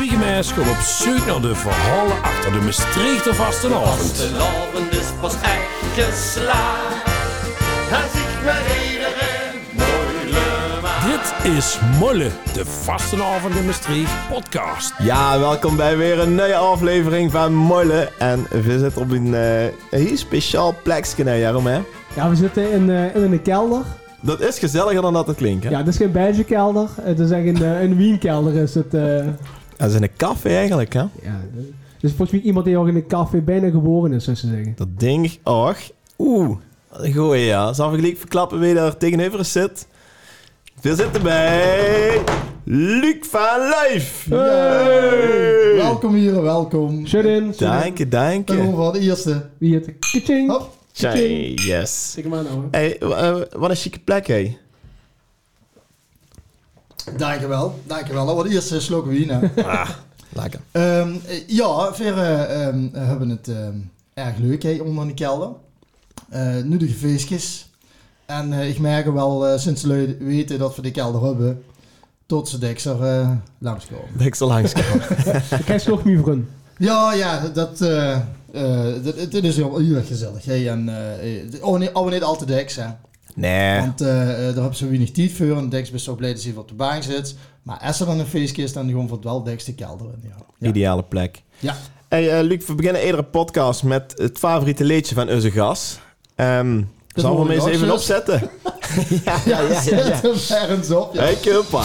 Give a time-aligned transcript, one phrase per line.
[0.00, 3.98] Twiegemeis gaat op zoek naar de verhalen achter de Maastrichter vastenavond.
[3.98, 7.04] Vastelavond is pas echt geslaagd.
[7.92, 11.02] Als ik met iedereen moeilijk maak.
[11.42, 14.92] Dit is Molle, de vastenavond in Maastricht podcast.
[14.98, 18.08] Ja, welkom bij weer een nieuwe aflevering van Molle.
[18.18, 21.80] En we zitten op een, eh, een heel speciaal plekje, hè, Jeroen, hè?
[22.14, 23.82] Ja, we zitten in, eh, in een kelder.
[24.20, 25.70] Dat is gezelliger dan dat het klinkt, hè?
[25.70, 26.88] Ja, het is geen Belgische kelder.
[27.02, 28.94] Het is echt een, eh, een Wienkelder is het.
[28.94, 29.26] eh.
[29.80, 31.00] Dat is in een café eigenlijk, hè?
[31.00, 31.40] ja,
[32.00, 34.72] dus volgens mij iemand die ook in een café bijna geboren is, zou ze zeggen.
[34.76, 35.76] Dat ding, och.
[36.18, 36.56] Oeh,
[36.88, 37.72] wat een goeie, ja.
[37.72, 39.86] Zal ik gelijk verklappen wie daar tegenover zit?
[40.80, 42.20] We zitten bij...
[42.64, 44.26] Luc van Lijf.
[44.30, 45.74] Hey!
[45.74, 47.06] Welkom hier, welkom.
[47.06, 47.54] Shut in.
[47.56, 48.62] Dank je, dank Dan je.
[48.74, 49.48] voor de eerste.
[49.58, 49.92] Wie het?
[49.98, 50.50] Kaching.
[50.50, 50.76] Hop.
[50.92, 52.12] Tjai, yes.
[52.12, 52.60] Zeg maar nou.
[52.70, 52.78] hè.
[52.78, 54.56] Hey, eh, wat een chique plek, hé.
[57.16, 58.26] Dankjewel, dankjewel.
[58.26, 59.30] Dat was de eerste slok wien.
[59.64, 59.90] Ah,
[60.28, 60.60] lekker.
[60.70, 63.76] Ehm, eh, ja, we eh, ehm, hebben het ehm,
[64.14, 65.50] erg leuk hè, onder de kelder.
[66.28, 67.68] Eh, nu de feestjes.
[68.26, 71.62] En eh, ik merk wel eh, sinds ze weten dat we de kelder hebben,
[72.26, 74.08] tot ze Dexter uh, langskomen.
[74.16, 74.84] Dat ik zo langs kan.
[75.58, 76.48] Ik krijg nog meer vriend.
[76.78, 78.18] Ja, ja, dat, eh
[78.52, 80.44] eh, dat, het is heel, heel erg gezellig.
[80.44, 80.68] Hè?
[80.68, 82.86] En, eh, eh, oh, nee, oh, niet al te Dex, hè.
[83.34, 83.80] Nee.
[83.80, 85.56] Want eh, eh, daar hebben ze weinig tijd voor.
[85.56, 87.34] En Dex is zo blij dat ze even op de bank zit.
[87.62, 90.06] Maar als er dan een feestje is, dan gewoon voor het wel Dex de kelder
[90.06, 90.32] in.
[90.58, 90.68] Ja.
[90.68, 91.42] Ideale plek.
[91.58, 91.76] Ja.
[92.08, 96.00] Hey, eh, Luc, we beginnen iedere podcast met het favoriete liedje van onze gast.
[96.34, 96.82] Ehm
[97.14, 98.40] Zal we hem eens even opzetten?
[99.24, 99.80] ja, ja, ja, ja.
[99.80, 100.20] Zet ja.
[100.20, 101.14] hem ergens op.
[101.14, 101.20] Ja.
[101.20, 101.84] Hey, Kumpa.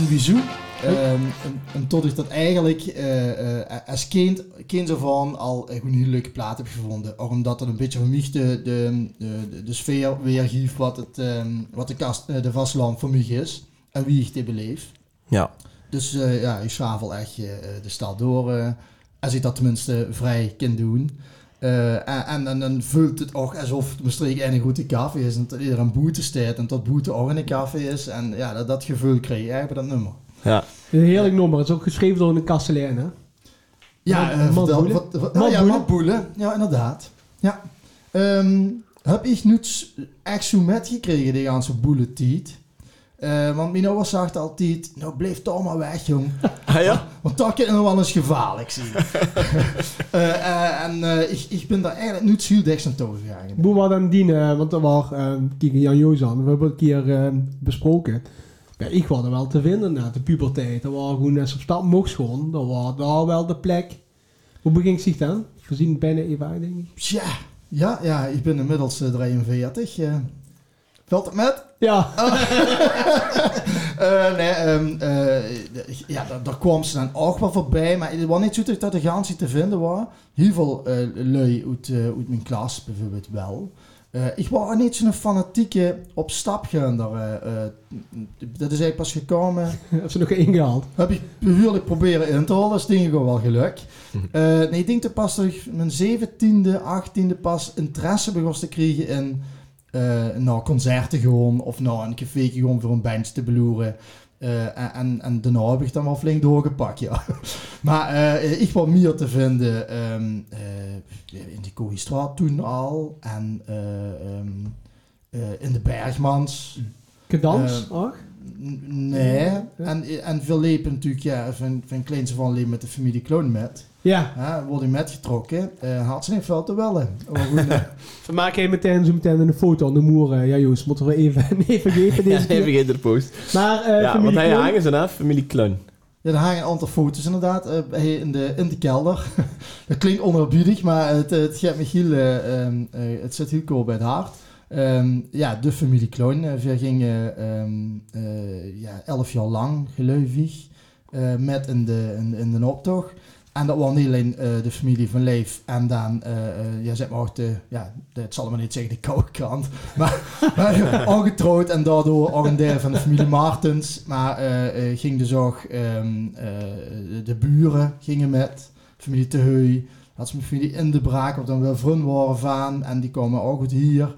[0.00, 0.36] Eh, en, en wieso?
[0.82, 5.82] Ehm, en, en tot ik dat eigenlijk eh, eh, als kind, kind ervan al echt
[5.82, 7.18] een hele leuke plaat heb gevonden.
[7.18, 11.18] Ook omdat het een beetje voor mij de, de, de, de sfeer weergeeft wat, het,
[11.18, 13.64] ehm, wat de, kast, eh, de vastland voor mij is.
[13.90, 14.90] En wie ik dit beleef.
[15.28, 15.50] Ja.
[15.90, 17.44] Dus eh, ja, ik zwavel echt eh,
[17.82, 18.52] de stad door.
[18.52, 18.70] eh,
[19.20, 21.10] als ik dat tenminste vrij kan doen.
[21.60, 25.36] Eh, en, en, voelt het ook alsof het Maastricht een goede café is.
[25.36, 26.56] En dat er een boete staat.
[26.56, 28.06] En dat boete ook in een café is.
[28.06, 30.12] En ja, dat, dat gevoel kreeg ik eigenlijk bij dat nummer.
[30.42, 30.64] Ja.
[30.90, 31.58] Een heerlijk nummer.
[31.58, 33.06] Het is ook geschreven door een kastelein, hè?
[34.02, 34.98] Ja, Matt oh, ja,
[35.32, 35.64] Boele?
[35.64, 36.24] Matt Boele.
[36.36, 37.10] Ja, inderdaad.
[37.40, 37.60] Ja.
[38.10, 38.66] Ehm,
[39.02, 39.60] heb ik nu
[40.22, 42.12] echt zo met gekregen, die ganse boele
[43.20, 46.30] Eh, want ouders zegt altijd, nou blijf toch maar weg, jong.
[46.64, 47.06] Ah ja?
[47.20, 48.86] Want dat kan nog wel eens gevaarlijk zijn.
[50.10, 53.62] Eh, eh, en eh, ik, ik ben daar eigenlijk niet zo dicht aan toe gegaan.
[53.62, 56.80] Hoe was dan die, eh, want er was, eh, kijk Jan Jozan, we hebben het
[56.80, 57.28] een keer eh,
[57.58, 58.22] besproken.
[58.78, 60.82] Ja, ik was er wel te vinden na de puberteit.
[60.82, 62.50] Dat was gewoon als op stap mocht gewoon.
[62.50, 63.98] Dat was daar wel de plek.
[64.62, 65.44] Hoe begint zich dan?
[65.70, 66.88] Zien het bijna even uit, denk ik.
[66.94, 67.22] Tja,
[67.68, 69.98] ja, ja, ik ben inmiddels eh, 43.
[69.98, 70.14] eh.
[71.06, 71.64] Valt het met?
[71.80, 72.10] Ja,
[73.98, 75.56] Eh, nee, ehm, eh,
[76.06, 78.92] ja, daar, daar kwam ze dan ook wel voorbij, maar het was niet zo dat
[78.92, 80.04] de ganse te vinden was.
[80.34, 83.72] Heel veel eh, lui uit, eh, uit mijn klas bijvoorbeeld wel.
[84.36, 86.96] Ik was niet zo'n fanatieke op stap gaan.
[87.00, 87.62] eh,
[88.38, 89.78] dat is eigenlijk pas gekomen.
[89.88, 90.84] hebben ze nog ingehaald.
[90.94, 93.80] Heb ik behoorlijk proberen in te halen, dat is denk ik ook wel geluk.
[94.32, 98.68] Eh, nee, ik denk dat pas dat ik mijn zeventiende, achttiende pas interesse begon te
[98.68, 99.42] krijgen in
[100.36, 103.96] naar concerten gewoon of naar een café gewoon voor een band te beloeren.
[104.38, 107.22] Eh, en, en, daarna heb ik dan wel flink doorgepakt, ja.
[107.80, 113.62] maar eh, ik was meer te vinden ehm, eh, in de Koeistraat toen al en
[113.66, 114.48] eh, ehm,
[115.30, 116.80] eh, in de Bergmans.
[117.28, 118.04] Gedans, Eh?
[118.58, 122.80] N- Nee, en, en veel lepen natuurlijk, ja, van, van kleins af aan leven met
[122.80, 123.86] de familie Kloon met.
[124.02, 124.32] Ja.
[124.36, 126.74] Ja, wordt hij metgetrokken, uh, had ze veel te
[127.68, 127.80] eh,
[128.26, 130.46] We maken even meteen zo meteen een foto aan de moeren.
[130.46, 132.56] Ja, Joost, moeten we even, even geven Ja, deze keer.
[132.56, 133.32] even de post.
[133.54, 135.76] Maar, eh Ja, want familie hij hangen ze na, familie Klun.
[136.20, 139.26] ja, er hangen een aantal foto's inderdaad eh, bij- in, de, in de kelder.
[139.88, 143.64] dat klinkt onerbiedig, maar het, het gaat me heel, eh, ehm, eh, het zit heel
[143.64, 144.34] cool bij het hart.
[144.68, 146.44] Ehm, ja, de familie Kloon.
[146.44, 150.66] eh, we gingen ehm, eh, ja, elf jaar lang, gelukkig,
[151.10, 153.12] eh, met in de, in, in de optocht.
[153.52, 157.08] En dat was niet alleen eh, de familie van Leef en dan, eh, ja, zeg
[157.08, 160.20] maar ook de, ja, de, het zal maar niet zeggen de koude krant, maar,
[160.56, 164.02] maar ongetrouwd en daardoor ook een deel van de familie Martens.
[164.06, 166.44] Maar eh, ging dus ook, ehm, eh,
[167.24, 171.60] de, buren gingen met, familie Teheu, had ze mijn familie in de braak, wat dan
[171.60, 174.14] wel vrienden waren van, en die komen ook goed hier.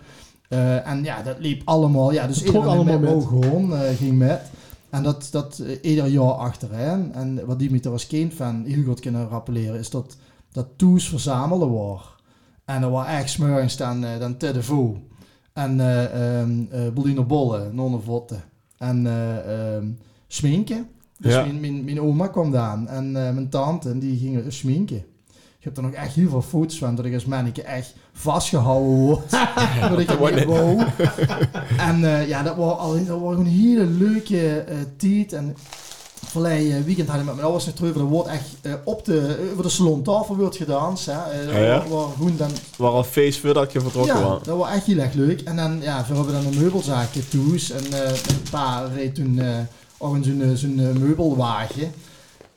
[0.84, 3.72] En ja, dat liep allemaal, ja, dus iedereen allemaal met met.
[3.72, 4.40] eh, ging met.
[4.92, 7.12] En dat, dat eh, ieder jaar achtereen.
[7.12, 10.16] En wat Dimitri als kind van heel goed kunnen rappelleren, is dat
[10.52, 12.14] dat toes verzamelen was.
[12.64, 14.96] En dat was echt smurgens dan, eh, dan te de voe.
[15.52, 18.36] En eh um, Bolino Bolle, nonnevotte.
[18.78, 19.86] En eh ehm,
[20.26, 20.88] schminken.
[21.18, 21.42] Dus Ja.
[21.42, 22.88] mijn, mijn, mijn oma kwam dan.
[22.88, 25.04] En mijn tante, en die gingen schminken.
[25.62, 28.92] Ik heb er nog echt heel veel foto's van, dat ik als manneke echt vastgehouden
[28.92, 29.30] word.
[29.88, 30.82] dat ik niet wou.
[31.88, 35.32] En eh, ja, dat was, al, dat was gewoon een hele leuke eh tijd.
[35.32, 35.56] En
[36.26, 37.94] verleden weekend had ik met mijn ouders nog terug.
[37.94, 41.06] Er wordt echt eh, op de, over de salontafel wordt gedanst.
[41.06, 41.12] Hè.
[41.12, 41.78] Eh, dat Ja, ja.
[41.78, 44.42] was- was gewoon dan was al feest voordat je vertrokken ja, was.
[44.42, 45.40] dat was echt heel erg leuk.
[45.40, 47.70] En dan, ja, we hebben dan een meubelzaakje toes.
[47.70, 49.48] En eh mijn pa reed toen eh
[49.98, 51.92] ook in zo'n eh, zo'n eh, meubelwagen.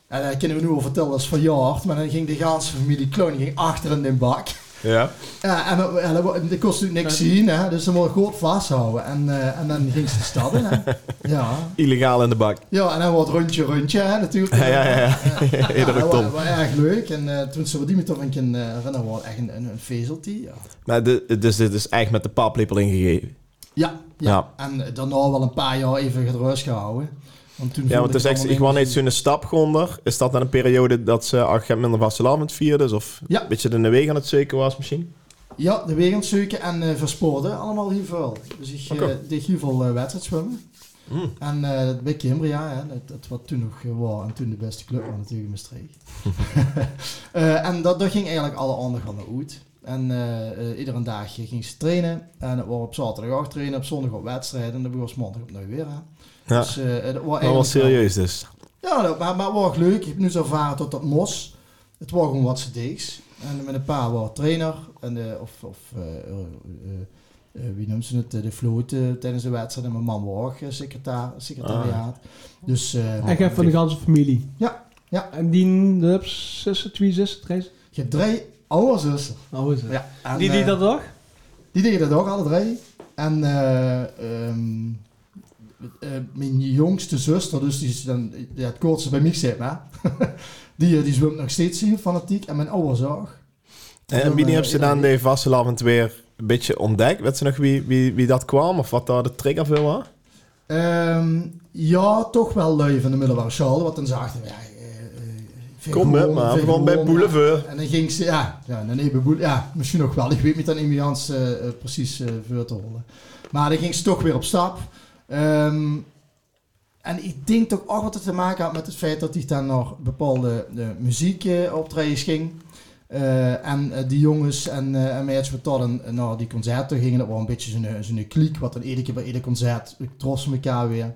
[0.07, 1.83] En dat kunnen we nu al vertellen, dat is verjaard.
[1.83, 4.47] Maar dan ging de hele familie Kloon ging achter in de bak.
[4.81, 5.11] Ja.
[5.41, 7.69] Ja, en dat, ja, dat, dat kost natuurlijk niks zien, hè.
[7.69, 9.05] Dus moet je goed vasthouden.
[9.05, 10.77] En, eh, en dan ging ze de stad in, hè.
[11.35, 11.47] Ja.
[11.75, 12.57] Illegaal in de bak.
[12.69, 14.55] Ja, en dan wordt rondje rondje, hè, natuurlijk.
[14.55, 15.17] Ja, ja, ja.
[15.51, 15.73] ja.
[15.75, 16.23] Iedere dat ton.
[16.23, 17.09] was, was erg leuk.
[17.09, 19.63] En eh, toen ze die met toch een keer eh, herinneren, was echt een, een,
[19.63, 20.53] een vezeltje, ja.
[20.85, 23.35] Maar de, dus dit is echt met de paplepel ingegeven.
[23.73, 24.31] Ja, ja.
[24.31, 24.65] Ja.
[24.65, 27.09] En daarna wel een paar jaar even gerust gehouden.
[27.55, 29.99] Want toen Ja, want het is echt, ik was niet zo'n stapgonder.
[30.03, 32.87] Is dat dan een periode dat ze al minder vastelavond vierden?
[32.87, 33.41] Dus of Ja.
[33.41, 35.13] een beetje de weg aan het zoeken was misschien?
[35.57, 38.37] Ja, de wegens zoeken en eh verspoorden, allemaal heel veel.
[38.59, 39.19] Dus ik eh, Oké.
[39.27, 40.59] deed heel veel uh, wedstrijdzwemmen.
[41.07, 41.31] Mm.
[41.39, 44.55] En eh bij Cambria, hè, dat, dat wat toen nog eh, was en toen de
[44.55, 45.97] beste club was natuurlijk in Maastricht.
[47.31, 49.61] Eh, en dat, dat ging eigenlijk alle aandacht van de uit.
[49.83, 52.27] En eh, eh, iedere dag ging ze trainen.
[52.37, 54.73] En het was op zaterdag ook trainen, op zondag op wedstrijden.
[54.73, 55.85] En dan begon ze maandag opnieuw weer.
[55.85, 55.97] Hè.
[56.45, 58.45] Ja, Dus eh, dat was dat was serieus dus.
[58.81, 60.01] Ja, dat, maar, maar het was leuk.
[60.01, 61.55] Ik heb nu zo ervaren tot dat mos.
[61.97, 63.19] Het was gewoon wat ze deeds.
[63.41, 64.75] En met een paar was trainer.
[65.01, 66.15] En, de of of eh, eh,
[67.55, 68.31] eh, eh, wie noemt ze het?
[68.31, 69.87] De floot eh, tijdens de wedstrijd.
[69.87, 70.67] En mijn man was ook eh,
[71.37, 72.17] secretariaat.
[72.65, 74.49] Dus eh, Ik heb van de ganse familie.
[74.57, 75.29] Ja, ja.
[75.31, 77.73] En die, de zussen, twee zussen, drie zussen.
[77.91, 79.35] je hebt drie oude zussen.
[79.73, 79.91] Is het.
[79.91, 81.01] Ja, en, Die die eh, dat toch?
[81.71, 82.79] Die deden dat ook, alle drie.
[83.15, 84.49] En eh,
[85.99, 89.81] eh, mijn jongste zuster, dus die is dan ja, het kortste bij mij zit, maar
[90.75, 92.45] die, eh, die zwemt nog steeds heel fanatiek.
[92.45, 93.37] En mijn ouders ook.
[94.05, 97.21] En Dan, wie eh, heeft ze dan de vastelavond weer een beetje ontdekt?
[97.21, 98.79] Weet ze nog wie, wie, wie dat kwam?
[98.79, 100.03] Of wat daar de trigger voor was?
[100.65, 101.41] Ehm,
[101.71, 103.83] ja, toch wel lui van de middelbare school.
[103.83, 107.65] Want dan zagen we, ja, eh, eh, Kom met maar, gewoon bij Boulevard.
[107.65, 110.31] En dan ging ze, ja, ja, nee, bij Boele- ja, misschien nog wel.
[110.31, 113.05] Ik weet niet dan Emians eh eh, precies eh voor te holen.
[113.51, 114.77] Maar dan ging ze toch weer op stap.
[115.27, 115.97] Ehm,
[117.01, 119.45] en ik denk toch ook wat het te maken had met het feit dat hij
[119.45, 122.51] dan nog bepaalde uh, muziekoptredens ging.
[123.07, 126.99] Eh, en eh, die jongens en, eh en meisjes wat dan eh, naar die concerten
[126.99, 130.53] gingen, dat was een beetje zo'n kliek, wat dan iedere keer bij ieder concert trossen
[130.53, 131.13] elkaar weer.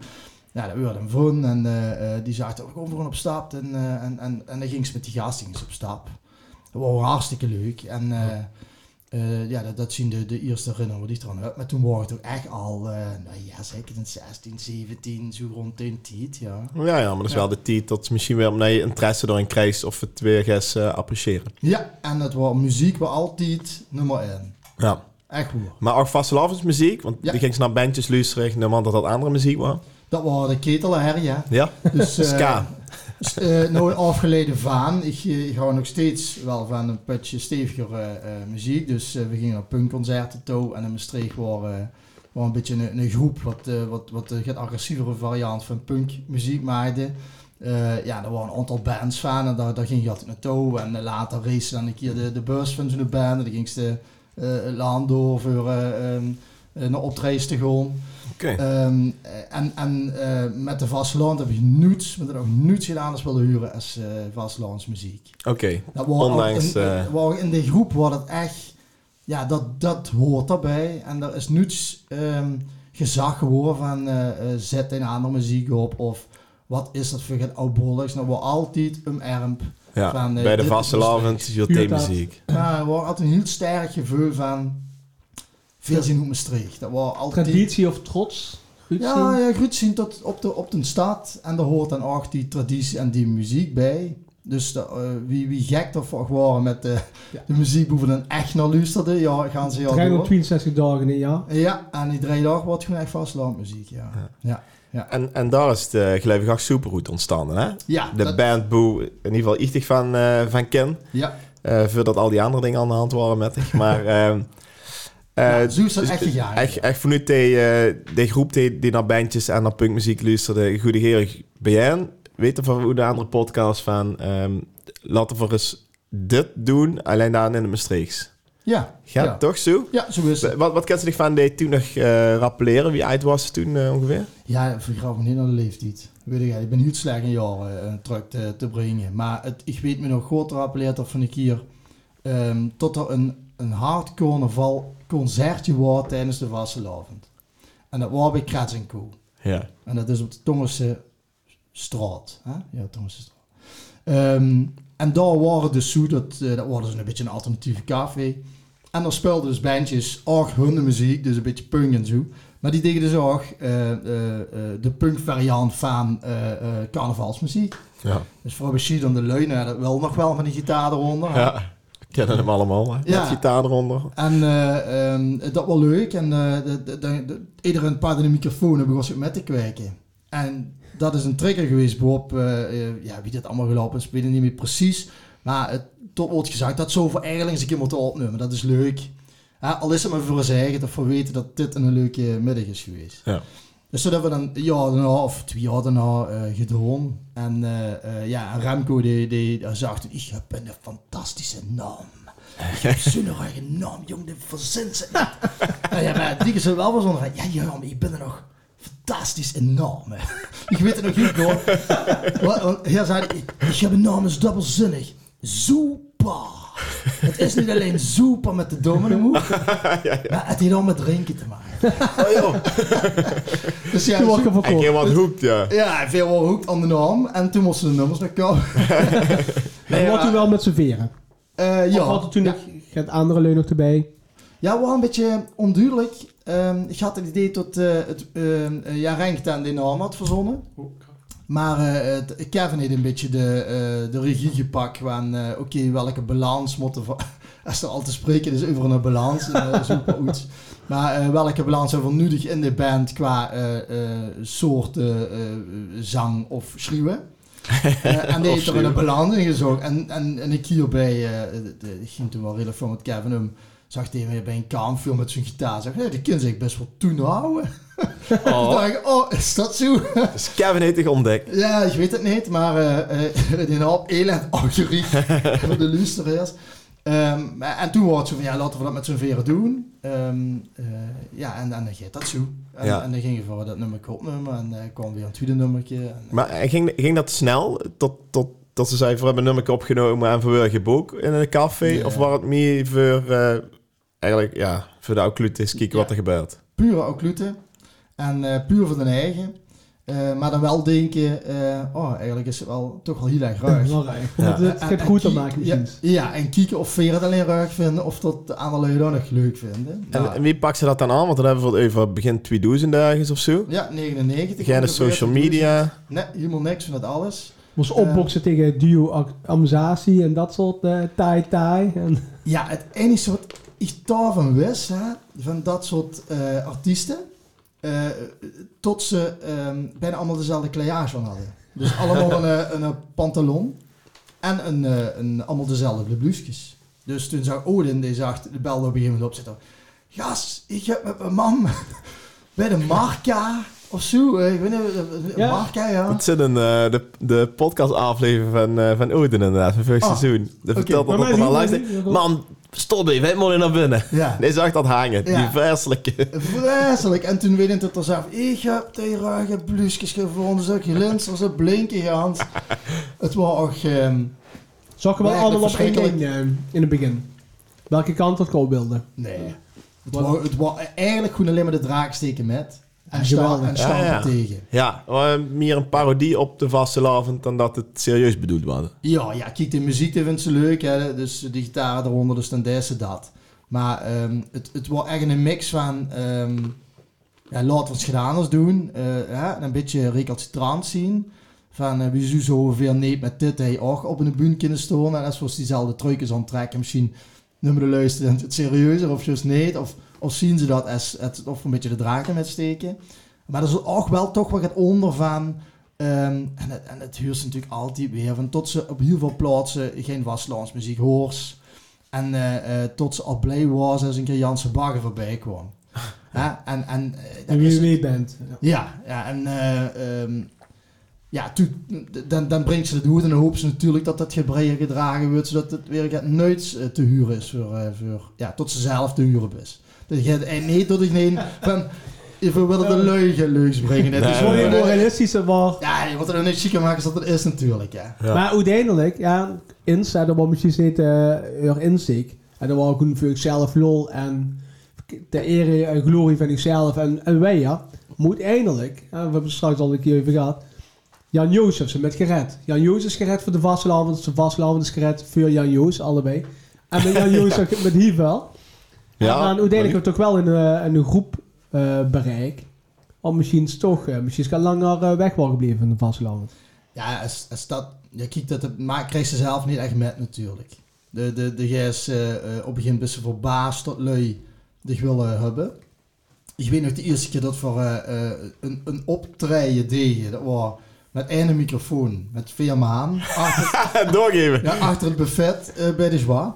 [0.52, 3.54] Ja, dat werd vriend en eh, eh, die zaten ook gewoon op stap.
[3.54, 6.10] En, eh, en, en, en dan ging ze met die gasten op stap.
[6.72, 7.82] Dat was hartstikke leuk.
[7.82, 8.38] En eh,
[9.10, 11.58] eh, ja, dat, dat zien de, de eerste herinneringen die er aan uit.
[11.58, 15.46] Maar toen waren het ook echt al, eh, nou ja, zeker in 16, 17, zo
[15.54, 16.70] rond de tijd, ja.
[16.74, 17.38] Ja, ja, maar dat is Ja.
[17.38, 20.74] wel de tijd dat misschien weer omdat je interesse erin krijgt of het weer gaat
[20.76, 21.54] eh, appreciëren.
[21.60, 24.54] Ja, en het was muziek was altijd nummer 1.
[24.78, 25.04] Ja.
[25.28, 25.62] Echt goed.
[25.80, 27.32] Maar ook vastelavondsmuziek, want Ja.
[27.32, 29.78] die ging naar bandjes luisteren, aan dat dat andere muziek was.
[30.10, 31.44] Dat was de ketelherrie, ja.
[31.50, 31.70] Ja?
[31.94, 32.66] Dus, Ska.
[33.20, 35.04] Eh, nou afgeleden van.
[35.04, 38.88] Ik, eh, ik hou nog steeds wel van een putje steviger eh, muziek.
[38.88, 40.76] Dus we gingen naar punkconcerten toe.
[40.76, 41.86] En in Maastricht waren uh,
[42.32, 47.10] was een beetje een, een groep wat, wat, wat een agressievere variant van punkmuziek maakte.
[47.60, 50.80] Eh, ja, er waren een aantal bands van en daar, daar ging je altijd naartoe.
[50.80, 53.38] En later race dan een keer de, de van zo'n band.
[53.38, 53.96] En dan ging ze
[54.34, 58.02] eh, laan door voor eh, naar optredens te gaan.
[58.44, 62.86] Ehm, eh, en en eh, met de vasteland heb ik niets, met er ook niets
[62.86, 65.30] gedaan als willen huren als uh, vastelandsmuziek.
[65.48, 65.82] Oké.
[65.94, 68.76] Dat Ondanks, ook in, eh, was in de groep was het echt,
[69.26, 71.04] ja, dat, dat hoort daarbij.
[71.06, 72.52] En er is niets ehm,
[73.00, 76.28] gezag geworden van eh, eh, zet een andere muziek op of
[76.66, 78.14] wat is dat voor een oudbolligs.
[78.14, 79.62] Dat was altijd een ermp.
[79.94, 82.42] Ja, van, eh, bij de vastelavond is je muziek.
[82.46, 84.82] Maar er was altijd een heel sterk gevoel van
[85.94, 86.80] veel zien hoe Maastricht.
[86.80, 87.46] Dat was altijd...
[87.46, 88.60] Traditie of trots?
[88.88, 89.42] Goed Ja, zien?
[89.48, 91.40] ja, goed zien tot op de, op de stad.
[91.44, 94.18] En daar hoort dan ook die traditie en die muziek bij.
[94.42, 94.96] Dus de, eh,
[95.28, 96.98] wie, wie gek of waren met de,
[97.32, 97.44] Ja.
[97.46, 101.18] de muziek boven een echt naar luisterde, ja, gaan ze ja 362 dagen in een
[101.18, 101.42] jaar.
[101.50, 104.10] Ja, en die drie dagen wordt gewoon echt vastlandmuziek, ja.
[104.92, 107.70] Ja, En, en daar is de Acht Superhoed ontstaan, hè?
[107.86, 110.98] ja, De dat- band Boe, in ieder geval ichtig van, eh, van ken.
[111.12, 111.36] ja.
[111.62, 113.74] Eh, voordat al die andere dingen aan de hand waren met zich.
[113.74, 114.44] Maar ehm eh,
[115.40, 116.56] Ja, zo is echt gegaan.
[116.56, 120.80] echt, echt vanuit die, eh, die groep die, die naar bandjes en naar punkmuziek luisterde,
[120.80, 121.28] goede
[121.60, 122.10] BN.
[122.36, 124.60] Weet je van hoe de andere podcast van ehm,
[125.02, 128.32] laten we eens dit doen, alleen dan in de Maastrichts.
[128.64, 129.38] Ja, Gaat ja.
[129.38, 129.88] toch zo?
[129.92, 130.54] ja, zo is het.
[130.54, 132.92] Wat, wat kent ze zich van die toen nog eh, rappelleren?
[132.92, 134.26] Wie uit was toen eh, ongeveer?
[134.46, 136.10] Ja, vergraaf me niet naar de leeftijd.
[136.24, 139.14] Weet ik, ik ben heel slecht in jaren uh, terug te, te brengen.
[139.14, 141.64] Maar het, ik weet me nog goed rappeleerd of van een keer
[142.22, 147.30] ehm, tot er een, een hard carnaval concertje tijdens de Vasselavond.
[147.90, 149.10] En dat was bij Krets Co.
[149.42, 149.70] Ja.
[149.84, 151.02] En dat is op de Tongerse
[151.72, 152.42] straat.
[152.44, 152.80] Hè?
[152.80, 153.38] Ja, Tongerse straat.
[154.04, 157.84] Ehm, en daar waren dus zo, dat, eh, dat was dus een beetje een alternatieve
[157.84, 158.36] café.
[158.92, 162.26] En daar speelden dus bandjes ook hun muziek, dus een beetje punk en zo.
[162.60, 164.00] Maar die deden dus ook eh, eh,
[164.82, 166.22] de punk variant van
[166.92, 167.76] carnavalsmuziek.
[168.02, 168.22] Ja.
[168.42, 171.36] Dus voor Bashir dan de leunen, wel nog wel van die gitaar eronder.
[171.36, 171.78] ja.
[172.12, 173.00] Kennen hem allemaal, hè?
[173.06, 173.20] Ja.
[173.20, 174.02] Met gitaar eronder.
[174.16, 176.14] En eh, ehm, dat was leuk.
[176.14, 179.44] En eh, de, de, de, de- iedereen paarde de microfoon en begon zich met te
[179.44, 179.98] kwijken.
[180.30, 182.38] En dat is een trigger geweest, Bob.
[182.38, 185.10] eh, ja, wie dit allemaal gelopen is, weet ik niet meer precies.
[185.42, 188.38] Maar het tot wordt gezegd dat zo voor eigenlijk eens een keer moeten opnemen.
[188.38, 189.10] Dat is leuk.
[189.62, 192.64] Ja, al is het maar voor zeggen, dat we weten dat dit een leuke middag
[192.66, 193.22] is geweest.
[193.26, 193.42] Ja.
[193.90, 197.20] Dus dat hebben we dan een jaar daarna, of twee jaar daarna, gedaan.
[197.34, 202.06] En eh, eh, ja, Remco die, die, die zag toen, ik heb een fantastische naam.
[202.74, 205.28] Ik heb zo'n eigen naam, jong, dit verzint ze niet.
[206.04, 208.44] Ja, maar die is er wel van, ja, ja, maar ik ben er nog
[208.78, 210.04] fantastisch naam.
[210.12, 210.18] hè.
[210.76, 211.62] Ik weet het nog niet hoor.
[212.84, 215.14] Hij zei, ik, ik heb een naam, is dubbelzinnig.
[215.42, 216.59] Super.
[217.04, 221.44] Het is niet alleen super met de domino, maar het heeft ook met drinken te
[221.48, 221.94] maken.
[222.26, 222.56] Oh joh,
[223.92, 224.88] Dus ja, Toen ik heb verkocht.
[224.92, 225.66] wat hoekt, ja.
[225.70, 227.28] ja, veel wel hoekt aan de naam.
[227.28, 228.64] En toen moesten de nummers nog komen.
[229.88, 231.12] En wordt u wel met z'n veren?
[231.56, 232.02] Eh, Of ja.
[232.04, 232.52] had er toen ja.
[232.52, 232.60] nog
[232.94, 234.08] gaat andere leun nog erbij?
[234.60, 236.14] Ja, wel een beetje onduidelijk.
[236.44, 240.16] Ehm, ik had het idee tot eh het ehm uh, ja, Renkten die naam had
[240.16, 240.64] verzonnen.
[241.50, 245.92] Maar eh, het- Kevin heeft een beetje de, eh, de regie gepakt van, eh, oké,
[245.92, 247.16] welke balans moeten we...
[247.66, 249.44] Als er al te spreken is over een balans,
[249.84, 250.48] super goed.
[250.86, 253.52] Maar welke balans hebben we nodig in de band qua
[254.42, 255.28] soorten
[256.00, 257.20] zang of schreeuwen?
[258.04, 259.82] En die heeft er een balans in gezocht.
[259.82, 261.22] En, en, en ik hierbij,
[262.02, 263.52] ik ging toen wel redelijk veel met Kevin om,
[263.88, 265.82] zag hij bij een kampfilm met zijn gitaar.
[265.82, 267.64] Zeg, die kind zich best wel toen houden.
[267.64, 267.72] Toen
[268.46, 270.02] Oh, dacht ik, oh, is dat zo?
[270.34, 271.56] dus Kevin heeft zich ontdekt.
[271.56, 276.52] ja, ik weet het niet, maar eh eh die hoop elend algoritme voor de luisteraars.
[277.04, 279.94] Ehm, en toen was het zo van, ja, laten we dat met z'n veren doen.
[280.02, 280.38] Ehm,
[280.74, 280.86] eh,
[281.30, 282.38] ja, en, en dan gaat dat zo.
[282.74, 283.02] En, Ja.
[283.04, 285.96] en dan gingen we dat nummer opnemen en eh kwam weer een tweede nummertje.
[285.96, 287.82] En, Maar ging, ging dat snel?
[287.98, 291.50] Tot, tot, tot ze zei, we hebben een nummer opgenomen en we geboek in een
[291.50, 292.02] café?
[292.06, 293.58] Of was het meer voor, eh,
[294.20, 296.60] eigenlijk, ja, voor de occlutis, kijken wat er gebeurt?
[296.76, 297.54] pure occlute.
[298.20, 299.56] En eh, puur voor de eigen.
[300.06, 303.62] Eh, maar dan wel denken, eh, oh, eigenlijk is het wel toch wel heel erg
[303.62, 303.90] ruig.
[303.90, 304.04] Ja.
[304.36, 306.12] Het gaat en goed te maken ja, misschien.
[306.12, 309.12] ja, en kijken of veren het alleen ruig vinden of dat de andere lui dat
[309.12, 310.08] nog leuk vinden.
[310.10, 311.26] En, en wie pakt ze dat dan aan?
[311.26, 313.66] Want dan hebben we het over begin 2000 ergens of zo.
[313.68, 314.66] ja, 99.
[314.66, 315.34] Geen ongeveer, social 2000.
[315.34, 315.94] media.
[316.08, 317.54] Nee, helemaal niks van dat alles.
[317.74, 321.92] Moest opboksen tegen duo amzatie en dat soort eh tai tai.
[321.96, 323.46] En, Ja, het enige wat
[323.78, 327.18] ik daarvan wist, hè, van dat soort eh, artiesten,
[327.80, 328.06] eh,
[328.80, 331.54] tot ze ehm, bijna allemaal dezelfde kleillage van hadden.
[331.74, 333.80] Dus allemaal een, eh, een, eh, pantalon
[334.40, 336.78] en een, eh, een, allemaal dezelfde blouses.
[337.06, 339.58] Dus toen zag Odin, die zag de belde op een gegeven moment op zitten.
[340.10, 341.68] Gas, ik heb met mijn mam
[342.54, 345.50] bij de Marca of zo, ik weet niet, Ja.
[345.52, 346.12] Marca, ja.
[346.12, 350.04] Het zit in eh, de, de podcast aflevering van, eh van Odin inderdaad, van vorig
[350.04, 350.52] Ah, seizoen.
[350.64, 351.44] Dat vertelt Maar dat mij er
[352.18, 354.04] al even, moet je naar binnen.
[354.12, 354.38] Ja.
[354.40, 355.26] Nee, zag dat hangen.
[355.26, 355.38] Ja.
[355.42, 356.14] Die vreselijke.
[356.32, 357.24] Vreselijk.
[357.24, 358.26] En toen weet ik het er zelf.
[358.30, 360.66] Ik heb ruige blusjes gevonden.
[360.66, 362.40] Zo glinster, zo blinken Hans.
[363.20, 363.74] Het was ook...
[363.84, 364.22] ehm,
[364.96, 366.40] Zag je wel allemaal op één eh,
[366.72, 367.32] in het begin.
[367.88, 369.06] Welke kant dat koolbeelden?
[369.14, 369.56] nee.
[370.04, 372.80] Het was, het was eigenlijk gewoon alleen maar de draak steken met.
[373.10, 373.70] En, geweldig.
[373.70, 374.60] en Ja, tegen.
[374.70, 378.86] Ja, eh, meer een parodie op de vastelavond dan dat het serieus bedoeld was.
[379.02, 380.82] Ja, ja, kijk, de muziek vindt ze leuk.
[380.82, 383.32] Hè, dus de gitaar eronder, dus dan deze dat.
[383.68, 386.12] Maar ehm, het, het was echt een mix van...
[386.12, 386.58] ehm
[387.50, 388.90] ja, laten we het gedaan doen.
[388.94, 391.32] eh, een beetje recalcitrant zien.
[391.72, 395.16] Van, uh, wie zo ongeveer niet met dit hij ook op een buurt kunnen staan.
[395.16, 397.14] En als we diezelfde truikjes aantrekken, misschien
[397.60, 399.78] nummer de luisteren het serieuzer of juist niet.
[399.78, 402.98] Of, of zien ze dat als het, of een beetje de draken met steken.
[403.46, 405.56] Maar er is ook wel toch wat het onder van.
[405.96, 409.36] ehm, en, het, en het huurt natuurlijk altijd weer van tot ze op heel veel
[409.36, 411.58] plaatsen geen Waslands muziek hoort.
[412.10, 415.70] En eh, eh, tot ze al blij was als een keer Janse Bagger voorbij kwam.
[416.34, 418.38] Ja, en, en, eh, En wie je mee bent.
[418.60, 419.02] Ja.
[419.06, 420.42] ja, en ehm,
[421.30, 421.54] ja,
[422.28, 425.32] dan, dan brengt ze het goed en dan hopen ze natuurlijk dat dat gebreien gedragen
[425.32, 429.22] wordt, zodat het weer nooit te huren is voor, voor, ja, tot ze zelf te
[429.22, 429.82] huren is.
[430.10, 431.86] Dat je en niet dat ik nee van,
[432.40, 434.14] we willen de leugen leugens brengen.
[434.14, 435.74] Het is gewoon, niet eh, moralistischer, maar...
[435.80, 438.16] ja, je moet er niet chiquer maken als dat het is natuurlijk, ja.
[438.22, 438.34] Ja.
[438.34, 442.34] Maar uiteindelijk, ja, inzet, dat was misschien niet uh, er inzicht.
[442.58, 444.60] En dat was gewoon voor zichzelf lol en
[445.30, 447.86] de ere en glorie van zichzelf en, en wij, ja.
[448.16, 450.64] Maar uiteindelijk, ja, we hebben het straks al een keer over gehad,
[451.30, 452.58] Jan heeft ze met gered.
[452.66, 456.46] Jan Joos is gered voor de vastelavond, de vastelavond is gered voor Jan Joos, allebei.
[456.90, 458.52] En met Jan Joos ook met wel.
[459.28, 461.36] Ja, en dan uiteindelijk hebben we toch wel een, eh, een groep
[461.70, 462.64] eh, bereik.
[463.20, 466.52] Of misschien is het toch, eh, misschien is het langer weg wel gebleven de vastelavond.
[466.94, 470.20] Ja, als, als dat, ja, kijk, dat het, maar krijgt ze zelf niet echt met
[470.20, 470.78] natuurlijk.
[471.10, 474.42] De, de, de gijs eh, eh, op een gegeven moment is ze verbaasd tot lui
[474.82, 475.72] die willen hebben.
[476.56, 480.42] Ik weet nog de eerste keer dat voor eh, eh, een, een optreden deden, dat
[480.44, 480.74] was
[481.12, 484.64] met één microfoon, met vier maan, achter, Doorgeven.
[484.64, 486.52] ja, achter het buffet eh, bij de Joie.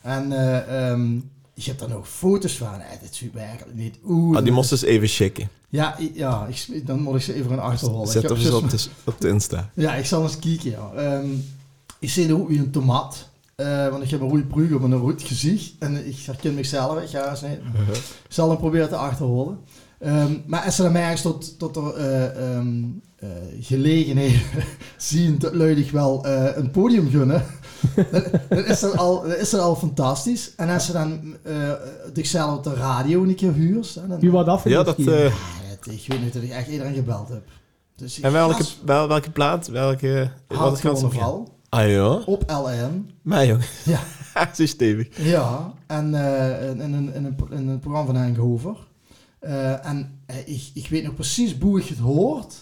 [0.00, 1.18] En eh, ehm,
[1.64, 2.80] je hebt daar nog foto's van.
[2.80, 3.98] Eh, dit zie ik eigenlijk niet.
[4.06, 5.48] Oeh, Ah, die moest dus even checken.
[5.68, 8.06] Ja, ja ik, dan moet ik ze even een achterholen.
[8.06, 9.70] Ik Zet hem eens dus- op de, op de Insta.
[9.74, 10.70] ja, ik zal eens kijken.
[10.70, 10.92] Ja.
[10.96, 11.26] Ehm,
[11.98, 13.28] ik zie ook weer een tomaat.
[13.54, 15.72] Eh, want ik heb een rode brug op een rood gezicht.
[15.78, 17.02] En ik herken mezelf.
[17.02, 17.42] Ik ga eens.
[17.42, 17.58] Ik
[18.28, 19.58] zal hem proberen te achterholen.
[19.98, 22.58] Ehm, maar als ze dan ergens tot, tot er eh,
[23.60, 24.40] gelegenheden
[24.96, 27.44] zien dat luidig wel een podium gunnen,
[28.48, 30.52] dan, is dat al, dan is dat al fantastisch.
[30.56, 31.72] En als ze dan eh
[32.14, 34.98] zichzelf op de radio een keer huurt, hè, dan, Wie dat voor Ja, dat...
[34.98, 35.30] eh, Ja,
[35.92, 37.42] ik weet niet dat ik echt iedereen gebeld heb.
[37.96, 39.66] Dus ik en welke, gas- wel, welke plaat?
[39.68, 40.30] Welke...
[40.48, 42.12] Wat Hard ze carnaval Ah ja?
[42.14, 43.10] op LN.
[43.22, 43.62] Mij jong.
[43.84, 44.00] Ja.
[44.66, 45.08] Stevig.
[45.22, 48.76] Ja, en eh, in, in, een- in, een, in een programma van Henk Hover.
[49.38, 52.54] Eh, en eh, ik, ik weet nog precies hoe ik het hoort.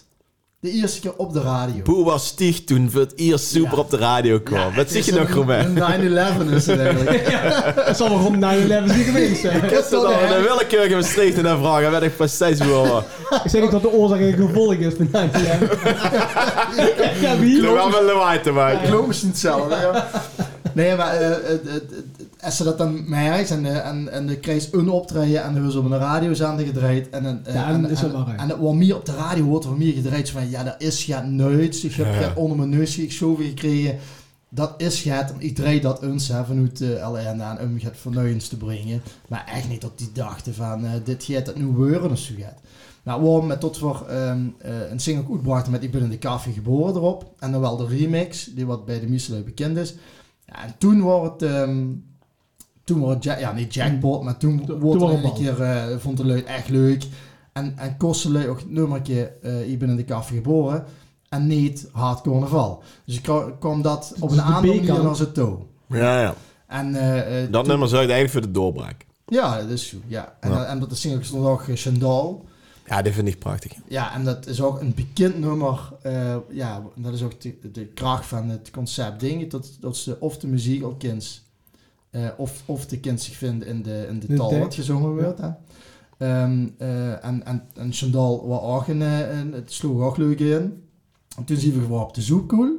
[0.67, 1.83] De eerste keer op de radio.
[1.83, 3.79] Boe was stieg toen voor het eerst super Ja.
[3.79, 4.59] op de radio kwam.
[4.59, 5.77] Ja, Wat het zeg is je nog, een- Romain?
[5.77, 6.01] Een
[6.49, 7.31] 9-11 is het eigenlijk.
[7.87, 9.65] Dat zal wel rond 9-11 niet geweest zijn.
[9.65, 13.03] Ik heb toch dan een een willekeurige naar vragen, weet ik precies hoe
[13.45, 15.21] Ik zeg niet dat de oorzaak en gevolg is van 9-11.
[17.21, 17.57] ja, wie?
[17.57, 18.89] Ik heb wel met lawaai te Ik maken.
[18.89, 20.09] geloof misschien hetzelfde, ja.
[20.73, 24.27] Nee, maar eh, het- het- het- als ze dat dan merkt en, eh, en, en
[24.27, 27.55] dan krijgt ze een optreden en dan hebben ze op een radiozender gedraaid en, eh,
[27.55, 29.93] Ja, en, is het en, en het wordt meer op de radio wordt er meer
[29.93, 31.83] gedraaid van ja, dat is gaat nooit.
[31.83, 32.13] Ik heb Ja.
[32.13, 33.99] het onder mijn neus geschoven gekregen.
[34.49, 38.49] Dat is gaat, ik draai dat eens hè, vanuit de LN aan om het vernuins
[38.49, 39.03] te brengen.
[39.29, 42.35] Maar echt niet dat die dachten van eh, dit gaat het nu worden of zo
[42.39, 42.59] gaat.
[43.03, 46.19] Nou, waarom met tot voor ehm, eh, een single uitbrachten met Ik ben in de
[46.19, 47.35] koffie geboren erop.
[47.39, 49.95] En dan wel de remix, die wat bij de Mieselui bekend is.
[50.47, 51.85] Ja, en toen wordt het, ehm,
[52.87, 55.63] toen wordt het, ja, ja niet jackpot, maar toen Toen wordt was het een keer,
[55.63, 57.05] eh, vond de lui echt leuk.
[57.53, 60.85] En, en kostte lui ook het nummertje eh Ik ben in de koffie geboren.
[61.29, 62.83] En niet Hard Carnaval.
[63.05, 63.23] Dus ik
[63.59, 65.59] kwam- dat op Dus een de aantal als het toe.
[65.89, 66.35] Ja, ja.
[66.67, 69.07] En, eh, eh, Dat toen- nummer zorgt eigenlijk voor de doorbraak.
[69.27, 70.03] Ja, dat is goed.
[70.07, 70.37] Ja.
[70.41, 70.65] En, Ja.
[70.65, 72.45] en dat de single stond ook Chandal.
[72.87, 73.73] Ja, dit vind ik prachtig.
[73.89, 75.93] Ja, en dat is ook een bekend nummer.
[76.03, 79.49] eh, ja, dat is ook de, de kracht van het concept dingen.
[79.49, 81.43] Dat, dat ze of de muziek al kent,
[82.17, 85.15] eh, of, of de kind zich vindt in de, in de De taal wat gezongen
[85.15, 85.41] wordt.
[85.41, 85.51] Hè.
[86.19, 90.83] Ehm, eh, en, en, en Chandal was ook een, eh, het sloeg ook leuk in.
[91.37, 92.79] En toen zien we gewoon op de zoekkoel.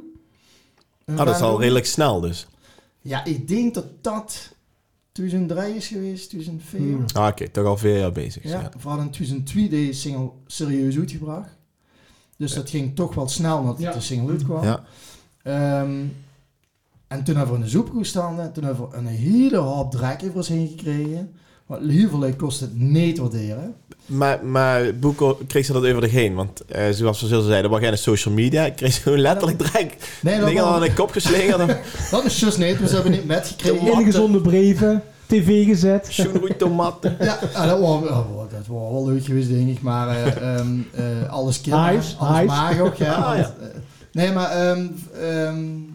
[1.06, 2.46] Ah, dat is al redelijk snel dus.
[3.00, 4.54] Ja, ik denk dat dat
[5.12, 6.80] 2003 is geweest, 2004.
[6.80, 7.04] Hmm.
[7.12, 7.48] Ah, oké.
[7.48, 8.42] toch al vier jaar bezig.
[8.42, 8.70] Ja, Ja.
[8.76, 11.56] vooral in 2002 deze single serieus uitgebracht.
[12.36, 13.92] Dus dat ging toch wel snel nadat Ja.
[13.92, 14.64] de single uitkwam.
[14.64, 14.84] Ja.
[15.42, 16.04] Ehm,
[17.08, 18.52] en toen hebben we een zoekkoe staan.
[18.52, 21.30] Toen hebben we een hele hoop drek over ons heen gekregen.
[21.66, 23.74] Want heel veel kost het niet te waarderen.
[24.06, 26.34] Maar, maar Boeko kreeg ze dat over de heen.
[26.34, 28.64] Want eh, zoals we zo zeiden, er was geen social media.
[28.64, 31.76] Ik kreeg zo letterlijk direct Nee, dat, dingen aan de kop geslingerd.
[32.10, 32.78] dat is juist niet.
[32.78, 33.92] We hebben niet met gekregen.
[33.92, 36.06] Ingezonde brieven, tv gezet.
[36.10, 37.16] Schoenroei tomaten.
[37.20, 39.82] Ja, dat, was, oh, dat was wel leuk geweest, denk ik.
[39.82, 42.94] Maar eh, ehm, eh, alles kind, Hives, alles maag ook.
[42.94, 43.54] Ja, Ah, ja.
[44.12, 44.86] nee, maar ehm
[45.20, 45.87] ehm eh,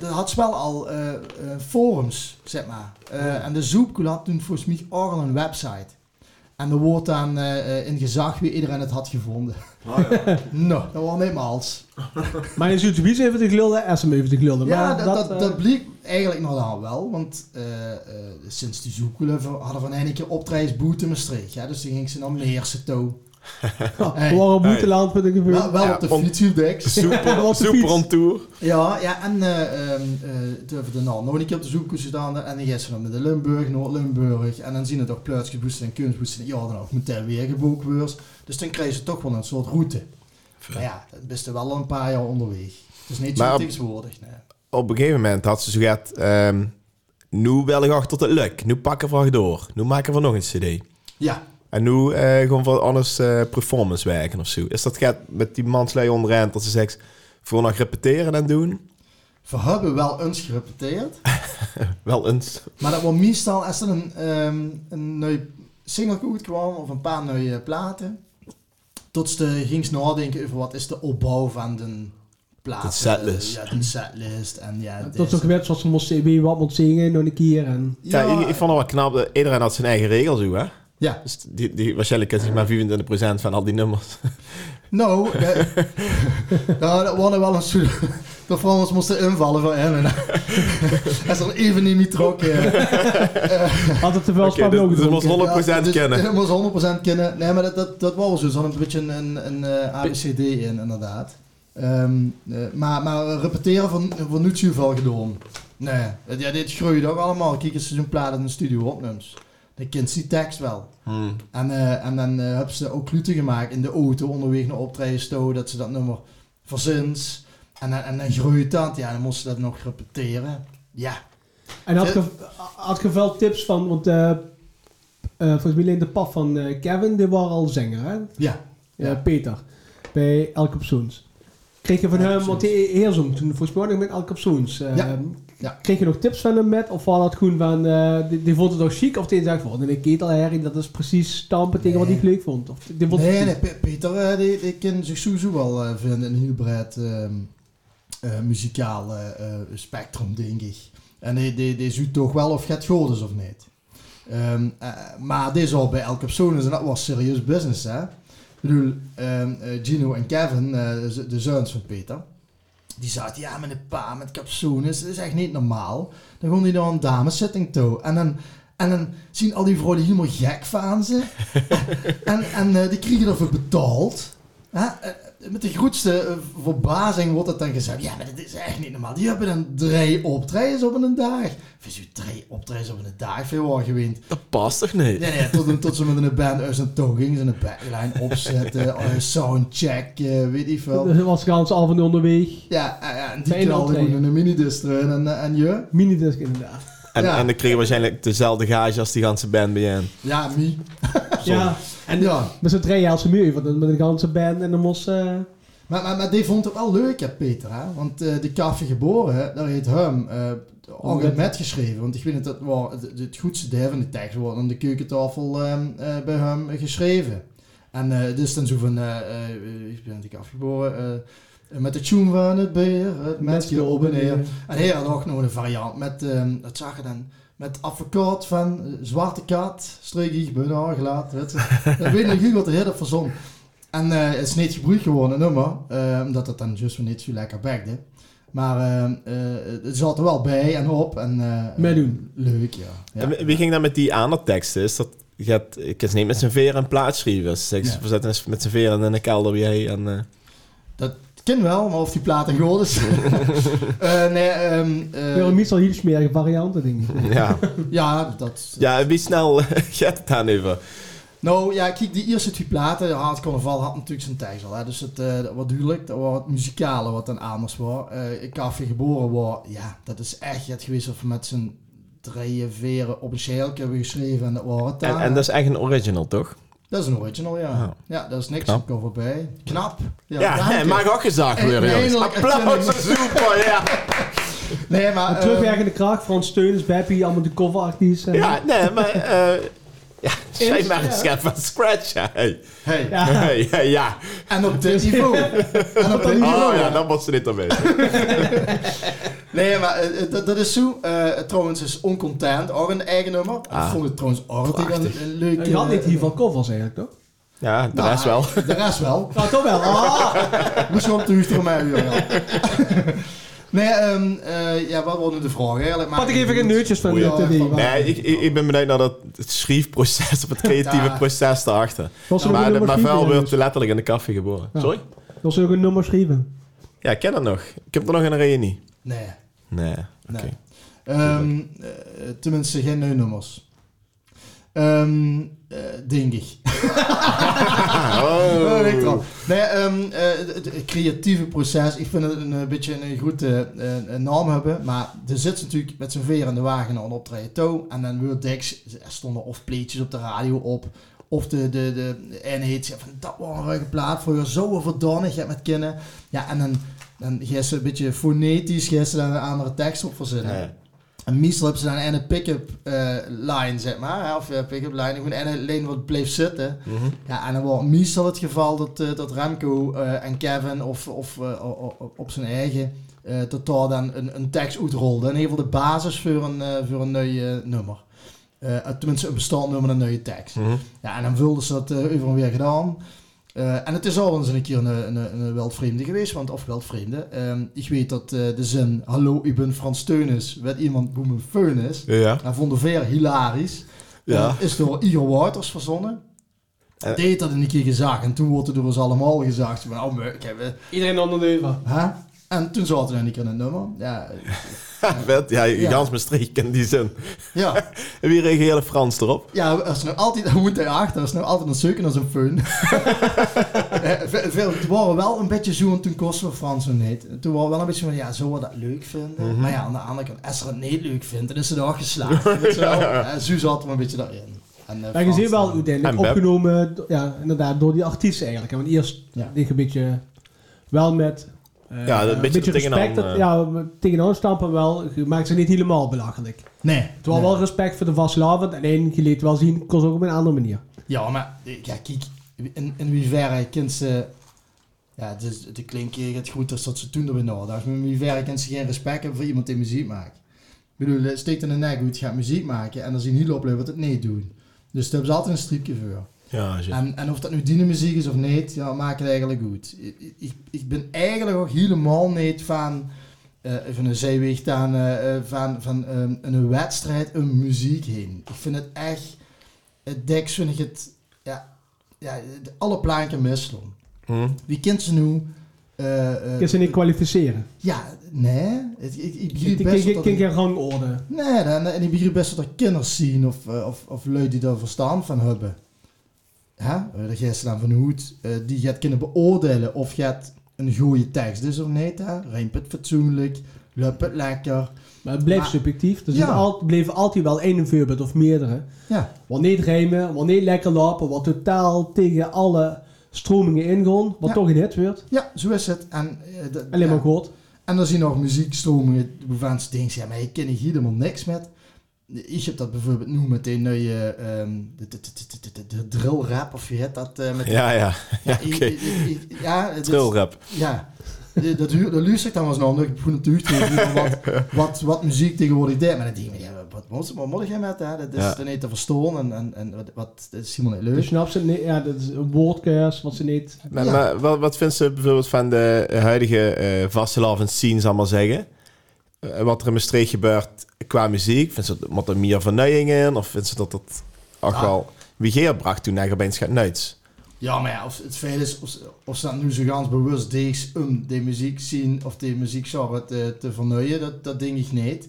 [0.00, 1.20] dat had ze wel al eh, eh,
[1.68, 2.92] forums, zeg maar.
[3.10, 5.86] Eh, En de Zoepkoel had toen volgens mij ook al een website.
[6.56, 9.54] En er wordt dan eh, eh, in gezag wie iedereen het had gevonden.
[10.50, 11.84] nou, dat was niet mals.
[12.56, 13.48] Maar je ziet wie even te
[13.98, 14.66] ze hem even te.
[14.66, 17.10] Ja, dat, dat, eh, dat bleek eigenlijk nog dan wel.
[17.10, 17.98] Want eh, eh,
[18.48, 21.52] sinds die zoekelen hadden van een keer optredensboete Maastricht.
[21.52, 23.12] Ja, dus toen ging ze naar Meersen toe.
[23.98, 24.30] Ja, Hey.
[24.30, 25.52] we waren op Boeteland met een gevoel.
[25.52, 26.92] Wel, wel Ja, op de fiets, Deks.
[27.00, 27.92] Super, Op de super fiets.
[27.92, 28.40] on tour.
[28.58, 30.30] Ja, ja en eh ehm, eh,
[30.66, 32.42] toen hebben we de nou nog een keer op de zoek gedaan.
[32.44, 34.58] En dan gaan ze dan met de Limburg, Noord-Limburg.
[34.58, 36.46] En dan zien het toch plaatsgeboesten en kunstboesten.
[36.46, 40.02] Ja, dan ook meteen weer geboekt Dus dan krijgen ze toch wel een soort route.
[40.72, 42.58] Maar ja, ben je wel een paar jaar onderweg.
[42.58, 44.20] Het is niet zo tegenwoordig.
[44.20, 44.30] Nee.
[44.70, 46.12] Op een gegeven moment had ze zo gehad...
[46.12, 46.64] ehm
[47.30, 48.64] nu wel ik achter het lukt.
[48.64, 49.66] Nu pakken we graag door.
[49.74, 50.84] Nu maken we nog een cd.
[51.16, 54.64] Ja, En nu eh, gewoon voor anders eh, performance werken of zo.
[54.68, 56.98] Is dat gaat met die manslui onderhand dat ze zegt...
[57.42, 58.80] Voor nog repeteren en doen?
[59.48, 61.16] we hebben wel eens gerepeteerd.
[62.02, 62.60] Wel eens.
[62.78, 65.38] Maar dat was meestal als er een, ehm een nieuw
[65.84, 68.18] single uitkwam of een paar nieuwe platen.
[69.10, 72.06] Tot ze ging nadenken over wat is de opbouw van de
[72.62, 72.88] platen.
[72.88, 73.54] De setlist.
[73.54, 74.56] Ja, de setlist.
[74.56, 77.32] En ja, Dat is ook gewet zoals ze moesten wie wat moet zingen nog een
[77.32, 77.66] keer.
[77.66, 79.12] En, Ja, ik, ik vond het wel knap.
[79.12, 80.64] dat Iedereen had zijn eigen regels, hoe, hè?
[81.00, 84.06] Ja, Dus die, die, waarschijnlijk is maar 25% van al die nummers.
[84.88, 85.28] nou,
[86.80, 87.98] nou, dat was wel een soort...
[88.46, 90.04] De Frans moesten invallen voor hem.
[91.24, 92.62] Hij is er even niet meer trokken.
[94.00, 95.52] had het te veel spam dus- ook dus het gedronken.
[95.54, 96.22] moest 100% dus, kennen.
[96.22, 97.38] Het moest 100% kennen.
[97.38, 98.40] Nee, maar dat, dat, dat was.
[98.40, 101.36] Ze hadden een beetje een, een eh, ABCD in, inderdaad.
[101.72, 102.12] Ehm,
[102.50, 105.36] eh, maar, maar repeteren van, van niet zoveel gedaan.
[105.76, 106.04] Nee,
[106.38, 107.56] ja, dit groeide ook allemaal.
[107.56, 109.36] Kijk eens zo'n plaat in de studio opnames.
[109.80, 110.88] Dan kent die tekst wel.
[111.02, 111.36] Hmm.
[111.50, 114.76] En, eh, en dan eh, hebben ze ook kluten gemaakt in de auto onderweg naar
[114.78, 116.18] optreden stoten, dat ze dat nummer
[116.64, 117.44] verzins.
[117.80, 120.64] En, dan- en dan groeit dat, ja, dan moesten ze dat nog repeteren.
[120.90, 121.22] Ja,
[121.84, 122.22] En had je,
[122.76, 124.38] had je wel tips van, want eh eh
[125.36, 128.16] volgens mij alleen de pap van eh, Kevin, die was al zanger, hè?
[128.96, 129.14] ja.
[129.14, 129.58] Peter.
[130.12, 130.76] Bij Elke.
[131.80, 134.34] Kreeg je van Elke hem, want hij heer zong toen volgens mij nog met Elke.
[134.34, 135.18] Eh, Ja.
[135.60, 135.78] Ja.
[135.82, 136.90] Kreeg je nog tips van hem met?
[136.90, 139.16] Of was dat gewoon van, eh, die, die vond het nog chic?
[139.16, 142.70] Of die zegt van, een ketelherrie, dat is precies stampen tegen wat ik leuk vond?
[142.70, 145.90] Of die vond Nee, nee, Pe- Peter eh, die, die kan zich sowieso wel eh,
[145.96, 147.32] vinden in een heel breed ehm,
[148.20, 150.76] eh, muzikaal eh, eh, spectrum, denk ik.
[151.18, 153.66] En die, die, die zoekt toch wel of het goed is of niet.
[154.30, 157.84] Ehm, eh, maar dit is al bij elke persoon is en dat was serieus business,
[157.84, 158.02] hè.
[158.02, 158.08] Ik
[158.60, 160.92] bedoel, ehm, eh, Gino en Kevin, eh,
[161.28, 162.22] de zoons van Peter,
[163.00, 166.12] die zaten, ja, met een pa met capsules, dat is echt niet normaal.
[166.38, 168.02] Dan gaan die naar een dameszitting toe.
[168.02, 168.36] En dan,
[168.76, 171.22] en dan zien al die vrouwen helemaal gek van ze.
[172.24, 174.36] en en eh, die krijgen ervoor betaald.
[174.70, 174.86] Hè?
[175.48, 178.92] Met de grootste eh, verbazing wordt het dan gezegd, ja, maar dit is echt niet
[178.92, 179.14] normaal.
[179.14, 181.50] Die hebben dan drie optredens op een dag.
[181.86, 184.18] Is u drie optredens op een dag veel gewend?
[184.26, 185.18] Dat past toch niet?
[185.18, 187.38] Nee, nee, tot, tot ze met een band uit zijn toe gingen.
[187.38, 190.18] Ze een backline opzetten, eh, soundcheck,
[190.50, 191.04] weet ik veel.
[191.04, 192.48] Dat was gans al van onderweg.
[192.68, 194.04] Ja, eh, ja, en die een knalde optreden.
[194.06, 195.82] gewoon in een minidisc erin en, en je?
[195.90, 196.89] Minidisc inderdaad.
[197.24, 197.38] En, Ja.
[197.38, 200.08] en dan kreeg je waarschijnlijk dezelfde gage als die ganse band bij hen.
[200.20, 200.74] Ja, me.
[201.44, 204.70] Ja, En ja, met zo'n drie jaar muur, want dan met een ganse band en
[204.70, 205.08] dan moest...
[205.08, 205.24] eh,
[205.86, 207.72] maar, maar, maar die vond het wel leuk, hè, Peter.
[207.72, 207.92] Hè?
[207.94, 210.52] Want eh die Café Geboren, daar heeft hem eh
[211.02, 212.00] al met- met geschreven.
[212.00, 214.76] Want ik weet het, dat het, het goedste deel van de tekst wordt aan de
[214.76, 217.42] keukentafel ehm, eh, bij hem geschreven.
[217.90, 219.48] En eh dus dan zo van, eh, eh,
[219.90, 221.20] ik ben natuurlijk afgeboren, eh,
[221.70, 224.32] met de tune van het beer, het mensje op en neer.
[224.66, 228.46] En hij had ook nog een variant met, ehm dat zag je dan, met advocaat
[228.46, 231.38] van eh, Zwarte Kat, streek ik bijna aangelaten.
[231.38, 231.94] weet je.
[231.98, 233.30] Dat weet ik nog goed wat de heer dat verzon.
[233.90, 237.20] En eh, het is niet gebruikt geworden nummer, eh, omdat het dan juist weer niet
[237.20, 237.98] zo lekker bekte.
[238.50, 242.30] Maar eh, eh, het zat er wel bij en op en eh, Meedoen.
[242.34, 242.84] leuk, ja.
[243.14, 243.20] ja.
[243.36, 244.82] En wie- ging dan met die andere teksten?
[244.82, 247.56] Is dat, gaat, ik kan niet met zijn veren een plaat schrijven.
[247.56, 248.20] Ze zeggen, Ja.
[248.46, 249.88] met zijn veren in een kelder hij.
[249.88, 250.18] En, eh,
[250.96, 251.12] Dat
[251.54, 252.98] ken wel, maar of die plaat een goed is.
[253.98, 257.32] Eh, nee, ehm, eh, Weer een meestal heel smerige varianten, denk ik.
[257.38, 257.58] ja.
[257.90, 259.60] ja, dat, ja, wie snel
[259.98, 260.78] gaat het dan even?
[261.40, 264.74] Nou ja, kijk, die eerste twee platen, ja, het carnaval had natuurlijk zijn tekst al.
[264.74, 268.10] Hè, dus het eh, dat was duidelijk, dat was het muzikale wat dan anders was.
[268.10, 271.78] Eh ik Café geboren was, ja, dat is echt het geweest of we met z'n
[272.20, 273.40] drieën veren op een
[273.74, 276.56] hebben geschreven en dat was het En, en dat is echt een original, toch?
[276.90, 277.68] Dat is een original, ja.
[277.68, 277.94] Ja.
[278.06, 278.76] Ja, daar is niks Knap.
[278.76, 279.48] op cover bij.
[279.64, 279.98] Knap.
[280.26, 280.84] Ja, Ja, nee, je.
[280.84, 282.14] mag ook gezag worden, jongens.
[282.14, 283.82] Applaus, super, ja.
[284.88, 285.28] Nee, maar...
[285.30, 288.26] Een eh, terugwerkende kracht, Frans Steunis, Beppie, allemaal de coverartiest.
[288.26, 289.08] en- Ja, nee, maar...
[289.10, 289.60] eh
[290.20, 290.32] ja,
[290.88, 291.10] maar ja.
[291.10, 292.30] een schep van scratch, ja.
[292.32, 292.60] Hey.
[292.82, 293.06] hey.
[293.10, 293.24] Ja.
[293.24, 294.16] Hey, hey, ja.
[294.48, 295.36] En op dit niveau.
[295.94, 296.72] en op dit niveau.
[296.72, 297.68] Oh ja, dan was ze dit erbij.
[299.50, 300.98] Nee, maar eh, eh, dat, dat is zo.
[301.02, 303.54] Eh, trouwens is Oncontent ook een eigen nummer.
[303.54, 303.90] Ik Ah.
[303.90, 305.66] vond het trouwens ook een, een leuk...
[305.66, 307.08] Je had niet eh, hier van covers eigenlijk, toch?
[307.58, 308.44] Ja, de nou, rest wel.
[308.66, 309.30] De rest wel.
[309.34, 309.80] Ja, toch wel.
[309.80, 310.34] Ah!
[310.92, 312.12] Moest je op de mij weer wel.
[313.70, 316.10] Nee, ehm, eh, ja, wat nu de vraag eigenlijk?
[316.10, 318.98] Maar Pak ik even geen neutjes van van- Nee, ik, ik, ik ben benieuwd naar
[318.98, 321.16] dat het schrijfproces, of het creatieve Ja.
[321.16, 322.04] proces daarachter.
[322.04, 324.70] Er Maar, maar wel wordt letterlijk in de koffie geboren.
[324.72, 324.80] Ja.
[324.80, 324.98] Sorry?
[325.40, 326.58] Was er ook een nummer schrijven?
[327.00, 327.60] Ja, ik ken dat nog.
[327.86, 328.80] Ik heb er nog een reunie.
[329.02, 329.26] Nee.
[329.68, 329.94] Nee,
[330.32, 330.42] oké.
[330.42, 330.50] Nee.
[331.04, 331.88] Ehm, eh,
[332.40, 333.69] tenminste, geen nummers.
[334.72, 336.44] Ehm eh, denk ik.
[338.20, 338.80] Oh.
[338.82, 339.22] Weet ik wel.
[339.48, 343.70] Nee, ehm, eh, het, creatieve proces, ik vind het een, beetje een goede
[344.06, 344.84] een naam hebben.
[344.84, 347.84] Maar er zit natuurlijk met z'n veer in de wagen aan optreden toe.
[347.88, 350.88] En dan wil Dix, er stonden of pleetjes op de radio op.
[351.28, 354.70] Of de, de, de eenheid zegt van dat was een ruige plaat voor je zo
[354.70, 355.96] overdanig hebt met kennen.
[356.28, 356.74] Ja, en dan,
[357.18, 360.74] dan ga je een beetje fonetisch, ga je daar een andere tekst op verzinnen.
[361.30, 364.36] En meestal hebben ze dan een pick-up eh, line, zeg maar.
[364.36, 366.78] Of uh, pick-up line, gewoon een lijn wat bleef zitten.
[366.84, 367.10] Mhm.
[367.26, 371.08] Ja, en dan wordt meestal het geval dat, eh, dat Remco eh, en Kevin of,
[371.08, 371.38] of
[372.16, 372.92] op zijn eigen
[373.48, 375.26] totaal dan een, een tekst uitrolde.
[375.26, 377.96] Ieder geval de basis voor een, voor een nieuw nummer.
[378.98, 380.56] Tenminste, een bestaand nummer, een nieuwe tekst.
[380.56, 380.76] Mhm.
[381.02, 382.96] Ja, en dan vulden ze dat over en weer gedaan.
[383.60, 386.64] Eh, en het is al eens een keer een, een, een weldvreemde geweest, want of
[386.64, 387.16] weldvreemde.
[387.16, 391.26] Ehm ik weet dat eh, de zin, hallo, ik ben Frans Teunis, werd iemand hoe
[391.26, 392.02] mijn feun is.
[392.06, 392.38] Ja.
[392.42, 393.84] Dat vonden veel hilarisch.
[394.24, 394.48] Ja.
[394.48, 396.22] Eh, is door Igor Wouters verzonnen.
[396.98, 397.16] Eh.
[397.16, 399.82] Deed dat een keer gezag en toen wordt het door ons allemaal gezegd.
[399.82, 400.74] Van, oh, meuk, hebben we...
[400.90, 401.82] Iedereen onder de even.
[402.50, 403.82] En toen zaten we keer in het nummer.
[403.98, 404.26] Ja,
[405.24, 405.50] Vet.
[405.50, 405.88] Ja, Ja.
[406.70, 407.10] die zin.
[407.54, 407.74] ja.
[408.20, 409.50] En wie reageerde Frans erop?
[409.52, 412.04] Ja, er is nog altijd, daar moet hij achter, er is nog altijd een zoeken
[412.04, 412.58] als een.
[414.02, 417.26] Eh, veel- Het waren wel een beetje zo, en toen kosten we Frans nog niet.
[417.40, 419.46] Toen waren we wel een beetje van, ja, zullen we dat leuk vinden?
[419.50, 419.60] Mhm.
[419.60, 421.74] Maar ja, aan de andere kant, als ze het niet leuk vindt, dan is ze
[421.74, 422.76] daar geslaagd.
[422.76, 423.00] wel.
[423.00, 424.54] Eh, zo zat er een beetje daarin.
[424.86, 426.26] En, eh, Maar je ziet wel eh, uiteindelijk Beb.
[426.30, 428.76] opgenomen, ja, inderdaad, door die artiesten eigenlijk.
[428.76, 429.50] Want eerst Ja.
[429.54, 430.18] ligt een beetje
[430.88, 431.46] wel met...
[431.90, 433.14] eh, Ja, een beetje respect.
[433.16, 433.36] dat- eh.
[433.36, 433.68] Ja,
[434.00, 435.04] tegenaan stampen wel.
[435.14, 436.62] Je maakt ze niet helemaal belachelijk.
[436.80, 436.96] Nee.
[437.00, 437.44] Het was nee.
[437.44, 438.74] wel respect voor de vastelavond.
[438.74, 440.80] Alleen je liet wel zien, kon ze ook op een andere manier.
[441.06, 442.24] Ja, maar eh, ja, kijk,
[442.72, 444.24] in, in hoeverre kind ze...
[445.14, 447.86] Ja, het, is, het klinkt het goed als dat ze toen erbij nadacht.
[447.86, 450.36] Maar in hoeverre kan ze geen respect hebben voor iemand die muziek maakt.
[450.96, 453.36] Ik bedoel, het steekt in de nek hoe het gaat muziek maken en dan zien
[453.36, 454.52] heel opleven wat het niet doen.
[454.92, 456.26] Dus daar hebben ze altijd een stripje voor.
[456.50, 456.80] Ja.
[456.90, 459.96] En, en of dat nu die muziek is of niet, ja, maakt het eigenlijk goed.
[459.98, 463.10] Ik, ik, ik ben eigenlijk ook helemaal niet van,
[463.60, 466.04] eh van een zijweg aan, eh, eh, van, van
[466.42, 468.42] een wedstrijd, een muziek heen.
[468.46, 469.36] Ik vind het echt,
[470.04, 471.10] het Dex vind ik het,
[471.42, 471.76] ja,
[472.18, 473.94] ja de- alle planken misslaan.
[474.26, 474.48] Hm?
[474.66, 475.42] Wie kent ze nu?
[475.96, 477.66] Eh, eh, Kun ze niet kwalificeren.
[477.76, 478.80] ja, nee.
[478.98, 481.16] Het- Ik, ik Ik begrijp best dat er- geen rangorde.
[481.26, 484.48] Nee, dan, en ik begrijp best dat er kinders zien of, eh, of, of lui
[484.48, 485.76] die daar verstand van hebben.
[486.82, 486.94] Hè?
[486.96, 490.96] Eh, Dat jij dan van hoed, eh, die gaat kunnen beoordelen of je het een
[490.96, 492.18] goede tekst is of niet.
[492.18, 492.40] Hè?
[492.50, 493.58] Rijmt het fatsoenlijk,
[493.94, 494.90] loopt het lekker.
[495.22, 496.26] Maar het blijft Maar- subjectief.
[496.26, 496.46] Er Ja.
[496.46, 496.82] al,
[497.14, 498.82] altijd wel één voorbeeld of meerdere.
[499.08, 502.98] Ja, Wat niet rijmen, wat niet lekker lopen, wat totaal tegen alle
[503.30, 504.54] stromingen ingaan, wat Ja.
[504.54, 505.24] toch een hit wordt.
[505.30, 506.06] ja zo is het.
[506.08, 506.38] En,
[506.72, 507.50] eh, Alleen maar goed.
[507.84, 511.12] en dan zie je nog muziekstromingen waarvan ze denken, ja, maar je ken hier helemaal
[511.12, 511.68] niks met.
[512.32, 516.08] Ik heb dat bijvoorbeeld nu met een nieuwe ehm, de, de, de, de, de, de
[516.08, 518.14] drill rap, of je het dat eh, met Ja, ja.
[518.44, 518.58] Ja,
[519.62, 520.58] ja, het is- Trillrap.
[520.68, 521.12] Ja,
[521.76, 524.54] dat, hu- dat luister ik dan wel eens naar, omdat ik gewoon natuurlijk te wat,
[524.72, 526.16] wat, wat muziek tegenwoordig deed.
[526.16, 528.16] Maar dan denk ik, ja, wat, wat, wat moet jij met, hè?
[528.16, 528.54] Dat is Ja.
[528.54, 531.26] dan niet te verstaan en, en, en wat, wat, dat is helemaal niet Dus leuk.
[531.28, 533.76] snap ze niet, ja, dat is een woordkeus wat ze niet...
[533.90, 534.12] Maar, Ja.
[534.12, 538.66] maar wat, wat vindt ze bijvoorbeeld van de huidige eh vastelavond scene, zal maar zeggen?
[539.38, 540.68] Eh, wat er in Maastricht gebeurt
[541.06, 541.72] qua muziek?
[541.72, 543.36] Vindt ze dat er meer vernieuwing in?
[543.36, 544.22] Of vindt ze dat dat
[544.60, 544.80] ook Ah.
[544.80, 545.12] wel...
[545.36, 547.18] Wie Geer bracht toen eigenlijk opeens gaat nuits?
[547.58, 550.50] Ja, maar ja, of het feit is, of, of ze dat nu zo ganz bewust
[550.50, 554.92] deed om die muziek zien of die muziekgenre te, te vernieuwen, dat, dat denk ik
[554.92, 555.28] niet.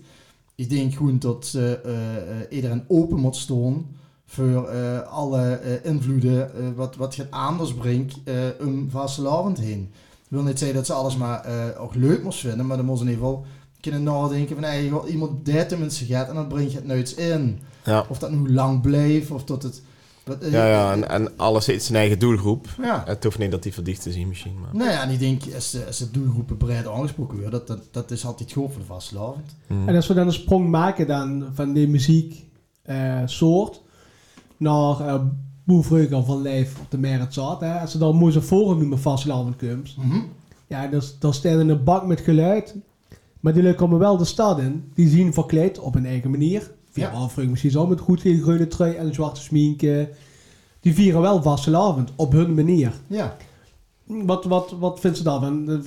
[0.56, 3.86] Ik denk gewoon dat ze, eh, iedereen open moet staan
[4.26, 8.16] voor eh, alle invloeden wat, wat het anders brengt
[8.60, 9.90] om vastelavond heen.
[10.12, 11.46] Ik wil niet zeggen dat ze alles maar
[11.78, 13.46] ook leuk moest vinden, maar dan moet ze in ieder geval
[13.82, 17.60] kunnen nadenken van hey, iemand die tenminste gaat en dan brengt het nooit in.
[17.86, 19.82] Ja, Of dat nu lang bleef, of dat het...
[20.24, 22.68] wat- ja, ja en, en alles heeft zijn eigen doelgroep.
[22.82, 23.04] ja.
[23.06, 24.70] Het hoeft niet dat die verdicht te zien misschien, maar...
[24.76, 27.80] Nou ja, en ik denk, als de, als de doelgroepen breed aangesproken worden, dat, dat,
[27.92, 29.56] dat is altijd goed voor de vastelavond.
[29.68, 29.88] Hm.
[29.88, 32.46] En als we dan een sprong maken dan van die muziek
[32.82, 33.82] eh, soort
[34.58, 35.00] naar
[35.66, 39.56] uh, van Lijf op de Merit zat, hè, als ze dan moesten forum noemen vastelavond
[39.56, 39.96] komt,
[40.68, 42.76] ja, dus, dan staat er een bak met geluid.
[43.42, 44.92] Maar die komen wel de stad in.
[44.94, 46.72] Die zien verkleed op een eigen manier.
[46.90, 47.18] Via Ja.
[47.18, 50.10] afvraag misschien zo met een goed geel groene trui en een zwarte sminke.
[50.80, 52.94] Die vieren wel vastelavond op hun manier.
[53.08, 53.38] Ja.
[54.04, 55.70] Wat, wat, wat vindt ze daarvan?
[55.70, 55.78] Eh,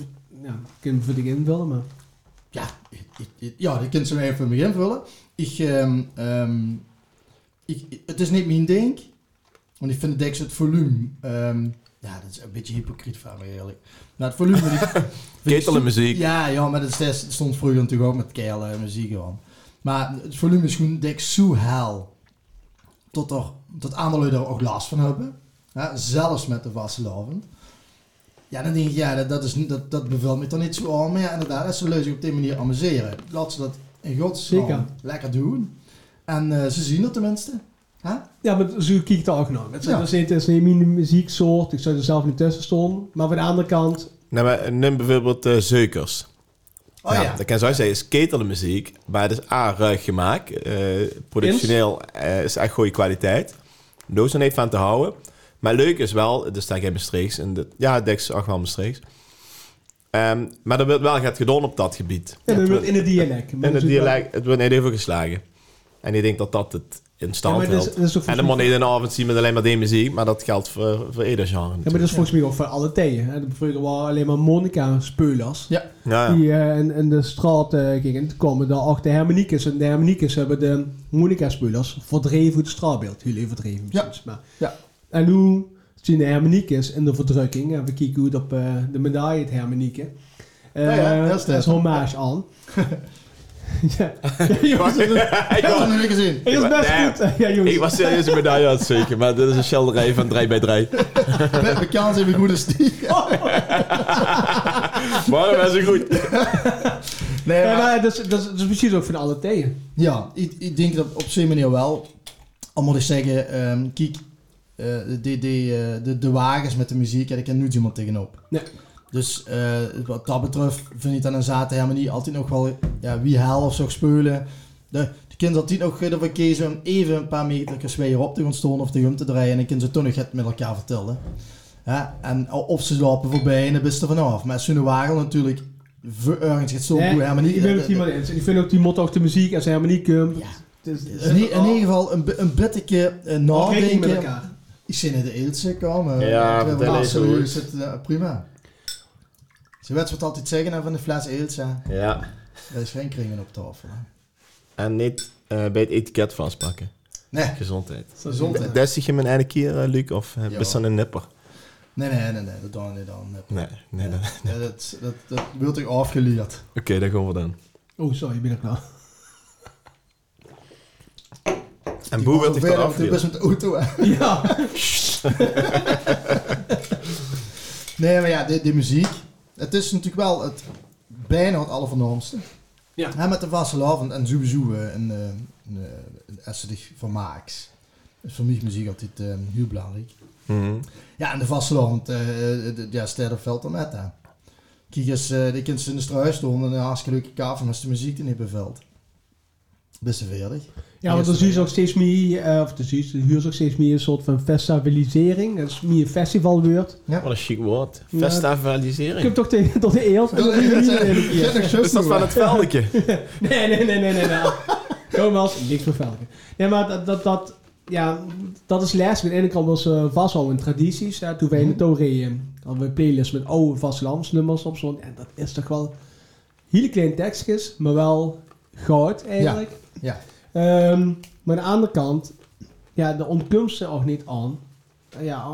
[0.43, 1.81] Ja, ik kan het invullen, maar...
[2.49, 5.01] Ja, ik- ik- ik- ja, die kunt ze even van begin vullen.
[5.35, 5.57] Ik,
[6.15, 6.71] ehm,
[7.65, 8.99] ik, ik- het is niet mijn ding.
[9.77, 11.07] Want ik vind het het volume.
[11.21, 11.67] ehm,
[12.05, 13.77] ja, dat is een beetje hypocriet van me eerlijk.
[14.15, 14.59] Maar het volume.
[14.69, 15.03] die- vind ik
[15.43, 16.17] Ketelen zo- muziek.
[16.17, 19.39] Ja, ja, maar dat, is- dat stond vroeger natuurlijk ook met keile muziek gewoon.
[19.81, 22.13] Maar het volume is gewoon dik zo hel.
[23.11, 23.43] Tot, er,
[23.79, 25.35] tot er ook last van hebben.
[25.73, 27.45] Ja, zelfs met de vastelavond.
[28.47, 30.75] Ja, dan denk ik, ja, dat, dat, is, niet- dat, dat bevalt me toch niet
[30.75, 31.11] zo aan.
[31.11, 33.15] Maar ja, inderdaad, als ze zich op die manier amuseren.
[33.29, 35.77] Laat ze dat in godsnaam lekker doen.
[36.25, 37.51] En eh, ze zien het tenminste.
[38.07, 38.13] Huh?
[38.41, 39.63] Ja, maar zo kijk ik het ook naar.
[39.71, 39.99] Het is, Ja.
[39.99, 41.73] het is niet- mijn muzieksoort.
[41.73, 43.07] Ik zou er zelf niet tussen staan.
[43.13, 44.11] Maar van de andere kant...
[44.29, 46.27] Nou, maar neem bijvoorbeeld eh zeukers.
[47.01, 47.33] Oh ja.
[47.37, 50.51] Dat kan zo zeggen, is ketelmuziek, maar het is A, ruig gemaakt.
[50.63, 50.73] eh
[51.29, 53.55] productioneel eh, is echt goede kwaliteit.
[54.07, 55.13] Daar is er niet van te houden.
[55.59, 57.37] Maar leuk is wel, er staat geen Maastrichts.
[57.39, 58.99] En de, ja, het is ook wel Maastrichts.
[60.09, 62.37] Ehm, maar er wordt wel gaat gedaan op dat gebied.
[62.45, 63.51] Ja, het wordt, in het dialect.
[63.51, 65.41] in het dialect, het wordt niet even geslagen.
[66.01, 68.45] En ik denk dat dat het in Ja, stand dat is, dat is En dan
[68.45, 71.27] moet niet een avond zien met alleen maar die muziek, maar dat geldt voor, voor
[71.27, 71.69] ieder genre.
[71.69, 73.25] Ja, maar dat is volgens mij ook voor alle tijden.
[73.25, 73.39] hè.
[73.53, 75.65] Vroeger waren alleen maar Monica-speulers.
[75.69, 75.83] Ja.
[76.03, 76.33] ja, ja.
[76.35, 78.27] Die eh, in, in de straat eh, gingen.
[78.27, 79.65] Toen kwamen daar ook de Hermaniekes.
[79.65, 83.21] En de Hermaniekes hebben de Monica-speulers verdreven uit het straatbeeld.
[83.23, 84.03] Jullie verdreven Ja.
[84.07, 84.31] misschien.
[84.31, 84.39] Maar.
[84.57, 84.75] Ja.
[85.09, 85.65] En nu
[86.01, 87.73] zien de Hermaniekes in de verdrukking.
[87.75, 90.07] En we kijken hoe het op eh, de medaille het Hermanieke.
[90.71, 91.45] Eh Ja, ja, heel sterk.
[91.47, 92.43] dat is hommage aan.
[93.97, 94.11] ja.
[94.61, 96.41] ja, jongens, dat is, Ik heb het nog niet gezien.
[96.43, 97.05] dat is best Nee.
[97.05, 97.37] goed.
[97.37, 97.73] Ja, jongens.
[97.73, 100.47] Ik was serieus een medaille aan het zoeken, maar dit is een schilderij van 3
[100.47, 100.87] bij 3
[101.51, 102.91] We, we kan zijn goede stier.
[105.27, 106.09] Waarom is het goed?
[107.43, 109.81] Nee, Ja, maar- maar dat, is, dat, is, dat is precies ook van alle tijden.
[109.95, 112.07] Ja, ik, ik denk dat op zo'n manier wel.
[112.73, 114.15] Al moet ik zeggen, ehm, kijk,
[114.75, 117.95] eh, de, de, de, de, de wagens met de muziek, ja, daar kan nu iemand
[117.95, 118.39] tegenop.
[118.49, 118.61] Nee.
[119.11, 119.57] Dus eh,
[120.05, 123.37] wat dat betreft vind ik dat een zaten helemaal niet altijd nog wel ja, wie
[123.37, 124.45] hel of zo spelen.
[124.89, 128.35] De, de kinderen altijd nog eh, ervoor kiezen om even een paar meter weer op
[128.35, 130.33] te gaan staan of te gaan te draaien en dan kunnen ze toch nog het
[130.33, 131.17] met elkaar vertellen.
[131.85, 134.43] Ja, en of ze lopen voorbij en dan is er vanaf.
[134.43, 135.59] Maar zo'n wagen natuurlijk,
[136.41, 137.55] ergens gaat zo goed helemaal niet.
[137.55, 138.29] ik ben het helemaal eens.
[138.29, 140.37] Ik vind ook die motto achter de muziek als helemaal niet komt.
[140.37, 140.45] Ja.
[140.83, 142.51] Het is- In, in ieder geval een, een
[143.25, 143.35] uh,
[143.71, 144.15] rekening met nadenken.
[144.15, 144.43] elkaar.
[144.85, 146.19] Ik zie net de Eeltse komen.
[146.27, 146.79] Ja, het-
[147.53, 148.45] het uh, prima.
[149.85, 151.65] Ze weet wat altijd zeggen hè, van de fles Eeltse.
[151.89, 152.29] Ja.
[152.75, 153.89] Er is geen kringen op tafel.
[153.89, 153.95] hè.
[154.83, 156.89] En niet eh, bij het etiket vastpakken.
[157.29, 158.05] Nee, Gezondheid.
[158.21, 158.75] gezondheid.
[158.75, 161.27] Dat zeg je mijn ene keer, eh, Luc, of je zo'n een nipper?
[161.93, 163.35] Nee, nee, nee, nee, dat doen we niet dan.
[163.47, 164.19] Nee, nee, nee.
[164.43, 166.63] Ja, dat, dat, dat wordt ik afgeleerd.
[166.75, 167.55] Oké, daar gaan we dan.
[167.97, 168.77] Oh, sorry, ben ik nou.
[172.09, 173.79] En Boe wil Ik eraf ben best met de auto.
[173.79, 174.03] hè.
[174.17, 174.57] Ja.
[177.97, 179.07] Nee, maar ja, de, de muziek.
[179.55, 180.63] Het is natuurlijk wel het,
[181.07, 182.37] bijna het allervernormste.
[182.93, 183.11] Ja.
[183.15, 185.17] Hè, met de vastelavond en sowieso eh, een, eh,
[185.67, 185.89] een, eh,
[186.25, 187.69] een essetig vermaaks.
[188.21, 189.19] Dus voor mij is muziek altijd
[189.53, 190.11] heel belangrijk.
[190.45, 190.75] Mhm.
[191.17, 191.45] Ja, en de
[192.01, 193.91] eh de- ja, sterren veld er met.
[193.91, 194.03] Hè.
[194.89, 197.81] Kijk eens, eh die kinderen in de struis stonden en een hartstikke leuke kaver met
[197.81, 198.79] de muziek in het beveld.
[199.99, 200.63] Best veerdig.
[201.05, 203.53] Ja, want dan zie je ook steeds meer, eh, of dan zie je huur ook
[203.53, 205.57] steeds meer een soort van festivalisering.
[205.59, 206.97] Dat is meer een festivalwoord.
[207.05, 208.01] Wat een chic woord.
[208.09, 208.17] Ja.
[208.17, 209.21] Ik Festivalisering.
[209.21, 210.37] heb toch tegen tot de eelt.
[210.37, 210.85] Dat is
[211.69, 212.83] zo Is dat van het veldje?
[213.39, 214.25] Nee, nee, nee, nee, nee.
[214.25, 214.41] nee.
[215.09, 216.27] Thomas, niks voor velken.
[216.57, 218.19] Nee, maar dat, dat, dat, ja,
[218.65, 219.23] dat is les.
[219.23, 221.19] Aan de ene kant was uh, vasthouden in tradities.
[221.19, 221.35] Hè.
[221.35, 225.01] Toen wij in de toon reden, hadden we een playlist met oude vastelandsnummers op zo'n.
[225.01, 225.93] En dat is toch wel
[226.69, 228.39] hele kleine tekstjes, maar wel
[228.75, 229.71] goud eigenlijk.
[230.01, 230.19] Ja.
[230.55, 231.11] Ehm,
[231.43, 232.33] maar aan de andere kant,
[232.93, 234.59] ja, de ontkomst er ook niet aan.
[235.21, 235.45] Ja,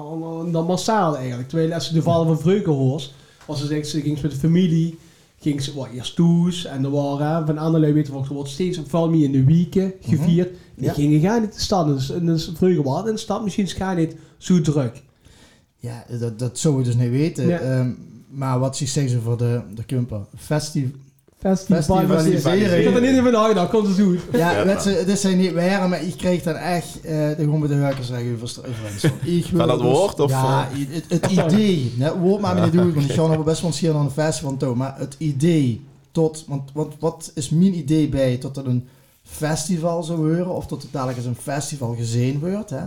[0.51, 1.49] dan massaal eigenlijk.
[1.49, 3.13] Terwijl als je de vallen van Vreukenhoors,
[3.45, 4.97] als ze zegt, ze ging ze met de familie,
[5.39, 8.79] ging ze wat eerst toes en er waren van andere weten we, er wordt steeds
[8.87, 10.49] veel meer in de weken gevierd.
[10.49, 10.85] Die Mhm.
[10.85, 10.93] Ja.
[10.93, 11.87] gingen gaan niet de stad.
[11.87, 12.51] Dus, dus
[12.83, 15.01] was in de stad misschien gaan niet zo druk.
[15.77, 17.47] Ja, dat, dat zou je dus niet weten.
[17.47, 17.59] Ja.
[17.59, 17.91] Ehm,
[18.29, 20.25] maar wat ze zeggen voor de, de Kumper?
[21.41, 22.73] Festi Festivalisering.
[22.73, 24.13] Ik heb er niet even nagedacht, komt het zo.
[24.31, 27.35] ja, Ja, weet je, dit zijn niet waar, maar ik kreeg dan echt eh de
[27.37, 28.47] gewoon met de hurkers zeggen over
[29.57, 30.77] Van dat dus- woord, of, Ja, eh?
[30.89, 31.93] het, het idee.
[31.97, 34.11] Het woord maar niet doen, want ik ga nog wel best wel hier aan een
[34.11, 34.75] festival toe.
[34.75, 38.87] Maar het idee tot, want, want wat is mijn idee bij tot het een
[39.23, 42.83] festival zou worden, of tot het dadelijk als een festival gezien wordt, hè?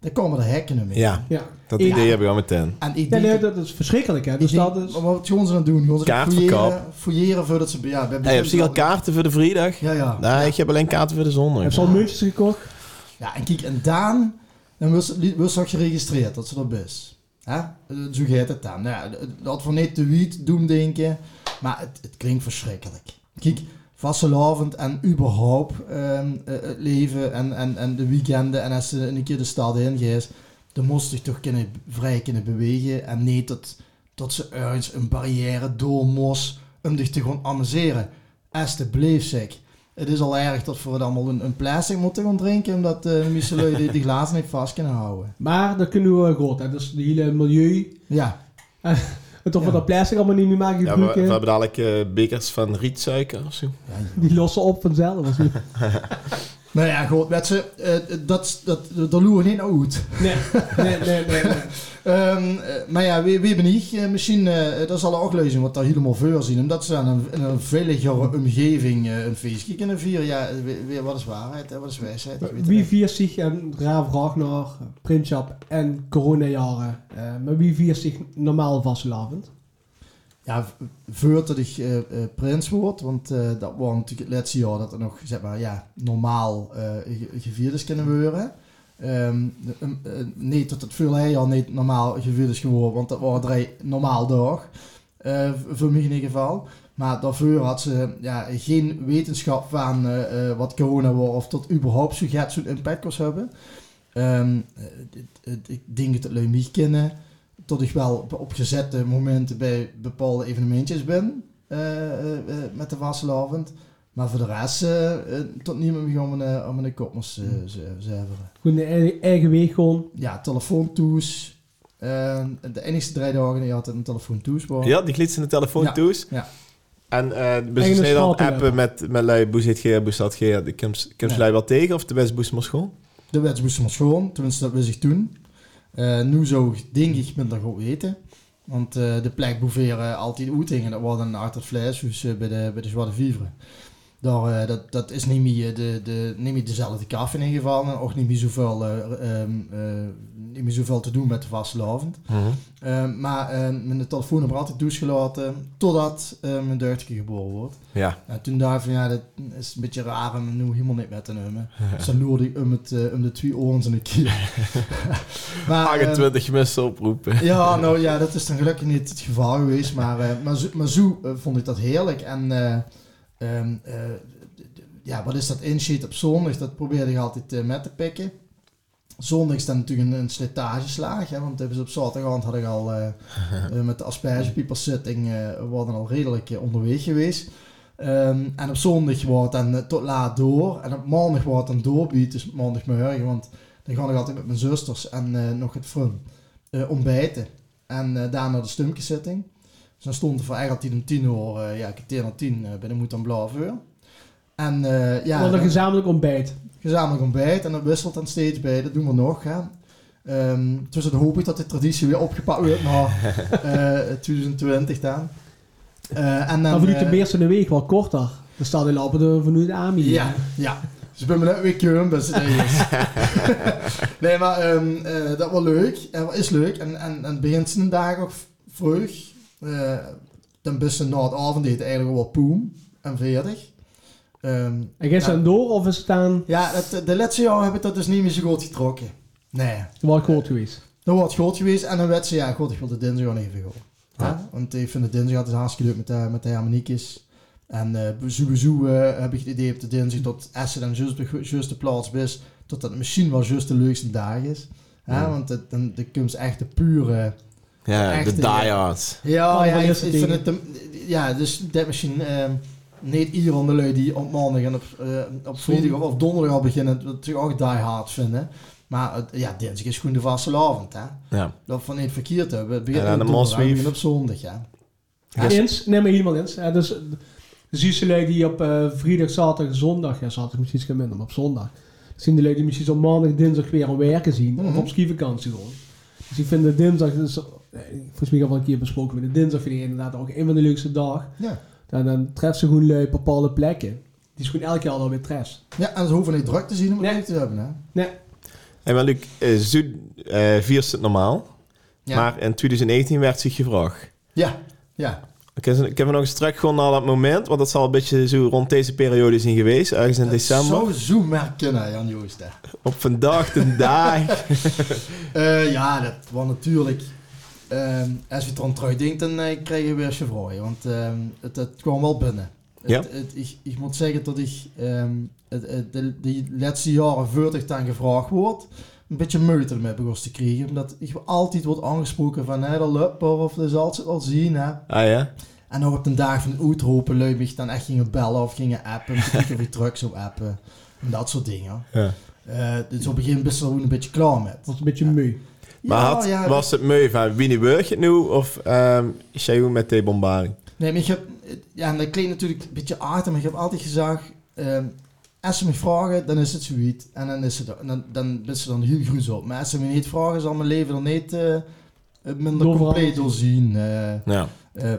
[0.00, 0.98] Dan komen er hekken mee.
[0.98, 1.42] Ja, Ja.
[1.68, 2.74] dat idee heb ik al meteen.
[2.78, 4.36] En ik Ja, denk nee, dat- is verschrikkelijk, hè.
[4.38, 4.92] Dus dat is...
[4.92, 5.98] Wat gaan ze dan doen?
[5.98, 6.80] Ze Kaartverkoop.
[6.96, 7.78] fouilleren, voordat ze...
[7.82, 9.80] Ja, bij Hey, heb je al kaarten voor de vrijdag?
[9.80, 10.18] Ja, ja.
[10.20, 11.62] Nee, ik heb alleen kaarten voor de zondag.
[11.62, 12.58] Heb je al muntjes gekocht?
[13.16, 14.34] Ja, en kijk, en Daan,
[14.78, 17.18] dan was was ook geregistreerd dat ze er is.
[17.44, 17.58] Hè?
[17.58, 18.82] Eh, Zo gaat het dan.
[18.82, 21.18] Nou ja, dat we niet de wiet doen denken,
[21.60, 23.02] maar het, het klinkt verschrikkelijk.
[23.38, 23.58] Kijk,
[23.98, 29.08] vastelavond en überhaupt ehm, eh, het leven en, en, en de weekenden en als ze
[29.08, 30.28] een keer de stad in gaat,
[30.72, 33.76] dan moest je toch kunnen, vrij kunnen bewegen en niet dat,
[34.14, 38.08] dat ze uit een barrière door moest om zich te gaan amuseren.
[38.50, 39.58] Alsjeblieft zeg.
[39.94, 43.06] Het is al erg dat we het allemaal een, een plastic moeten gaan drinken, omdat
[43.06, 45.34] uh, Michelin die, die glazen niet vast kunnen houden.
[45.36, 46.70] Maar dat kunnen we goed, hè.
[46.70, 48.00] Dus de hele milieu...
[48.06, 48.46] Ja,
[49.46, 49.70] En toch Ja.
[49.70, 52.76] wat dat plastic allemaal niet meer maken Ja, we, we hebben dadelijk eh, bekers van
[52.76, 53.66] rietsuiker of zo.
[53.88, 55.26] ja, Die lossen op vanzelf.
[56.70, 58.62] Nou ja, goed, met ze, eh, dat,
[59.10, 60.04] dat, loeren niet uit.
[60.20, 60.34] nee,
[60.76, 61.42] nee, nee, nee.
[61.42, 61.52] nee.
[62.02, 64.08] Ehm, eh, maar ja, wie, wie ben ik?
[64.10, 66.58] Misschien, eh dat zal ook lezen wat daar helemaal voor zien.
[66.58, 70.26] Omdat ze aan een, in een veiligere omgeving een feestje kunnen vieren.
[70.26, 70.48] Ja,
[70.86, 72.42] weer, wat is waarheid en wat is wijsheid?
[72.64, 74.66] Wie viert zich, en raar vraag naar
[75.02, 77.00] Prinsjap en coronajaren,
[77.44, 79.50] maar wie viert zich normaal vastelavond?
[80.46, 80.70] Ja, v-
[81.08, 82.02] voordat ik eh, eh,
[82.34, 85.58] prins word, want eh, dat was natuurlijk het laatste jaar dat er nog, zeg maar,
[85.58, 88.52] ja, normaal eh, ge- gevierd is kunnen worden.
[88.98, 93.08] Ehm, de- um, eh, niet dat het veel al niet normaal gevierd is geworden, want
[93.08, 94.68] dat waren drie normaal dag.
[95.72, 96.68] voor mij in ieder geval.
[96.94, 100.06] Maar daarvoor had ze ja, geen wetenschap van
[100.56, 103.50] wat corona was of tot überhaupt gaat zo'n impact was hebben.
[104.12, 104.60] Ehm,
[105.44, 107.12] het- ik denk dat het mij kennen
[107.66, 112.90] tot ik wel op, op gezette momenten bij bepaalde evenementjes ben eh, eh, eh, met
[112.90, 113.72] de vastelavond.
[114.12, 114.84] Maar voor de rest
[115.62, 117.44] tot niemand meer om een, om een kop moest uh,
[117.98, 118.50] zuiveren.
[118.60, 120.06] Gewoon de eigen, eigen weg gewoon.
[120.14, 121.56] Ja, telefoontoes.
[121.98, 124.64] Eh, de enige drie dagen die had een telefoontoes.
[124.64, 124.86] was.
[124.86, 125.90] Ja, die glitst in de telefoon
[126.30, 126.48] Ja.
[127.08, 130.62] En eh Eigen business dan appen met, met lui, boes het ge, boes dat ge,
[130.64, 130.74] de
[131.16, 132.92] komt wel tegen of de boes maar schoon?
[133.30, 135.36] De maar schoon, tenminste dat wist ik toen.
[135.96, 138.16] Eh, nu zou ik denk ik minder goed weten.
[138.64, 142.70] Want eh, de plek boeveren altijd uitingen, dat was het vlees, dus eh, bij de,
[142.72, 143.50] bij de Zwarte Vivre.
[144.26, 147.60] Daar, eh, dat, dat is niet meer, de, de, niet meer dezelfde kaf in ieder
[147.60, 147.84] geval.
[147.84, 149.78] En ook niet meer zoveel, eh, ehm, eh,
[150.52, 152.16] niet meer zoveel te doen met de vastelavond.
[152.80, 157.74] Eh, maar eh, mijn telefoon heb ik altijd toegelaten totdat eh, mijn dochtertje geboren wordt.
[157.92, 158.18] Ja.
[158.26, 159.20] En toen dacht ik van ja, dat
[159.58, 161.70] is een beetje raar om hem nu helemaal niet met te nemen.
[161.96, 164.50] Dus dan loerde ik om, het, eh, om de twee oren en een keer.
[165.68, 167.44] maar, eh, 28 mensen oproepen.
[167.44, 169.94] ja, nou ja, dat is dan gelukkig niet het geval geweest.
[169.94, 172.20] Maar, eh, maar, zo, maar zo eh, vond ik dat heerlijk.
[172.20, 172.50] En
[173.38, 173.94] eh, ehm, eh,
[175.06, 176.56] ja, wat is dat insheet op zondag?
[176.56, 178.32] Dat probeerde ik altijd eh, met te pikken.
[179.18, 181.28] Zondag is dan natuurlijk een, een slijtageslaag.
[181.28, 183.10] Hè, want dus op zaterdagavond had ik al eh,
[183.82, 187.50] met de aspergepiepers zitting eh we waren al redelijk onderweg geweest.
[187.96, 190.80] Ehm, en op zondag wordt dan tot laat door.
[190.80, 193.24] En op maandag wordt dan doorbied, dus maandagmorgen.
[193.24, 193.50] Want
[193.82, 196.20] dan ga ik altijd met mijn zusters en nog het fun
[196.70, 197.46] eh, ontbijten.
[197.86, 199.44] En daarna de stumkenzitting.
[199.96, 202.70] Dus dan stond er voor eigenlijk om tien uur, eh, ja, ik naar tien eh,
[202.80, 203.72] bij de Moed en Blauwveur.
[204.54, 206.54] En eh, ja, een dan- gezamenlijk ontbijt.
[206.80, 207.64] gezamenlijk ontbijt.
[207.64, 209.42] En dat wisselt dan steeds bij, dat doen we nog.
[209.42, 209.58] Hè.
[210.24, 213.34] Ehm, dus dan hoop ik dat de traditie weer opgepakt wordt naar
[214.10, 215.28] eh 2020 dan.
[216.14, 218.28] Eh, en dan Maar de eh, eerste de week wel korter.
[218.56, 220.10] Dan staat hij lopen de vanuit de AMI.
[220.10, 220.80] ja, ja.
[221.12, 222.30] Dus ik ben me net weer keum, dus
[224.20, 225.98] nee, maar ehm, eh, dat was leuk.
[226.12, 226.76] En is leuk.
[226.76, 228.30] En, en, en begint zijn dag ook
[228.70, 229.10] vroeg.
[229.60, 229.96] Eh,
[230.62, 233.70] dan best na het avondeten eigenlijk wel poem en veertig.
[234.40, 235.34] Ehm, En gaat ze Ja.
[235.34, 238.06] dan door of is het dan ja, het, de laatste jaar heb ik dat dus
[238.06, 239.06] niet meer zo goed getrokken.
[239.50, 239.84] Nee.
[240.00, 240.82] wel groot geweest?
[241.04, 243.36] Wordt het groot geweest en dan werd ze, ja, god, ik wil de dinsdag gewoon
[243.36, 244.26] even gaan.
[244.26, 244.48] Ja.
[244.52, 247.26] Want ik vind de dinsdag altijd hartstikke leuk met de, met de harmoniekjes.
[247.66, 250.94] En eh sowieso eh, heb ik het idee op de dinsdag dat ze dan
[251.42, 254.68] juist de plaats is, dat dat misschien wel juist de leukste dag is.
[255.06, 255.30] Ja.
[255.30, 257.34] Want het, dan, dan komt ze echt de pure...
[257.86, 259.18] Ja, de eh, diehards.
[259.22, 260.44] Ja, ja ik, ik vind het...
[260.44, 260.60] de-
[261.06, 262.20] ja, dus dat misschien...
[262.20, 262.50] ehm,
[263.00, 265.08] niet iedereen de lui die op maandag en op, eh,
[265.44, 268.48] op vrijdag of, of donderdag al beginnen, dat ze ook die hard vinden.
[268.86, 271.36] Maar het- ja, dinsdag is gewoon de vaste avond, hè.
[271.36, 271.52] Ja.
[271.64, 272.74] Dat van niet verkeerd hebben.
[272.74, 274.66] Het begint En op de donderdag, op zondag, ja.
[275.30, 275.42] Ja.
[275.42, 275.86] Dus- Eens?
[275.86, 276.54] Nee, maar helemaal eens.
[276.54, 276.88] Ja, dus
[277.70, 281.16] de zie je lui die op eh, vrijdag, zaterdag, zondag, ja, zaterdag misschien iets minder,
[281.16, 281.68] maar op zondag,
[282.16, 284.76] zien de lui die misschien op maandag, dinsdag weer aan werken zien, of Mhm.
[284.76, 285.70] op skivakantie gewoon.
[286.28, 287.38] Dus ik vind de dinsdag, dus,
[288.08, 290.46] volgens mij al wel een keer besproken, maar de dinsdag vind ik inderdaad ook een
[290.46, 291.28] van de leukste dagen.
[291.36, 291.60] Ja.
[291.86, 293.88] Dan, dan treft ze gewoon op bepaalde plekken.
[294.34, 295.66] Die is gewoon elke keer alweer tres.
[295.76, 297.12] Ja, en ze hoeven niet druk te zien om het Nee.
[297.14, 297.66] leuk te hebben, hè.
[297.92, 298.08] Nee.
[298.82, 299.86] Hey, maar Luc, eh, Zuid
[300.24, 301.46] eh viert het normaal.
[302.02, 302.16] Ja.
[302.16, 304.10] Maar in 2019 werd zich gevraagd.
[304.32, 304.58] Ja,
[304.94, 305.20] ja.
[305.54, 307.90] Ik heb, ik heb nog eens terug gewoon naar dat moment, want dat zal een
[307.90, 310.66] beetje zo rond deze periode zijn geweest, ergens in december.
[310.66, 312.42] Zo zo maar kunnen, Jan Joost.
[312.82, 314.20] Op vandaag de dag.
[315.32, 317.02] Eh, ja, dat was natuurlijk...
[317.68, 320.60] ehm, als je het dan terugdenkt, dan eh, krijg je weer je vragen.
[320.62, 322.50] Want ehm, het, het kwam wel binnen.
[322.80, 323.02] Het- Ja.
[323.10, 325.10] het- ik, ik moet zeggen dat ik ehm,
[325.48, 328.66] het, het, de, die laatste jaren voortig dan gevraagd wordt,
[329.08, 330.68] een beetje moeite mee begon te krijgen.
[330.68, 334.54] Omdat ik altijd wordt aangesproken van, dat lukt wel, of dat zal ze wel zien,
[334.56, 334.70] hè.
[334.86, 335.32] Ah ja?
[335.68, 338.84] En nog op de dag van uitroepen, lui mich dan echt gingen bellen of gingen
[338.84, 339.14] appen.
[339.16, 340.58] Of ik terug zou appen.
[341.00, 341.84] En dat soort dingen.
[341.92, 342.12] Ja.
[342.44, 344.56] Eh, dus op gegeven moment best wel een beetje klaar met.
[344.64, 345.36] was een beetje moe.
[345.86, 349.46] Maar Ja, had, ja, was het mooi van Winnie Burg het nu of ehm is
[349.46, 350.54] jij ook met de bombarding?
[350.76, 351.20] Nee, maar ik heb...
[351.72, 354.22] Ja, en dat klinkt natuurlijk een beetje aardig, maar ik heb altijd gezegd...
[354.54, 354.84] ehm,
[355.40, 357.06] als ze me vragen, dan is het zoiets.
[357.12, 357.66] En dan is het...
[357.82, 359.44] Dan, dan is ze dan heel groes op.
[359.44, 361.32] Maar als ze me niet vragen, zal mijn leven er niet...
[361.32, 361.56] eh,
[362.36, 363.76] minder compleet doorzien.
[363.76, 364.48] eh Ja.
[364.72, 364.92] Eh,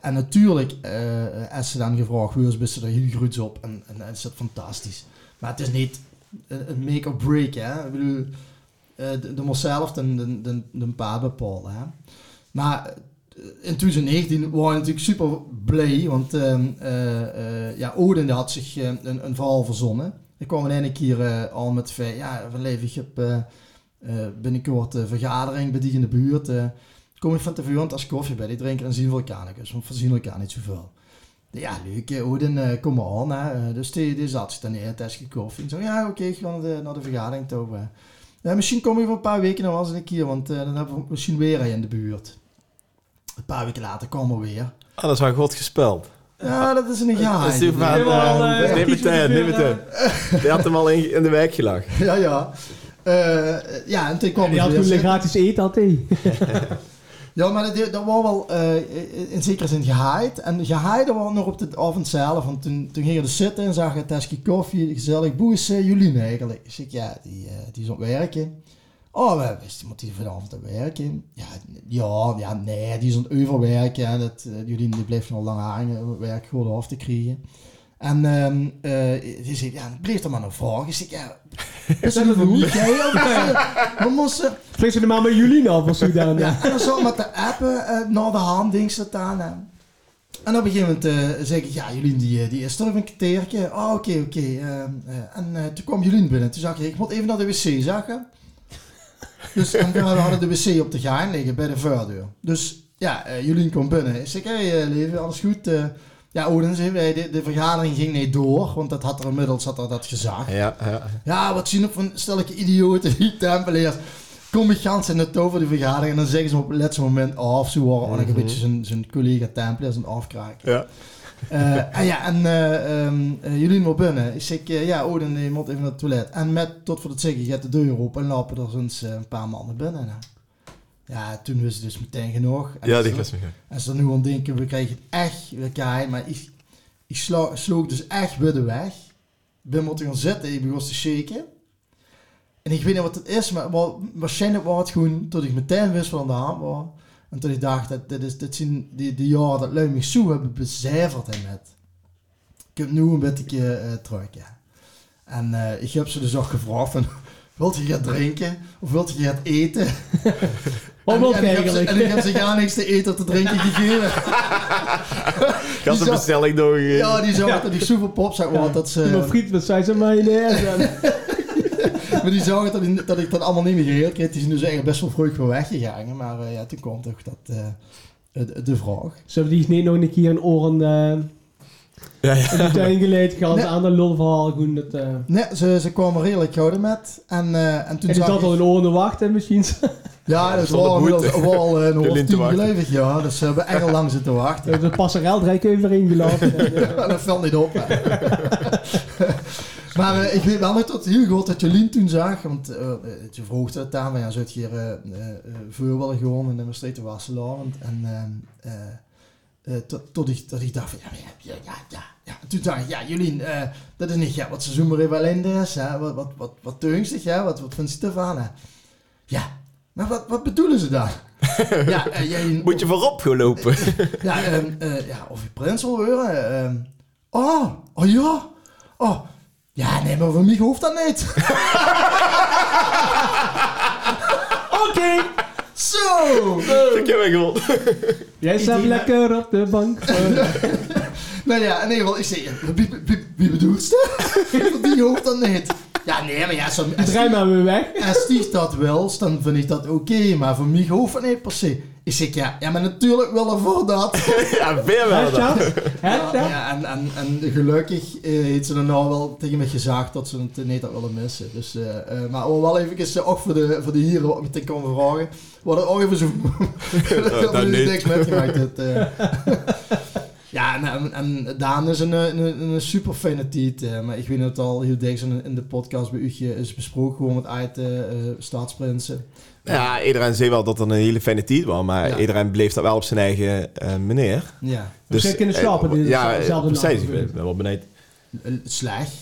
[0.00, 3.58] en natuurlijk, eh, als ze dan gevraagd wordt, is ze er heel goed op.
[3.60, 5.04] En, en dan is het fantastisch.
[5.38, 6.00] Maar het is niet
[6.48, 7.86] een make or break, hè.
[7.86, 8.24] Ik bedoel,
[8.96, 10.92] de, de moet zelf de, de, de, de
[11.66, 11.84] hè.
[12.50, 12.86] Maar
[13.36, 15.28] eh, in 2019 waren we natuurlijk super
[15.64, 16.54] blij, want eh,
[17.68, 20.12] eh, ja, Odin had zich eh, een, een verhaal verzonnen.
[20.38, 23.34] Ik kwam in een keer eh, al met van, ja, van leven, ik heb eh,
[23.36, 23.42] eh,
[24.40, 26.48] binnenkort een vergadering bij die in de buurt.
[26.48, 26.64] eh,
[27.18, 29.88] kom ik van tevoren als koffie bij die drinken en zien we elkaar niet, want
[29.88, 30.90] we zien elkaar niet zoveel.
[31.50, 33.30] Ja, leuk, eh, Odin, eh, kom maar aan.
[33.32, 33.68] Hè.
[33.68, 35.64] Eh, Dus die, die zat zich dan neer, tasje koffie.
[35.64, 37.66] En zo, ja, oké, ik ga de, naar de vergadering toe.
[38.44, 40.56] Ja, misschien kom je voor een paar weken nog wel eens een keer, want eh,
[40.56, 42.38] dan hebben we misschien weer een in de buurt.
[43.36, 44.72] Een paar weken later komen we weer.
[44.94, 46.08] Ah, dat is wel goed gespeld.
[46.38, 49.78] Ja, dat is een Helemaal, eh, neem het in, neem je het
[50.30, 50.40] in.
[50.40, 52.04] Die had hem al in, in de wijk gelachen.
[52.04, 52.50] Ja, ja.
[53.02, 56.06] Eh, ja, en toen kwam die het had toen gratis eten, had hij.
[57.34, 60.38] Ja, maar dat, dat was wel eh, in zekere zin gehaaid.
[60.38, 62.44] En gehaaid was nog op de avond zelf.
[62.44, 64.94] Want toen, toen gingen we zitten en zag je tasje koffie.
[64.94, 65.32] Gezellig.
[65.36, 66.60] Hoe is uh, Jolien eigenlijk?
[66.64, 68.62] Ik zeg, ja, die, eh, die is op werken.
[69.10, 71.24] Oh, we wisten, moet die vanavond op werken?
[71.32, 71.44] Ja,
[71.88, 74.06] ja, ja, nee, die is aan het overwerken.
[74.06, 77.44] En dat, eh, Jolien die bleef nog lang hangen het werk gewoon af te krijgen.
[78.04, 80.86] En ehm eh, die zei, ja, bleef er maar nog vragen.
[80.88, 81.36] Ik zeg, ja,
[82.00, 82.32] is dat eh,
[83.98, 84.56] we moesten...
[84.70, 86.38] Vlees ze er maar met Julien af of zo dan.
[86.38, 89.40] Ja, en dan zo met de appen eh, naar de hand ding staan.
[89.40, 89.50] hè.
[90.44, 92.86] En op een gegeven moment eh, zeg ik, ja, Julien die, eh, die is er
[92.86, 93.70] een keertje.
[93.74, 94.40] Oh, oké, oké.
[94.40, 94.88] eh, eh,
[95.34, 96.50] en toen kwam Julien binnen.
[96.50, 98.26] Toen zag ik, ik moet even naar de wc zagen.
[99.54, 102.24] Dus en we hadden de wc op de gang liggen bij de voordeur.
[102.40, 104.20] Dus ja, Julien komt binnen.
[104.20, 105.68] Ik zeg, hé hey, lieve, alles goed?
[106.34, 108.72] Ja, Odin zei, de, de vergadering ging niet door.
[108.74, 110.50] Want dat had er inmiddels had er dat gezag.
[110.50, 111.02] Ja, ja.
[111.24, 113.94] Ja, wat zien op van stelletje idioten die tempeliers.
[114.50, 117.02] Kom ik gans in het over de vergadering en dan zeggen ze op het laatste
[117.02, 117.70] moment af.
[117.70, 120.72] Zo waren ook een beetje zijn, zijn collega tempeliers het afkraken.
[120.72, 120.86] ja.
[121.48, 124.34] Eh, en ja, en ehm, eh, jullie moet binnen.
[124.34, 126.30] Ik zeg, ja, Odin die moet even naar het toilet.
[126.30, 129.28] En met, tot voor het zeggen, gaat de deur open en lopen er eh, een
[129.28, 130.08] paar mannen binnen.
[130.08, 130.33] hè.
[131.06, 132.76] Ja, toen was het dus meteen genoeg.
[132.80, 133.38] En Ja, die was me
[133.68, 136.10] En ze nu aan denken, we krijgen het echt weer keihard.
[136.10, 136.50] Maar ik,
[137.06, 138.94] ik slo, sloeg dus echt weer de weg.
[139.62, 141.44] Ik ben moeten gaan zitten, ik begon te shaken.
[142.62, 143.70] En ik weet niet wat het is, maar
[144.14, 146.86] waarschijnlijk was het gewoon tot ik meteen wist wat aan de hand was.
[147.30, 150.30] En toen ik dacht, dat, dit, is, dit zijn die, die jaren dat lui zo
[150.30, 151.68] hebben becijferd in het.
[152.72, 154.58] Ik heb nu een beetje eh terug, ja.
[155.24, 157.06] En eh, ik heb ze dus ook gevraagd van,
[157.56, 158.58] wilt je gaan drinken?
[158.78, 159.86] Of wilt je gaan eten?
[161.04, 161.88] Wat En- en je ik heb ze- eigenlijk?
[161.88, 164.06] En ik heb ze gar niks te eten of te drinken gegeven.
[165.80, 166.96] Ik had zou- bestelling doorgegeven.
[166.96, 169.28] Ja, die zou dat die zoveel pop zeg maar, dat Doe maar ze...
[169.28, 170.90] friet met saus en mayonaise.
[172.22, 174.30] Maar die zagen dat, ik- dat ik dat allemaal niet meer geregeld kreeg.
[174.30, 176.16] Die zijn dus eigenlijk best wel vroeg weer weggegaan.
[176.16, 177.66] Maar eh, ja, toen kwam toch dat, eh,
[178.46, 179.12] de, de vraag.
[179.26, 181.18] Zullen we die niet nog een keer een oren eh
[182.20, 182.50] Ja, ja.
[182.52, 183.32] in de tuin geleid?
[183.38, 183.66] Gaan ze Nee.
[183.66, 184.94] aan de lulverhaal gewoon dat...
[184.94, 187.22] eh Nee, ze, ze kwamen redelijk gouden met.
[187.26, 189.64] En, eh, en toen en zag zat al in oren te wachten misschien.
[190.24, 190.96] Ja, dat boete.
[190.96, 193.20] inmiddels wel eh, een half tien geleverd, ja.
[193.20, 194.80] Dus ze hebben echt al lang zitten wachten.
[194.80, 196.58] de passerel drie even erin gelaten.
[196.58, 197.70] En, eh, Ja, dat valt niet op.
[197.72, 198.00] hè.
[200.00, 202.42] maar eh, ik weet wel nog tot heel goed dat Jolien toen zag.
[202.42, 202.98] Want eh eh,
[203.30, 206.50] je vroeg het aan, maar ja, zou het hier eh, eh, eh, voor willen gewoon
[206.50, 207.74] in de Maastricht Wasselaan.
[207.78, 208.30] En ehm,
[208.74, 212.02] eh, eh, tot, tot, ik, tot ik dacht van, ja, ja, ja, ja, ja.
[212.22, 212.32] ja.
[212.42, 213.62] En toen dacht ik, ja, Jolien, eh,
[213.96, 215.74] dat is niet ja, wat ze zoomen er wel in is.
[215.74, 215.98] Hè?
[215.98, 217.44] Wat, wat, wat, wat teungstig, ja?
[217.44, 218.38] wat, wat vindt ze ervan?
[218.38, 218.46] Hè?
[219.26, 219.42] Ja,
[219.94, 221.08] maar wat, wat bedoelen ze dan?
[221.86, 223.74] ja, eh, jij, Moet je voorop gaan lopen.
[224.22, 226.50] ja, ehm, eh, ja, of je prins wil horen.
[226.64, 226.76] ehm.
[227.30, 228.48] oh, oh ja.
[228.96, 229.20] Oh,
[229.72, 231.26] Ja, nee, maar voor mij hoeft dat niet.
[234.88, 235.24] Oké.
[235.72, 236.58] Zo!
[236.94, 237.56] Ik heb wel
[238.38, 239.98] Jij staat lekker op de bank.
[241.44, 244.08] Nou ja, in ieder geval, ik zeg, wie, wie, wie bedoelt ze?
[244.70, 245.72] Voor die hoeft dat niet.
[246.04, 247.84] Ja, nee, maar ja, zo, als, Draai maar weer weg.
[248.08, 251.42] als die dat wil, dan vind ik dat oké, maar voor mij hoeft het niet
[251.42, 251.82] per se.
[252.04, 254.16] Ik zeg, ja, ja maar natuurlijk wel ervoor dat.
[254.58, 255.72] Ja, weer wel dat.
[256.02, 260.12] Ja, ja, en, en, en gelukkig eh, heeft ze er nou wel tegen me gezegd
[260.12, 261.50] dat ze het niet had willen missen.
[261.52, 264.42] Dus, eh, eh, maar om wel even uh, ook voor de, voor de heren wat
[264.42, 265.28] me te komen vragen.
[265.62, 266.30] Wordt het ook even zo...
[267.22, 267.84] dat dat niet.
[267.84, 268.58] niks metgemaakt.
[270.54, 270.82] Eh.
[270.82, 273.82] ja, en, Daan is een, een, een, een super fijne tiet.
[273.82, 276.74] eh, maar ik weet het al heel dikwijls in, in de podcast bij u is
[276.74, 277.86] besproken gewoon met uit uh,
[278.38, 279.24] staatsprinsen.
[279.64, 282.18] Ja, iedereen zei wel dat het een hele fijne tijd was, maar Ja.
[282.18, 284.52] iedereen bleef dat wel op zijn eigen eh manier.
[284.60, 284.92] Ja,
[285.36, 287.02] kunnen slapen, eh, dit is ja, dezelfde precies.
[287.02, 287.82] Ik ben, wel benieuwd.
[288.42, 289.12] eh, slecht.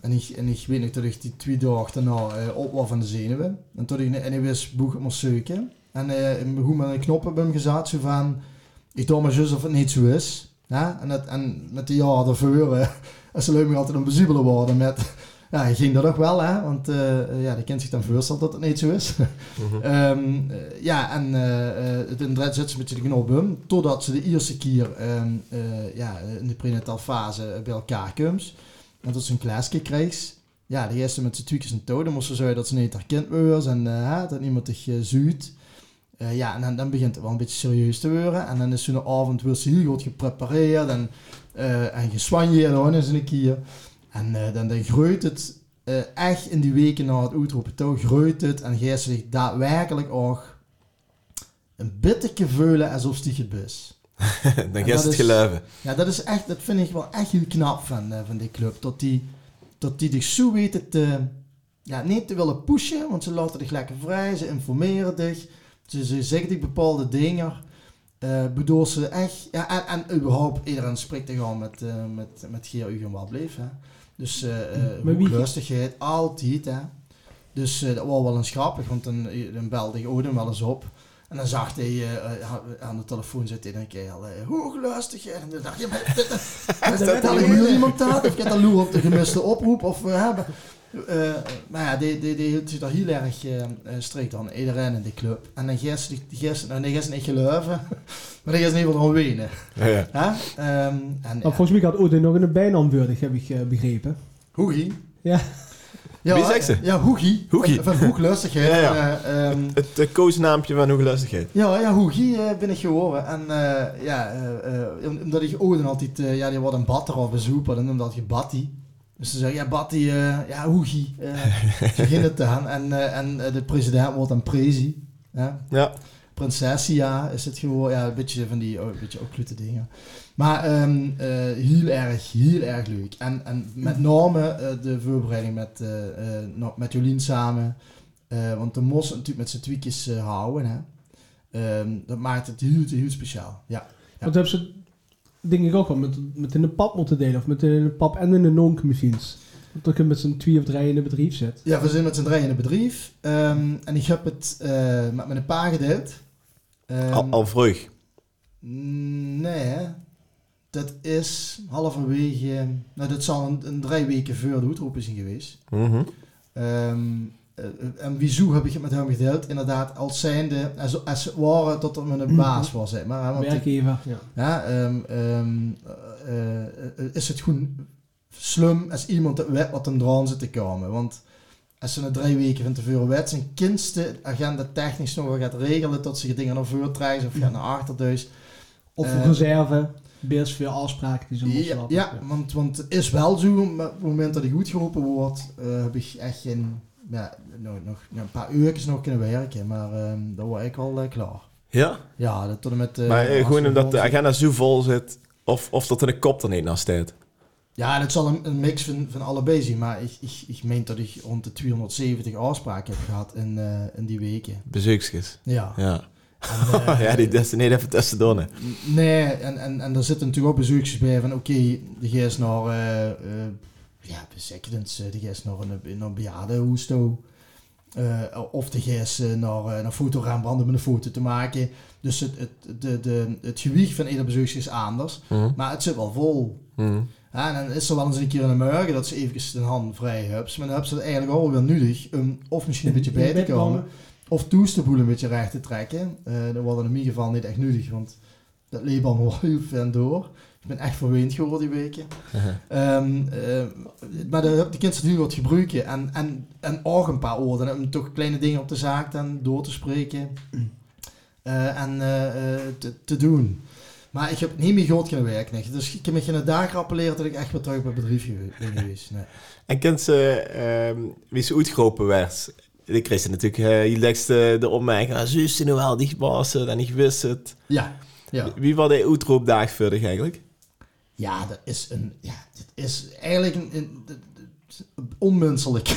[0.00, 2.88] En ik, en ik weet nog dat ik die twee dagen daarna eh, op was
[2.88, 3.58] van de zenuwen.
[3.76, 5.72] En toen ik, en ik wist boek moest zoeken.
[5.92, 8.40] En eh, ik hoe met een knop heb hem gezet, zo van...
[8.94, 10.49] Ik doe maar juist of het niet zo is.
[10.70, 10.98] Ja?
[11.00, 12.88] En, dat, en met die jaren daarvoor, eh,
[13.32, 14.98] als ze leuk altijd een bezubelen worden met...
[15.50, 16.62] Ja, ging dat ook wel, hè.
[16.62, 19.14] Want eh, ja, die kent zich dan voorstellen dat het niet zo is.
[19.82, 21.32] Ehm, eh, ja, en
[22.08, 23.58] het inderdaad zet ze met de knop om.
[23.66, 28.54] Totdat ze de eerste keer ehm, eh, ja, in de prenatal fase bij elkaar komt.
[29.00, 30.34] En dat ze een klasje kreeg.
[30.66, 32.04] Ja, de eerste met z'n tweetjes en toe.
[32.04, 33.84] Dan moesten ze dat ze niet herkend was en
[34.28, 35.52] dat niemand zich uh, zuurt.
[36.22, 38.46] Uh, ja, en dan, dan, begint het wel een beetje serieus te worden.
[38.46, 41.10] En dan is zo'n avond weer heel goed geprepareerd en,
[41.56, 43.58] uh, en geswanjeerd hoor, eens een keer.
[44.10, 45.58] En uh, dan, dan groeit het
[46.14, 50.58] echt in die weken na het uitroepen toe, groeit het en geeft zich daadwerkelijk ook
[51.76, 54.00] een bitterke veulen alsof die het is.
[54.72, 55.62] dan gaat het geloven.
[55.80, 58.82] Ja, dat is echt, dat vind ik wel echt heel knap van, van die club.
[58.82, 59.28] Dat die,
[59.78, 61.18] dat die zich zo weten te,
[61.82, 65.46] ja, niet te willen pushen, want ze laten dich lekker vrij, ze informeren dich,
[65.90, 67.52] ze, ze zeggen dich bepaalde dingen.
[68.24, 72.66] Uh, bedoel ze echt, ja, en, en überhaupt iedereen spreekt gewoon met, uh, met, met
[72.66, 73.56] Geer Ugen wat bleef.
[73.56, 73.68] Hè.
[74.16, 76.64] Dus uh, lustigheid, altijd.
[76.64, 76.78] Hè.
[77.52, 80.84] Dus dat was wel eens grappig, want dan, dan belde ik Odin wel eens op.
[81.28, 82.06] En dan zag hij uh,
[82.80, 85.42] aan de telefoon zitten en keer al uh, hooglustigheid.
[85.42, 88.26] En dan dacht je, dit, dit, dit, dit had hier iemand dat?
[88.26, 89.00] Of ik heb loer op de
[90.90, 91.02] gemiste oproep?
[91.02, 91.34] Of we hebben...
[91.34, 91.34] Uh,
[91.68, 93.62] maar ja, die, die, die hield zich daar heel erg uh,
[93.98, 94.50] strikt aan.
[94.50, 95.48] Iedereen in die club.
[95.54, 97.80] En dan ze, die gaat, nou, die ze niet geloven.
[98.42, 99.48] maar die in ieder geval wenen.
[99.74, 100.36] Ja, ja.
[100.86, 101.50] Um, en, ja.
[101.50, 104.16] Volgens mij had Odin nog een bijnaam würdig, heb ik uh, begrepen.
[104.50, 104.92] Hoegie?
[105.20, 105.40] Ja.
[106.22, 106.76] Ja, Wie zegt ze?
[106.82, 107.46] Ja, Hoegie.
[107.50, 107.80] Hoegie.
[107.80, 108.70] Van, van hooglustigheid.
[108.70, 109.20] Ja, ja.
[109.26, 111.48] Uh, um, het uh, koosnaampje van hooglustigheid.
[111.52, 113.26] Ja, ja, Hoegie uh, ben ik geworden.
[113.26, 114.32] En uh, ja,
[115.22, 118.22] omdat ik Odin altijd, ja, die wordt een batter of bezoepen, dan noemde dat je
[118.22, 118.68] Batty.
[119.20, 119.96] Dus ze zeggen, ja, Batty,
[120.48, 121.14] ja, Hoegie.
[121.96, 122.68] zo ging het dan.
[122.68, 125.06] En, en de president wordt dan Prezi.
[125.32, 125.60] Ja.
[125.70, 125.92] ja.
[126.34, 129.88] Prinsessia is het gewoon, ja, een beetje van die, oh, een beetje occlute dingen.
[130.34, 133.14] Maar um, uh, heel erg, heel erg leuk.
[133.18, 137.76] En, en met name uh, de voorbereiding met, uh, met Jolien samen.
[138.56, 140.70] want de mos natuurlijk met z'n tweetjes houden.
[140.70, 140.78] Hè.
[141.80, 143.62] Um, dat maakt het heel, heel speciaal.
[143.66, 143.78] Ja.
[143.78, 143.86] ja.
[144.18, 144.72] Want hebben ze
[145.40, 147.36] denk ik ook wel met, met in de pap moeten delen.
[147.36, 149.38] Of met in de pap en in de non-machines.
[149.82, 151.60] Dat je met z'n twee of drie in het bedrijf zit.
[151.64, 153.12] Ja, we zijn met z'n drie in het bedrijf.
[153.20, 154.56] Um, en ik heb het
[155.12, 156.12] met mijn pa gedeeld.
[157.12, 157.88] al, al vroeg?
[158.60, 159.88] Nee,
[160.70, 165.58] dat is halverwege, nou dat zal een, een drie weken voor de uitroep zijn geweest.
[165.70, 166.06] Mm -hmm.
[166.62, 167.39] um, uh,
[167.96, 169.48] en wieso heb ik het met hem gedeeld?
[169.48, 173.32] Inderdaad, als zijnde, als, als het waren dat er mijn baas was, zeg maar.
[173.32, 174.18] Want Werkgever, ja.
[174.34, 175.76] ja um, um,
[176.28, 176.34] uh,
[176.96, 177.76] uh, is het gewoon
[178.30, 180.90] slim als iemand dat weet wat hem eraan zit te komen.
[180.90, 181.22] Want
[181.78, 185.54] als ze na drie weken van tevoren weet, zijn kindste agenda technisch nog wel gaat
[185.54, 188.28] regelen tot ze dingen naar voren trekken of gaat naar achter dus.
[188.94, 189.90] Of voor reserve,
[190.20, 193.86] best veel afspraken die ze ja, ja, ja, want, want het is wel zo, maar
[193.86, 196.80] op het moment dat ik goed geroepen word, uh, heb ik echt geen,
[197.10, 201.02] ja, nog, nog een paar uurtjes nog kunnen werken, maar um, dan word ik al
[201.02, 201.40] uh, klaar.
[201.68, 201.98] Ja?
[202.16, 202.98] Ja, dat tot en met...
[202.98, 206.42] Uh, maar gewoon omdat de agenda zo vol zit, of, of dat er een kop
[206.42, 207.14] er niet naar staat?
[207.72, 210.84] Ja, dat zal een, een, mix van, van allebei zijn, maar ik, ik, ik meen
[210.84, 213.58] dat ik rond de 270 afspraken heb gehad in,
[213.94, 214.62] in die weken.
[214.64, 215.38] Bezoekjes?
[215.42, 215.72] Ja.
[215.76, 216.08] Ja.
[216.40, 218.34] En, uh, ja, die des niet even tussendoor.
[218.34, 218.46] Nee,
[218.86, 222.38] nee en, en, en er zitten natuurlijk ook bezoekjes bij van oké, okay, die gaat
[222.38, 223.12] naar, uh,
[224.00, 227.16] ja, bezekerdens, die gaat naar een, naar een bejaardenhuis toe.
[228.52, 231.70] of de gaat naar, naar fotorembrandt om een foto te maken.
[232.00, 235.52] Dus het, het, de, de, het gewicht van ieder bezoekje is anders, mm.
[235.56, 236.60] maar het zit wel vol.
[236.76, 237.08] Mm.
[237.32, 239.60] Ja, en dan is er wel eens een keer in de morgen dat ze even
[239.60, 240.52] de hand vrij hebben.
[240.58, 243.34] Maar dan hebben ze het eigenlijk al wel nodig om of misschien een beetje bij
[243.34, 243.84] te komen.
[244.28, 246.16] Of toes de een beetje recht te trekken.
[246.24, 248.18] Eh dat wordt in ieder geval niet echt nodig, want
[248.68, 250.30] dat liep allemaal heel ver door.
[250.62, 252.06] Ik ben echt verweend geworden die weken.
[252.68, 253.64] Ehm, eh,
[254.30, 257.76] maar de, de kinderen nu wat gebruiken en, en, en ook een paar woorden.
[257.76, 260.28] Om toch kleine dingen op de zaak dan door te spreken
[261.42, 263.60] eh, en eh, te, te doen.
[264.10, 265.54] Maar ik heb niet meer groot kunnen werken.
[265.54, 265.70] nee.
[265.70, 268.26] Dus ik heb me geen dag dat ik echt weer terug bij het bedrijf
[268.58, 269.10] ben geweest.
[269.10, 269.22] Nee.
[269.66, 272.54] En kent ze, ehm, wie ze uitgeroepen werd?
[272.84, 275.18] Ik kreeg ze natuurlijk uh, je lekste de opmerking.
[275.18, 277.56] Ah, zus, nu wel, die was het en ik wist het.
[277.66, 277.96] Ja,
[278.30, 278.52] ja.
[278.56, 280.40] Wie was de uitroepdag voor eigenlijk?
[281.20, 282.12] Ja, dat is een.
[282.20, 283.70] Ja, dit is eigenlijk een.
[283.72, 284.04] een-
[285.18, 285.88] onmenselijk.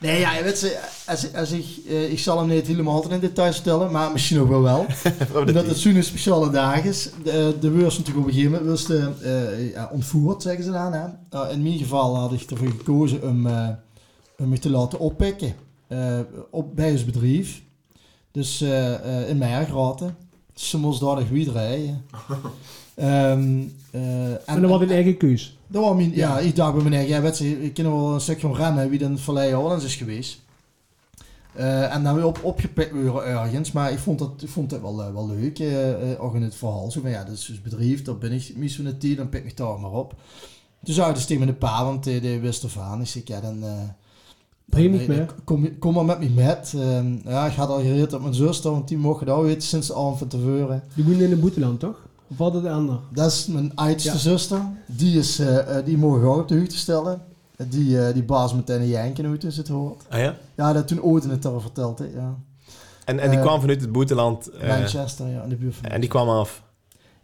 [0.00, 3.52] nee, ja, weet je, als, als ik, eh, ik zal hem niet helemaal in detail
[3.52, 4.86] stellen, maar misschien ook wel wel.
[5.46, 7.10] Omdat het zo'n speciale dag is.
[7.24, 10.92] De, de beurs natuurlijk op een gegeven moment de, eh, ja, ontvoerd, zeggen ze dan.
[10.92, 11.50] Hè?
[11.50, 13.68] In mijn geval had ik ervoor gekozen om, eh,
[14.38, 15.54] om me te laten oppikken
[15.88, 16.18] eh,
[16.50, 17.62] op, bij ons bedrijf.
[18.30, 20.16] Dus eh, eh, in Mergraten.
[20.54, 22.04] Ze moest daar nog weer rijden.
[22.98, 25.58] Ehm, eh, En dat was een eigen keus.
[25.66, 28.20] dat was mijn, ja, ik dacht bij meneer, ja, weet je, ik ken wel een
[28.20, 30.40] stuk van rennen wie dan Vallei Hollands is geweest.
[31.58, 34.80] Eh, en dan weer op, opgepikt worden ergens, maar ik vond dat, ik vond dat
[34.80, 36.90] wel, eh, wel leuk, eh, ook in het verhaal.
[36.90, 39.28] Zo van, ja, dat is dus bedrijf, daar ben ik mis van het team, dan
[39.28, 40.14] pik ik daar maar op.
[40.84, 43.00] Toen zou dus tegen mijn pa, want die wist ervan.
[43.00, 43.60] Ik zei, ja, dan...
[43.60, 45.26] dan, eh, mee.
[45.44, 46.72] Kom, kom maar met me met.
[46.76, 49.62] Ehm, ja, ik had al gereed op mijn zuster, want die mocht het al weten
[49.62, 50.82] sinds de avond van tevoren.
[50.94, 52.07] Die woonde in de Boeteland, toch?
[52.36, 52.98] Wat het de ander?
[53.12, 54.16] Dat is mijn oudste Ja.
[54.16, 54.60] zuster.
[54.86, 57.20] Die, is, eh, eh, die mogen we ook op de hoogte stellen.
[57.68, 60.04] Die, eh, die baas meteen een janken hoe het is het hoort.
[60.08, 60.34] Ah ja?
[60.54, 61.98] Ja, dat toen ooit in het al verteld.
[61.98, 62.34] Hè, ja.
[63.04, 64.46] En, en die kwam vanuit het boeteland.
[64.50, 65.84] eh, Manchester, ja, in de buurt van.
[65.90, 66.62] en die kwam af.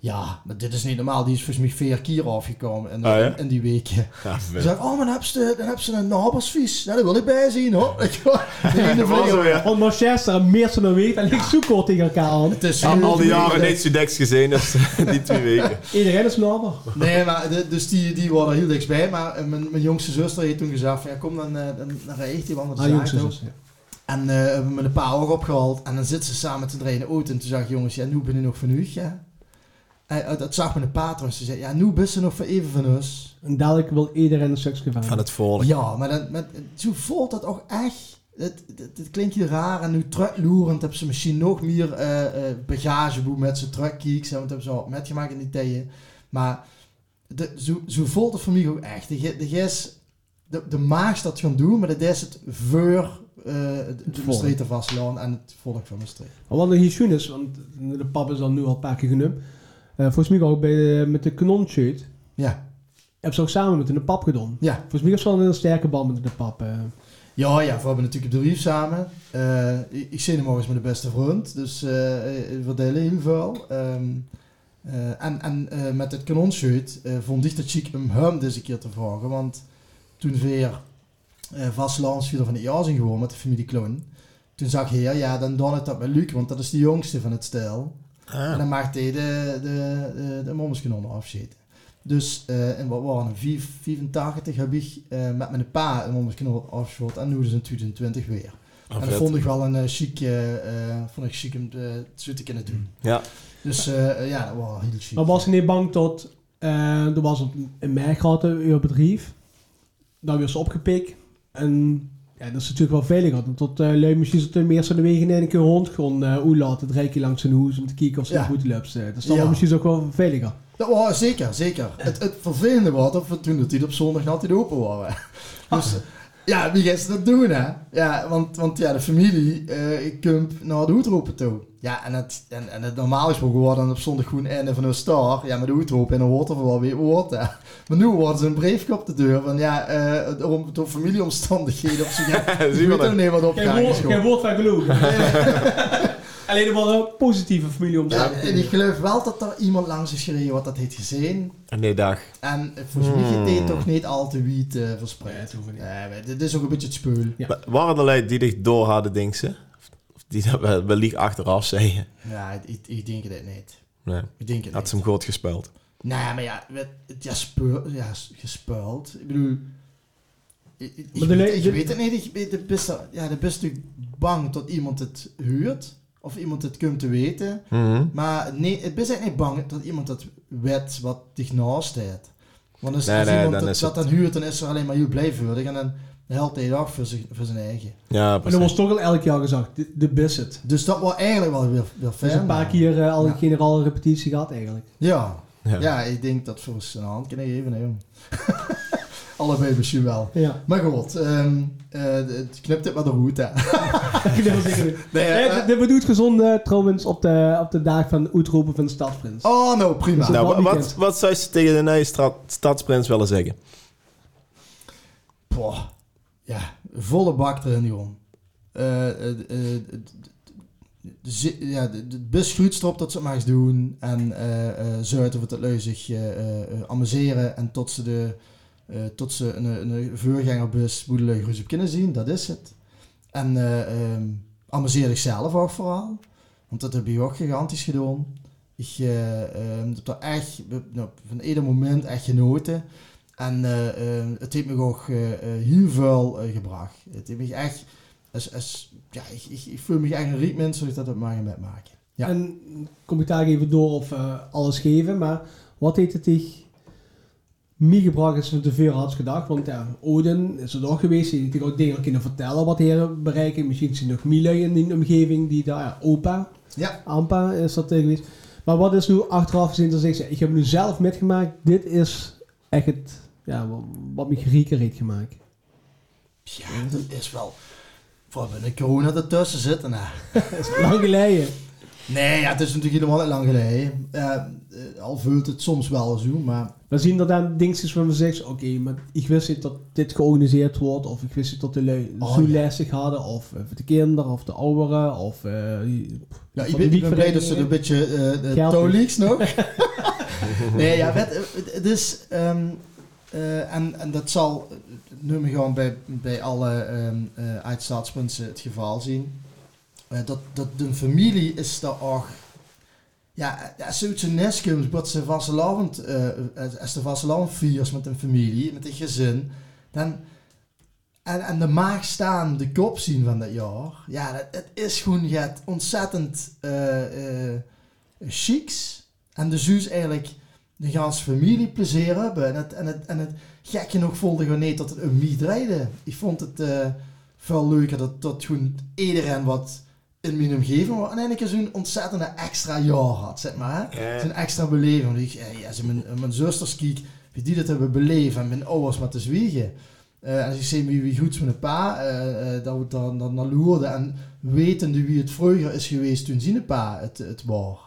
[0.04, 1.24] Ja, maar dit is niet normaal.
[1.24, 3.36] Die is volgens mij vier keer afgekomen in, Ah, ja?
[3.36, 4.06] in die weken.
[4.24, 6.84] Ja, Ze zei, oh, maar dan hebben ze, dan hebben ze een nabersvies.
[6.84, 7.94] Nou, daar wil ik bij zien, hoor.
[7.98, 8.14] Dat
[9.44, 9.62] ja.
[9.64, 12.50] Want Manchester en meer dan weet en ik zoek kort tegen elkaar aan.
[12.50, 14.74] Het is Al, al die jaren niet Sudex gezien, dus
[15.10, 15.78] die twee weken.
[15.92, 16.72] Iedereen is naber.
[16.94, 19.10] Nee, maar de- dus die, die waren er heel dichtbij.
[19.10, 21.88] Maar eh, mijn, mijn jongste zuster heeft toen gezegd van, ja, kom dan, eh, dan,
[22.06, 23.40] dan die want Ah, jongste zus.
[23.44, 23.50] ja.
[24.04, 25.80] En eh hebben we met een paar ogen opgehaald.
[25.82, 27.32] En dan zitten ze samen z'n drieën in de auto.
[27.32, 28.88] En toen zag ik, jongens, ja, nu ben ik nog van u.
[28.94, 29.24] Ja.
[30.22, 31.38] En, dat zag mijn trouwens.
[31.38, 33.36] Ze zei, ja, nu ze nog voor even van ons.
[33.42, 35.08] En dadelijk wil iedereen een seks gevangen.
[35.08, 35.64] Van het volk.
[35.64, 38.20] Ja, maar dan, met, zo voelt dat ook echt.
[38.36, 39.82] Het, het, het klinkt hier raar.
[39.82, 44.30] En nu terugloerend hebben ze misschien nog meer eh eh bagageboe met zijn truckkeeks.
[44.30, 45.90] Want dat hebben ze al metgemaakt in die tijden.
[46.28, 46.64] Maar
[47.26, 49.08] de, zo, zo voelt het voor mij ook echt.
[49.08, 49.98] De, de, ges-
[50.48, 54.22] de, de maag dat gaan doen, maar dat is het voor eh de.
[54.26, 56.30] Maastrichter vastlaan en het volk van Maastricht.
[56.48, 58.96] Maar wat nog hier schoon is, want de pap is al nu al een paar
[58.96, 59.34] keer genoemd.
[59.96, 62.04] Eh, volgens mij ook bij de, met de kanonshoot.
[62.34, 62.66] Ja,
[63.12, 64.56] Hebben ze ook samen met de pap gedaan.
[64.60, 64.78] ja.
[64.80, 66.62] Volgens mij is wel een heel sterke band met de pap.
[66.62, 66.68] eh.
[67.34, 69.08] Ja, ja, we hebben natuurlijk het bedrijf samen.
[69.30, 71.90] Eh, ik, ik zie hem morgens met de beste vriend, dus eh,
[72.64, 73.66] we delen heel veel.
[73.68, 74.04] Ehm,
[74.82, 78.88] eh, en en met het kanonshoot vond ik het chic om hem deze keer te
[78.90, 79.64] vragen, want
[80.16, 80.80] toen we weer
[81.56, 84.02] uh, vastlands van het jaar zijn gewoon met de familie Kloon,
[84.54, 86.78] toen zag hij, ja, ja, dan doe ik dat met Luc, want dat is de
[86.78, 87.44] jongste van het
[88.26, 88.40] stel.
[88.40, 88.58] En Ah.
[88.58, 91.48] dan maakte hij de, de, de, de.
[92.02, 93.38] Dus eh en wat waren het?
[93.38, 97.54] 4 85 heb ik eh, met mijn pa een mommenskanon afgeschoten en nu is het
[97.54, 98.52] in 2020 weer.
[98.88, 99.18] Oh, en dat vet.
[99.18, 102.42] vond ik wel een uh, chic, eh, eh, vond ik chic om te, zo te
[102.42, 102.88] kunnen doen.
[103.00, 103.20] Ja.
[103.62, 105.12] Dus eh, ja, dat was heel chic.
[105.16, 106.34] Maar was je niet bang tot...
[106.58, 107.40] eh er was
[107.78, 109.32] een merkgraten uw bedrijf.
[110.20, 111.14] Dan weer ze opgepikt.
[111.52, 112.10] En
[112.44, 113.44] ja, dat is natuurlijk wel veiliger.
[113.44, 116.22] Dan Tot uh, lui misschien zo ten meeste de wegen in een keer rond gewoon
[116.24, 116.86] uh, hoe laten.
[116.86, 118.42] Het rijken langs zijn hoes om te kijken of ze Ja.
[118.42, 118.94] goed loopt.
[118.94, 119.48] Dat is dan Ja.
[119.48, 120.52] misschien ook wel veiliger.
[120.76, 121.90] Dat was zeker, zeker.
[121.96, 125.14] Het, het vervelende was dat we toen dat die op zondag altijd open waren.
[125.70, 125.94] Dus
[126.44, 127.68] ja, wie gaat ze dat doen hè?
[127.92, 131.52] Ja, want, want ja, de familie eh komt naar de hoedropen toe.
[131.84, 134.84] Ja, en het, en, en het normaal is gewoon dan op zondag gewoon einde van
[134.84, 135.46] een star.
[135.46, 137.36] Ja, met de hoedroep en dan wordt er wel weer woord hè.
[137.88, 142.04] Maar nu worden ze een briefje op de deur van ja, eh door, door familieomstandigheden
[142.06, 142.22] of zo.
[142.30, 143.98] Ja, ik Zie je weet wel ook niet wat opgegaan is.
[143.98, 144.20] gewoon.
[144.22, 144.84] woord van geloof.
[146.46, 149.86] Alleen maar een positieve familie om te Ja, en ik geloof wel dat er iemand
[149.86, 151.52] langs is gereden wat dat heeft gezien.
[151.78, 152.18] Nee, dag.
[152.40, 153.44] En volgens mij Hmm.
[153.44, 155.54] heeft hij toch niet al te wiet eh, verspreid.
[155.66, 157.24] Nee, maar dit is ook een beetje het speul.
[157.36, 157.46] Ja.
[157.48, 159.54] Maar Waren er die dich door hadden, denk ze?
[160.34, 162.06] Die dat wel- wellicht achteraf zeggen?
[162.28, 163.78] Ja, ik, ik denk het niet.
[164.02, 164.22] Nee.
[164.36, 164.90] Ik denk het Had niet.
[164.90, 165.70] ze hem goed gespeeld.
[166.00, 167.34] Nee, maar ja, het, het- ja,
[167.92, 169.14] ja gespuild.
[169.20, 169.58] Ik bedoel...
[170.76, 172.24] Ik, ik, Maar de weet, ik weet het niet.
[172.24, 173.72] Ik, weet- de beste, ja, de beste
[174.18, 175.94] bang dat iemand het huurt.
[176.20, 177.62] of iemand het komt te weten.
[177.70, 178.06] Mhm.
[178.12, 182.30] Maar nee, ik ben eigenlijk niet bang dat iemand dat weet wat dich naast staat.
[182.78, 184.60] Want als, Nee, als nee, iemand dan dat, is dat het- dan huurt, dan is
[184.60, 185.64] er alleen maar heel blijvurdig.
[185.64, 185.92] En dan
[186.26, 187.92] helpt hij het af voor, zich- voor zijn eigen.
[188.08, 188.58] Ja, En dan precies.
[188.58, 190.60] wordt toch al elk jaar gezegd, de, de Bisset.
[190.62, 192.30] Dus dat was eigenlijk wel weer, weer fijn.
[192.32, 193.30] Dus een paar keer eh, al Ja.
[193.32, 194.84] een generale repetitie gehad eigenlijk.
[194.96, 195.36] Ja.
[195.62, 195.80] Ja.
[195.80, 196.00] Ja.
[196.02, 197.72] ik denk dat voor zijn hand kunnen geven.
[197.72, 197.96] hè, jong.
[199.36, 200.30] Allebei misschien wel.
[200.32, 200.62] Ja.
[200.66, 203.50] Maar goed, ehm, eh, het knipt het maar de route.
[203.54, 204.96] dat was zeker niet.
[205.12, 208.34] Nee, Eh, eh, dit- bedoelt gezond eh, trouwens op de, op de dag van het
[208.34, 209.44] uitroepen van de Stadsprins.
[209.44, 210.26] oh, nou prima.
[210.26, 213.54] Dus Nou, dat wa- wat, wat zou je tegen de nieuwe stadsprins willen zeggen?
[215.48, 215.78] Poh.
[216.44, 218.16] Ja, volle bak erin.
[218.72, 219.82] Eh, eh, eh,
[221.20, 223.96] de- zi- ja, de, bus goed erop dat ze maar eens doen.
[224.00, 227.56] En eh eh zuiden wat het zich eh, eh, eh, amuseren.
[227.56, 228.36] En tot ze, de,
[228.86, 232.12] eh, tot ze een, een voorgangerbus boedelui gerust op kunnen zien.
[232.12, 232.74] Dat is het.
[233.30, 234.28] En eh ehm,
[234.68, 236.18] amuseer zichzelf ook vooral.
[236.68, 238.26] Want dat heb je ook gigantisch gedaan.
[238.76, 239.06] Ik eh,
[239.94, 242.84] heb er echt nou, van ieder moment echt genoten.
[243.36, 246.94] En eh, eh, het heeft me ook eh, eh, heel veel gebracht.
[247.10, 247.84] Het heeft me echt...
[248.32, 251.42] Als, als, ja, ik, ik, ik voel me echt een riek mens, dat op mij
[251.42, 251.92] met maken.
[252.14, 252.28] Ja.
[252.28, 252.58] En
[253.04, 254.12] kom ik daar even door of
[254.50, 255.42] alles geven, maar
[255.78, 256.62] wat heeft het zich
[257.76, 259.48] meegebracht als je te veel had gedacht?
[259.48, 263.14] Want ja, Odin is er ook geweest, die heeft ook dingen kunnen vertellen wat hij
[263.14, 263.66] bereiken.
[263.66, 267.02] Misschien zijn er nog Miele in die omgeving, die daar, ja, opa, Ja.
[267.04, 268.24] Ampa is dat geweest.
[268.64, 271.84] Maar wat is nu achteraf gezien dat ik zeg, ik heb nu zelf metgemaakt, dit
[271.84, 272.36] is
[272.68, 273.80] echt het, ja, wat,
[274.14, 275.34] wat me gerieker heeft gemaakt.
[276.42, 277.54] Ja, dat is wel...
[278.28, 279.90] Voor binnen corona ertussen zitten.
[279.90, 280.06] Nou.
[280.32, 281.46] Dat is lang geleden.
[282.06, 284.08] Nee, ja, het is natuurlijk helemaal niet lang geleden.
[284.10, 284.44] Eh, eh,
[285.00, 286.70] al vult het soms wel zo, maar...
[286.88, 290.78] We zien er dan dingetjes van zeggen, oké, maar ik wist niet dat dit georganiseerd
[290.78, 292.70] wordt, of ik wist niet dat de lui Oh, zo ja.
[292.90, 295.44] hadden, of eh, de kinderen, of de ouderen, of...
[295.44, 295.52] eh,
[296.52, 299.38] Ja, ik ben, de ik ben blij dat ze een beetje eh de leaks nog.
[300.76, 301.12] nee, ja,
[301.72, 302.18] het is...
[302.28, 302.66] ehm,
[303.34, 304.68] eh, en, en dat zal
[305.20, 309.42] nu gewoon bij, bij alle ehm eh uitstaatspunten het geval zien.
[310.08, 312.28] Eh, dat, dat de familie is daar ook...
[313.32, 316.02] Ja, als ze uit zijn nest komt, wordt ze vastelavond,
[316.80, 319.50] als de vastelavond viert met een familie, met een gezin,
[319.90, 320.16] dan...
[321.22, 324.04] En, en de maag staan, de kop zien van dat jaar.
[324.06, 326.50] Ja, het is gewoon het ontzettend
[328.28, 329.02] chics.
[329.32, 330.28] En de zus eigenlijk
[330.84, 332.48] de ganse familie plezier hebben.
[332.48, 333.30] En het, en het, en het
[333.62, 335.88] gekke nog voelde gewoon niet dat het een mij draaide.
[336.02, 336.86] Ik vond het eh,
[337.36, 339.82] veel leuker dat, dat gewoon iedereen wat
[340.20, 341.10] in mijn omgeving was.
[341.10, 343.86] En eigenlijk zo'n ontzettende extra jaar had, zeg maar.
[343.90, 344.20] hè.
[344.20, 345.18] Zo'n extra beleving.
[345.18, 346.98] Ik, eh, ja, mijn, mijn zusters kijk,
[347.32, 349.72] wie die dat hebben beleefd en mijn ouders met te zwiegen.
[350.20, 353.34] En als ik zie wie, wie goed mijn pa, eh, eh, dat we dan, dan
[353.34, 357.78] naar loerde en wetende wie het vroeger is geweest toen zijn pa het, het was.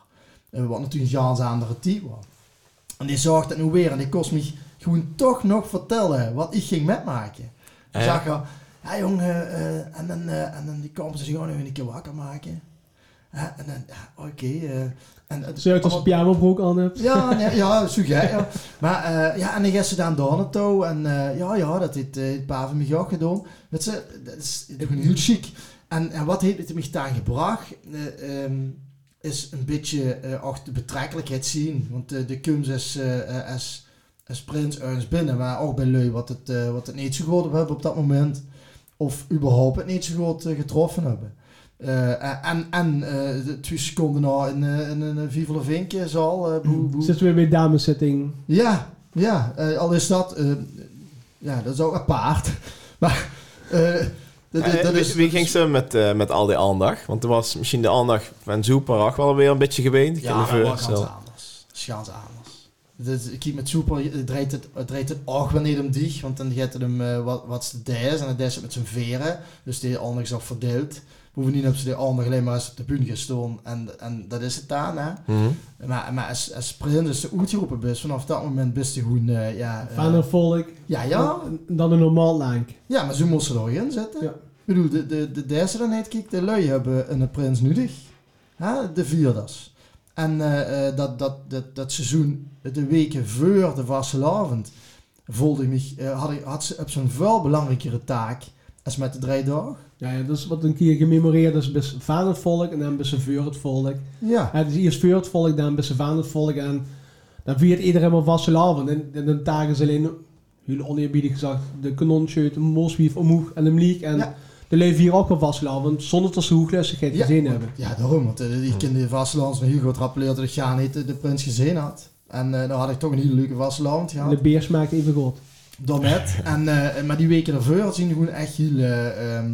[0.49, 2.25] Wat natuurlijk een ganz andere tijd was.
[2.97, 6.53] En die zag dat nu weer en die kost me gewoon toch nog vertellen wat
[6.55, 7.43] ik ging metmaken.
[7.91, 8.03] Ik Ja.
[8.03, 8.45] zag
[8.83, 11.71] ja jongen, eh, en, dan, eh, en dan die komen ze zich gewoon nog een
[11.71, 12.61] keer wakker maken.
[13.31, 14.45] En dan, ja, oké.
[14.45, 14.81] eh,
[15.27, 16.99] en, het- Zuid als een pyjamabroek aan hebt.
[16.99, 18.47] ja, nee, ja, zo gek, ja.
[18.79, 20.85] Maar eh, ja, en dan gaan ze dan daar naartoe.
[20.85, 23.41] En eh, ja, ja, dat heeft eh, het pa van mij ook gedaan.
[23.69, 25.47] Weet ze, dat is gewoon heel chic.
[25.87, 27.67] En, en wat heeft het mij daar gebracht?
[27.93, 28.53] eh, ehm,
[29.21, 31.87] is een beetje eh ook de betrekkelijkheid zien.
[31.91, 33.85] Want eh, de kunst is eh, eh, als,
[34.27, 35.37] als prins ergens binnen.
[35.37, 37.95] Maar ook bij lui wat het, eh, wat het niet zo goed hebben op dat
[37.95, 38.43] moment.
[38.97, 41.33] Of überhaupt het niet zo goed eh, getroffen hebben.
[41.77, 46.51] Eh, en en eh, twee seconden na in, eh, in een Viva la Vinkje zal...
[46.53, 46.69] eh.
[46.99, 48.31] Zitten we weer bij dameszitting.
[48.45, 49.53] Ja, ja.
[49.55, 50.33] eh, al is dat...
[50.33, 50.51] eh,
[51.37, 52.49] ja, dat is ook apart.
[52.99, 53.29] Maar...
[54.63, 57.05] eh, dat, Eh, dat wie, is, wie ging ze met, eh, met al die aandacht?
[57.05, 60.21] Want er was misschien de aandacht van Zoeparach wel weer een beetje geweend.
[60.21, 61.65] Ja, dat was ganz anders.
[61.67, 62.55] Dat is ganz anders.
[62.95, 65.91] Dus, ik kijk met Super, het draait het, het draait het ook wel niet om
[65.91, 68.59] dich, want dan gaat het hem uh, wat, wat is de des en de des
[68.59, 71.01] met zijn veren, dus die ander is al verdeeld.
[71.33, 74.41] Bovendien hebben ze die ander alleen maar eens op de bühne gestaan en, en dat
[74.41, 75.11] is het dan, hè.
[75.25, 75.47] Mhm.
[75.85, 79.29] Maar, maar als, als sprint is de uitgeroepen bus, vanaf dat moment best je gewoon,
[79.29, 79.87] eh, ja...
[79.89, 80.65] eh, Van een volk.
[80.85, 81.37] ja, ja,
[81.67, 82.69] dan een normaal lank.
[82.85, 84.23] ja, maar ze moesten er ook in zitten.
[84.23, 84.33] Ja.
[84.67, 87.91] Ik bedoel, de, de, de derde dan heet, kijk, de lui hebben een prins nodig.
[88.55, 88.93] Hè?
[88.93, 89.73] De vierders.
[90.13, 94.71] En eh, eh, dat, dat, dat, dat seizoen, de weken voor de vastelavond,
[95.27, 98.43] voelde ik me, eh, had, ik, had ze op zo'n veel belangrijkere taak
[98.83, 99.75] als met de drie dagen.
[99.97, 101.71] Ja, ja, dat is wat een keer gememoreerd is.
[101.71, 103.95] Best van het volk en dan best voor het volk.
[104.19, 104.49] Ja.
[104.53, 106.55] Ja, dus eerst voor het volk, dan best van het volk.
[106.55, 106.85] En
[107.43, 108.89] dan viert iedereen maar vastelavond.
[108.89, 110.09] En, en dan tagen ze alleen,
[110.65, 114.01] heel oneerbiedig gezegd, de kanonschuit, de moswief omhoog en de mliek.
[114.01, 114.35] En Ja.
[114.67, 117.69] De lui hier ook wel vastgelopen, want zonder dat ze hooglustigheid Ja, gezien want- hebben.
[117.75, 118.25] Ja, daarom.
[118.25, 121.05] Want uh, ik in de vastelavond van Hugo het rappeleerde dat ik ja niet de,
[121.05, 122.09] de prins gezien had.
[122.27, 124.29] En eh dan had ik toch een hele leuke vastelavond En gehad.
[124.31, 125.37] de beer smaakt even goed.
[125.77, 126.35] Daarnet.
[126.43, 128.77] en, eh, maar die weken ervoor zien gewoon echt heel...
[128.77, 129.51] eh, ehm,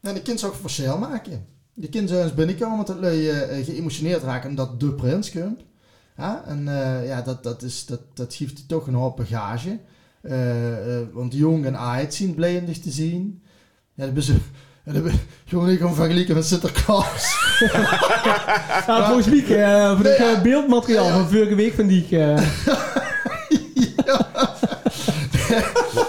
[0.00, 1.44] ja, de kind zou ik verschil maken.
[1.74, 5.60] De kind zou eens binnenkomen dat lui eh, geëmotioneerd raken omdat de prins komt.
[6.16, 9.78] Ja, en eh, ja, dat, dat, is, dat, dat geeft toch een hoop bagage.
[10.22, 13.42] Eh, eh, want jong en oud zien blijvendig te zien.
[14.00, 14.26] Ja, dat is
[14.84, 14.92] ja,
[15.46, 17.36] gewoon niet gewoon vergelijken met Sinterklaas.
[18.86, 20.32] Ja, volgens mij, eh, voor het ja.
[20.34, 21.12] eh, beeldmateriaal Ja.
[21.12, 22.06] van vorige week van die...
[22.10, 22.36] eh,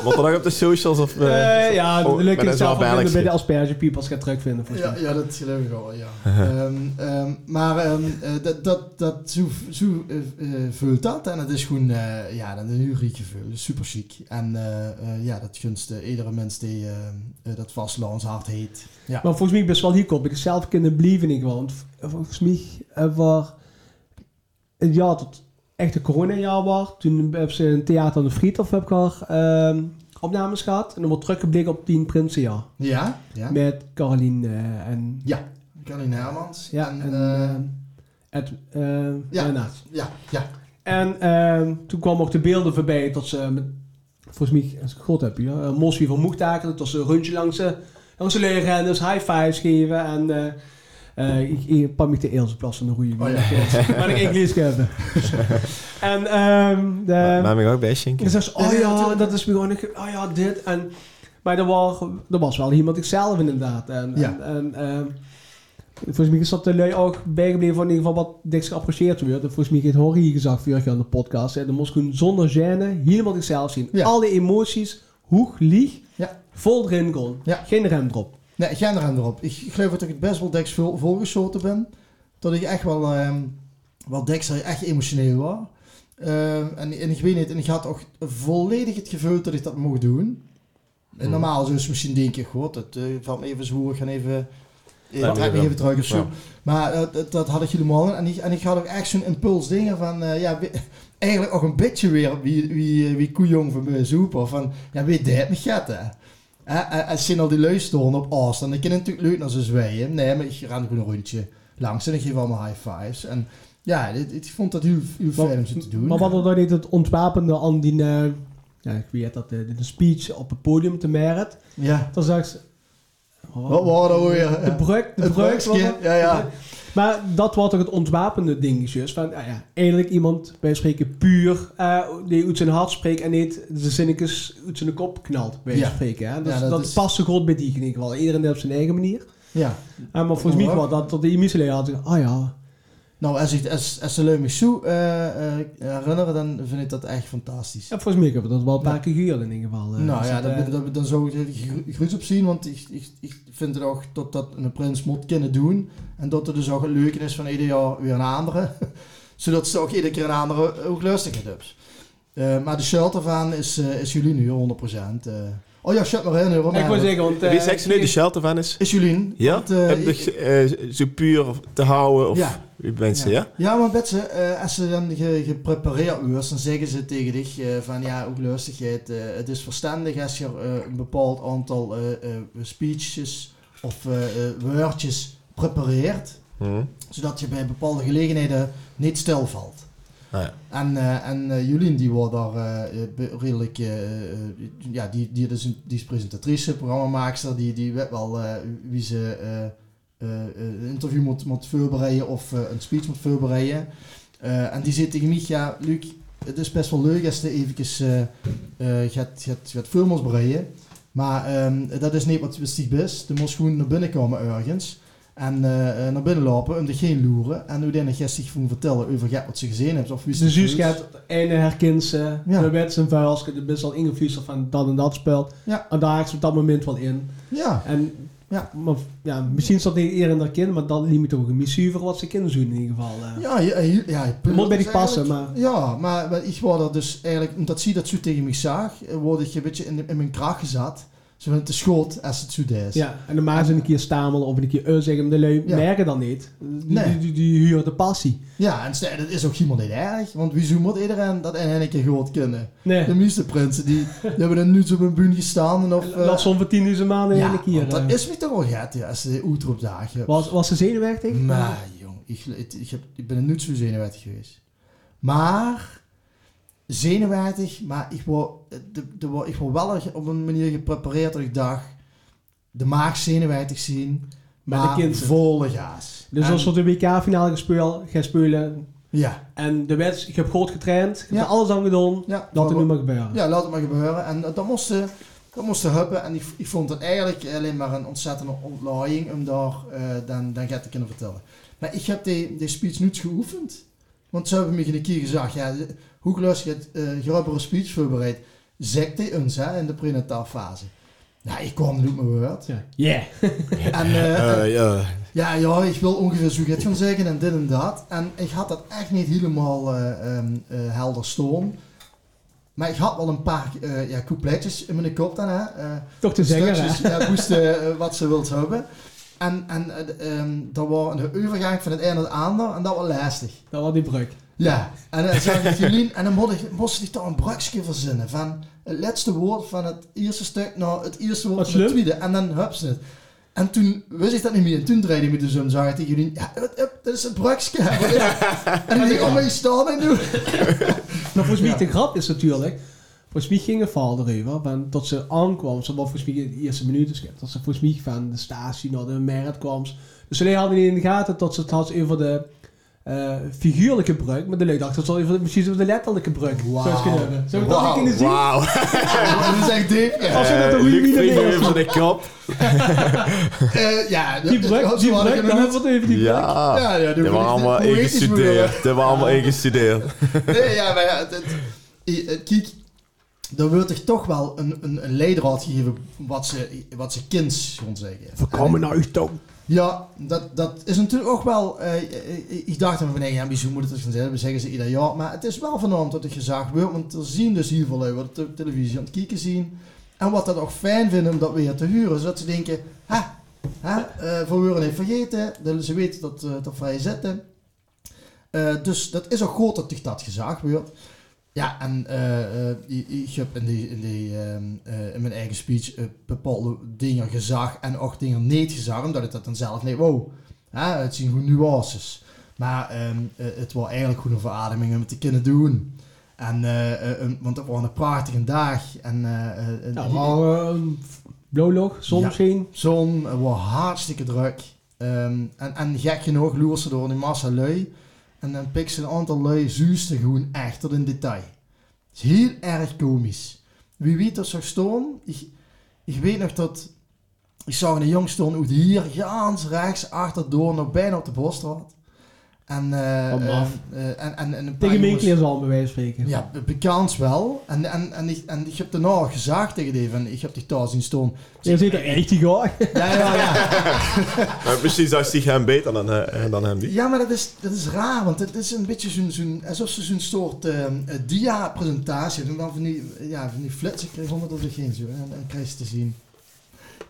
[0.04, 1.18] Wat er nog op de socials of...
[1.18, 4.08] eh, eh, ja, oh, de leuke maar dat het zelf vinden bij de asperge peoples
[4.08, 5.02] gaat terugvinden volgens Ja, mij.
[5.02, 6.08] ja, dat geloof ik wel, ja.
[6.41, 10.06] Ehm, ehm, maar ehm, eh, dat, dat, dat, zo, zo
[10.72, 11.28] vult dat.
[11.28, 13.41] En het is gewoon, eh, ja, dat is een gevoel.
[13.54, 14.14] Super chic.
[14.28, 16.86] En eh, eh, ja, dat gunst iedere mens die
[17.56, 18.86] dat vastlands hart heet.
[19.06, 19.14] Ja.
[19.24, 20.26] Maar volgens mij best wel hier op.
[20.26, 21.56] Ik zelf kunnen blijven ik wel.
[21.56, 22.60] Want volgens mij
[22.93, 23.47] eh, was
[24.78, 25.41] het jaar dat
[25.82, 26.89] echt een coronajaar was.
[26.99, 29.84] Toen hebben ze een theater aan de Friedhof heb ik al ehm,
[30.19, 30.93] opnames gehad.
[30.93, 32.63] En dan wordt teruggeblikken op tien Prinsenjaar.
[32.75, 33.19] Ja?
[33.34, 33.51] Ja.
[33.51, 35.21] Met Caroline eh, en...
[35.25, 35.49] Ja.
[35.84, 36.69] Caroline Hermans.
[36.71, 37.13] Ja, En, en...
[37.13, 38.51] eh, eh, Ed,
[39.29, 39.69] ja.
[39.91, 40.49] Ja, ja.
[40.84, 43.63] En ehm, toen kwamen ook de beelden voorbij dat ze, met,
[44.29, 47.57] volgens mij, als ik goed heb, ja, mosje van Moegtaken, dat ze een rondje langs
[47.57, 47.75] de,
[48.17, 50.53] langs de leerrenners, high fives geven en
[51.16, 53.36] eh ik, ik pak me de Eelse plas van de goede Oh, ja.
[53.97, 54.89] Maar ik Engels hebben.
[56.12, 58.26] en ehm de, Maar mij ook bij Schinken.
[58.26, 60.64] en ze zei, oh Ja, dat is gewoon, ik- oh ja, dit.
[60.64, 60.91] En,
[61.43, 62.01] maar er was,
[62.32, 63.89] er was wel iemand ikzelf inderdaad.
[63.89, 64.38] En, Ja.
[64.39, 65.05] en, en ehm,
[66.03, 69.22] volgens mij is dat de lui ook bijgebleven van in ieder geval wat dik geapprecieerd
[69.22, 69.43] werd.
[69.43, 71.55] En volgens mij heeft Horry gezegd vorig jaar aan de podcast.
[71.57, 73.89] En dan moest gewoon zonder gêne helemaal zichzelf zien.
[73.91, 74.05] Ja.
[74.05, 76.39] Al die emoties, hoeg, lieg, Ja.
[76.53, 77.36] vol erin kon.
[77.43, 77.64] Ja.
[77.68, 78.38] Geen rem erop.
[78.62, 79.41] Nee, geen rem erop.
[79.41, 81.88] Ik, ik geloof dat ik het best wel deks vol, volgeschoten ben.
[82.39, 83.41] Dat ik echt wel, ehm
[84.07, 85.57] wel deks echt emotioneel was.
[86.16, 89.64] Ehm, en, en ik weet niet, en ik had ook volledig het gevoel dat ik
[89.64, 90.43] dat mocht doen.
[91.18, 91.30] En Hmm.
[91.30, 94.47] normaal je misschien denken, god, het uh, valt me even zwoer, gaan even...
[95.09, 95.64] Ja, Ik trek me ja.
[95.64, 96.18] even terug of zo.
[96.18, 96.28] Ja.
[96.64, 98.16] Maar eh, dat, dat had ik helemaal.
[98.16, 100.59] En ik, en ik had ook echt zo'n impuls dingen van, eh, ja,
[101.18, 104.47] eigenlijk ook een beetje weer wie, wie, eh, wie koejong van Zoeper.
[104.47, 105.99] Van, ja, weet niet getten?
[105.99, 106.14] En
[107.07, 110.13] als je al die luisteren op afstand, dan kan je natuurlijk leuk naar ze zwijgen.
[110.13, 111.47] Nee, maar ik ren gewoon een rondje
[111.78, 113.26] langs en ik geef allemaal high fives.
[113.26, 113.47] En
[113.82, 116.07] ja, dit, ik vond dat heel, heel fijn om ze te doen.
[116.07, 118.03] Maar wat er dan niet het ontwapende aan die...
[118.03, 118.24] eh,
[118.82, 121.57] ja, ik weet dat, de, de speech op het podium te Merit.
[121.74, 122.57] Ja, Dan zag ze...
[123.53, 124.59] wat waren we weer?
[124.63, 125.78] De brug, de brug.
[126.01, 126.49] ja, ja.
[126.94, 131.18] Maar dat was toch het ontwapende ding, dus van, ja, ja, eigenlijk iemand, wij spreken
[131.18, 135.58] puur, eh, die uit zijn hart spreekt en niet de zinnetjes uit zijn kop knalt,
[135.64, 135.89] bij Ja.
[135.89, 136.30] spreken.
[136.34, 136.42] Hè?
[136.42, 138.16] Dus Ja, dat dat is- past zo goed bij die in ieder geval.
[138.16, 139.26] Iedereen op zijn eigen manier.
[139.52, 139.76] ja.
[140.12, 142.54] Eh, maar volgens mij was dat, dat die Michele had ah ja,
[143.22, 145.28] Nou, als, ik, als, als me zo eh,
[145.59, 147.88] eh, herinneren, dan vind ik dat echt fantastisch.
[147.88, 149.93] ja volgens mij hebben we dat wel een paar keer gehuurd in ieder geval.
[149.95, 150.01] eh.
[150.01, 153.76] nou ja, dat, dan zou ik er gruus op zien, want ik, ik, ik vind
[153.76, 155.89] het ook dat dat een prins moet kunnen doen.
[156.17, 158.69] En dat er dus ook een leuke is van ieder jaar weer een andere.
[159.36, 162.63] Zodat ze ook iedere keer een andere ook lustig hebben.
[162.63, 164.84] Maar de shirt ervan is, is jullie nu 100%.
[165.24, 165.34] eh.
[165.82, 166.75] Oh ja, shirt maar in, hoor.
[166.75, 167.39] ik wil zeggen, want...
[167.39, 168.75] Wie zegt ze nu de shelter van is?
[168.79, 169.34] Is Julien.
[169.38, 169.53] Ja?
[169.53, 172.29] Want, eh, Heb ik- je eh, zo puur te houden?
[172.29, 172.61] Of Ja.
[172.75, 173.47] wie bent ze, ja?
[173.57, 177.59] Ja, maar Betse, eh, als ze dan ge, geprepareerd wordt, dan zeggen ze tegen dich
[177.59, 179.09] eh, van ja, ook lustigheid.
[179.09, 182.17] eh, het is verstandig als je eh, een bepaald aantal eh, eh,
[182.61, 186.65] speeches of eh, eh, woordjes prepareert, Hm.
[187.09, 189.73] zodat je bij bepaalde gelegenheden niet stilvalt.
[190.32, 190.53] Ja.
[190.69, 193.03] En, eh en eh, Jolien, die wordt daar eh,
[193.39, 193.77] redelijk,
[194.91, 198.39] ja, die, die, is een- die is presentatrice, programmamaakster, die, die weet wel
[198.89, 199.38] wie ze
[200.17, 203.88] een interview moet, moet voorbereiden of een speech moet voorbereiden.
[204.71, 206.07] En die zit tegen mij, ja, Luc,
[206.45, 208.27] het is best wel leuk als je
[208.77, 210.67] eh, gaat, gaat, gaat films bereiden.
[211.11, 213.25] Maar ehm, dat is niet wat stief is.
[213.27, 215.01] Je moet gewoon naar binnen komen ergens.
[215.42, 217.68] En eh, eh, naar binnen lopen, om er geen loeren.
[217.70, 220.14] En hoe dan gisteren gewoon vertellen over wat ze gezien hebben.
[220.14, 220.96] Of wie ze de zus gevoeld.
[220.96, 222.62] gaat einde herkent ze, Ja.
[222.70, 225.52] de zijn vuil, de best al ingevloeid van dat en dat spel.
[225.64, 225.88] Ja.
[225.89, 227.30] En daar haakt ze op dat moment wel in.
[227.48, 228.12] Ja, En
[228.48, 228.70] Ja.
[228.84, 232.02] maar, ja, misschien zat hij eerder kind, maar dan liet me toch een missie voor
[232.02, 233.16] wat ze kinderen doen in ieder geval.
[233.36, 233.42] eh.
[233.42, 236.92] ja, ja, ja, moet bij die is passen, maar Ja, maar, maar ik word er
[236.92, 240.18] dus eigenlijk, omdat zie dat zo tegen mij zag, word ik een beetje in, in
[240.18, 241.06] mijn kracht gezet.
[241.42, 242.94] Ze vinden het te schoot als het is.
[242.94, 245.64] Ja, en dan maken ze een keer stamelen of een keer uh zeggen, de lui
[245.68, 245.76] Ja.
[245.76, 246.52] merken dan niet.
[246.60, 247.06] Die, Nee.
[247.06, 248.39] die, die, die huren de passie.
[248.56, 250.34] Ja, en stel, dat is ook helemaal niet erg.
[250.34, 252.70] Want wieso moet iedereen dat in een keer goed kunnen?
[252.84, 255.84] De Nee, meeste prinsen, die, die hebben er nu zo op een bühne gestaan.
[255.84, 257.89] En of, eh, dat soms voor 10.000 maanden in ja, een keer.
[257.89, 258.10] dat eh.
[258.10, 260.28] is me toch wel gaat, ja, als de oetroepdagen hebt.
[260.28, 261.34] was, was ze zenuwachtig?
[261.39, 264.62] Maar jong, ik, ik, ik, heb, ik ben er niet zo zenuwachtig geweest.
[265.20, 266.01] Maar,
[266.88, 271.53] zenuwachtig, maar ik word, de, de, ik word wel op een manier geprepareerd dat ik
[271.53, 271.86] dacht,
[272.71, 274.19] de maag zenuwachtig zien,
[274.63, 275.27] Met de maar kinderen.
[275.27, 276.27] volle gaas.
[276.29, 277.55] Dus En- als we de WK-finale
[278.11, 281.43] gaan spelen Ja, en de wedstrijd, ik heb goed getraind, ik heb Ja.
[281.43, 282.49] er alles aan gedaan, ja.
[282.53, 283.29] er maar- nu maar gebeuren.
[283.34, 284.25] Ja, laat het maar gebeuren.
[284.25, 285.03] En dat, dat moest, eh,
[285.53, 286.23] dat moest huppen.
[286.23, 290.53] En ik, ik vond het eigenlijk alleen maar een ontzettende ontlaaiing om daar eh, dan,
[290.53, 291.41] dan gaat te kunnen vertellen.
[291.79, 293.84] Maar ik heb die, die speech niet geoefend.
[294.29, 295.73] Want ze hebben me een keer gezegd, ja,
[296.22, 298.38] hoe gelust je het, uh, een speech voorbereid.
[298.78, 300.86] Zeg die ons hè, in de prenatale fase.
[301.43, 302.65] Nou, ik kwam niet mijn woord.
[302.65, 302.84] Ja.
[302.95, 303.22] Yeah.
[304.01, 305.05] En eh, Eh, ja.
[305.32, 308.05] ja, ja, ik wil ongeveer zo gaan zeggen en dit en dat.
[308.09, 311.76] En ik had dat echt niet helemaal eh, ehm, eh, helder staan.
[312.74, 315.49] Maar ik had wel een paar eh ja, coupletjes in mijn kop dan.
[315.49, 315.63] Hè.
[315.63, 317.17] eh, Toch te zeggen, hè?
[317.17, 318.86] ja, moesten wat ze wilt hebben.
[319.38, 322.95] En, en ehm, dat was een overgang van het een naar het ander en dat
[322.95, 323.51] was lastig.
[323.69, 324.28] Dat was die brug.
[324.56, 327.84] Ja, en dan zag ik Jolien en dan moest ik, moest ik daar een brugje
[327.84, 331.89] verzinnen van het laatste woord van het eerste stuk naar het eerste woord van het
[331.89, 332.14] tweede.
[332.14, 332.99] En dan hup ze het.
[333.54, 334.78] En toen wist ik dat niet meer.
[334.78, 336.52] En toen draaide ik me dus om, tegen Jolien, ja,
[337.02, 337.84] dat is het is het?
[338.88, 340.08] en ik denk, oh, maar je staat en nu.
[341.34, 342.80] Maar volgens mij de grap is natuurlijk,
[343.32, 346.49] volgens mij ging een val erover, van, tot ze aankwam, ze was volgens mij in
[346.49, 349.84] de eerste minuten, dus dat ze volgens mij van de statie naar de markt kwam.
[350.28, 352.45] Dus ze hadden niet in de gaten tot ze het had over de
[353.04, 356.84] eh, figuurlijke brug, maar de leuk dacht dat de, misschien over de letterlijke brug Wauw.
[356.84, 357.45] zou kunnen hebben.
[357.49, 358.28] Zou ik dat niet kunnen zien?
[358.28, 358.60] Wauw.
[359.60, 360.22] dat is echt.
[360.22, 361.54] Ja, Als ze dat een goede Luc video vliegt is.
[361.60, 362.24] even zijn kop.
[363.74, 366.28] Eh, ja Die dat- brug, zo die brug, dan hebben we het even die brug.
[366.28, 366.78] Ja.
[366.78, 368.84] Ja, ja, Dat waren allemaal ingestudeerd.
[368.84, 370.04] Dat waren allemaal ingestudeerd.
[370.45, 371.32] Nee, ja, maar ja, het,
[372.06, 372.68] het, kijk,
[373.58, 377.78] er wordt toch toch wel een, een, een leidraad gegeven wat ze, wat ze kind
[377.86, 378.20] gaan zeggen.
[378.38, 379.30] We komen naar u toe.
[379.72, 381.80] Ja, dat, dat is natuurlijk ook wel...
[381.80, 384.32] eh, eh, eh, ik dacht van, nee, ja, wieso moet het gaan zeggen?
[384.32, 385.15] We zeggen ze ieder jaar.
[385.15, 386.91] Maar het is wel vernoemd dat het gezag wordt.
[386.91, 389.78] Want er zien dus heel veel wat de televisie aan het kijken zien.
[390.17, 392.19] En wat dat ook fijn vinden om dat weer te huren.
[392.19, 393.39] Zodat ze denken, ha,
[393.82, 395.84] ha eh voor Huren heeft vergeten.
[395.84, 397.43] Ze weten dat uh, dat vrij zitten.
[398.49, 400.91] Eh, dus dat is ook goed dat dat gezag wordt.
[401.54, 402.76] Ja, en eh, eh,
[403.08, 405.93] ik, heb in, die, in, die, ehm, eh, in mijn eigen speech
[406.26, 410.28] bepaalde dingen gezag en ook dingen niet gezag, omdat ik dat dan zelf niet wou.
[410.70, 412.24] Hè, het zien gewoon nuances.
[412.58, 415.95] Maar ehm, eh, het was eigenlijk gewoon een verademing om het te kunnen doen.
[416.36, 416.62] En,
[417.41, 418.97] want het was een prachtige dag.
[419.02, 422.26] En, eh, een- Nou, zon Ja.
[422.26, 422.68] misschien.
[422.72, 424.62] Zon, het was hartstikke druk.
[424.97, 427.93] En, en gek genoeg loer ze door die massa lui.
[428.42, 431.44] En dan pik ze een aantal lui zuusten gewoon echt tot in detail.
[432.10, 433.64] Het is heel erg komisch.
[433.98, 435.20] Wie weet dat zag staan.
[435.26, 435.48] Ik,
[436.04, 436.89] ik weet nog dat...
[437.66, 441.96] Ik zag een jong uit hier, gans rechts, achterdoor, nog bijna op de Bosstraat.
[442.78, 443.61] En, eh, eh,
[443.93, 446.28] eh, en, en, en een paar Tegen jongens- zal bij wijze van spreken.
[446.28, 447.63] ja, be- bekend wel.
[447.67, 450.65] En, en, en, ik, en ik heb daarna gezegd tegen die van, ik heb die
[450.65, 451.34] thuis zien staan.
[451.61, 452.74] Je ziet er echt die gaar.
[452.93, 453.53] Ja, ja, ja.
[454.65, 456.05] Maar Misschien zag hij hem beter dan,
[456.51, 456.93] dan hem die.
[456.93, 459.89] Ja, maar dat is, dat is raar, want het is een beetje zo'n, zo'n alsof
[459.89, 460.67] ze zo'n soort
[461.26, 462.59] dia-presentatie hebben.
[462.59, 465.03] En dan van die, ja, van die flitsen kreeg honderd of geen zo.
[465.03, 466.15] En, en krijg je te zien.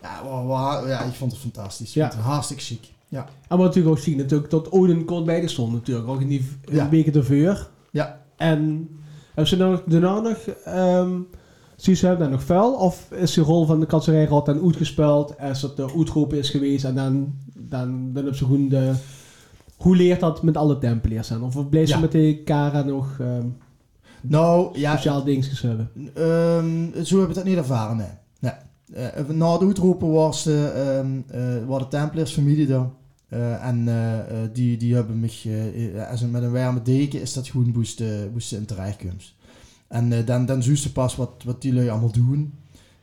[0.02, 1.92] Ja, wa- ja, ik vond het fantastisch.
[1.94, 2.04] Ja.
[2.06, 2.80] Ik vond het hartstikke chic.
[3.12, 3.26] Ja.
[3.48, 6.08] En wat natuurlijk ook zien, natuurlijk, dat Odin kort bij de stond natuurlijk.
[6.08, 6.88] Ook in die Ja.
[6.88, 7.68] weken ervoor.
[7.90, 8.20] Ja.
[8.36, 8.88] En
[9.26, 11.10] hebben ze dan daarna nog, ehm
[11.76, 12.72] zie ze dan nog vuil?
[12.74, 15.38] Of is de rol van de kanserijraad dan uitgespeeld?
[15.38, 18.92] Als het de uitroep is geweest en dan, dan, dan hebben ze gewoon de...
[19.76, 21.42] Hoe leert dat met alle tempeliers dan?
[21.42, 21.98] Of ze Ja.
[21.98, 23.46] met de Kara nog ehm
[24.20, 25.90] Nou, ja, sociaal dingetjes hebben?
[26.14, 28.06] Ehm, zo heb ik dat niet ervaren, nee.
[28.40, 28.52] nee.
[29.04, 30.64] Eh, na het uitroepen was de,
[31.26, 32.86] eh, was de familie daar.
[33.32, 35.46] Eh, en eh, eh, die, die hebben mich,
[36.10, 39.34] als een, met een warme deken is dat gewoon boest, eh, boest in terechtkomst.
[39.88, 42.52] En dan, dan zie je pas wat, wat die lui allemaal doen.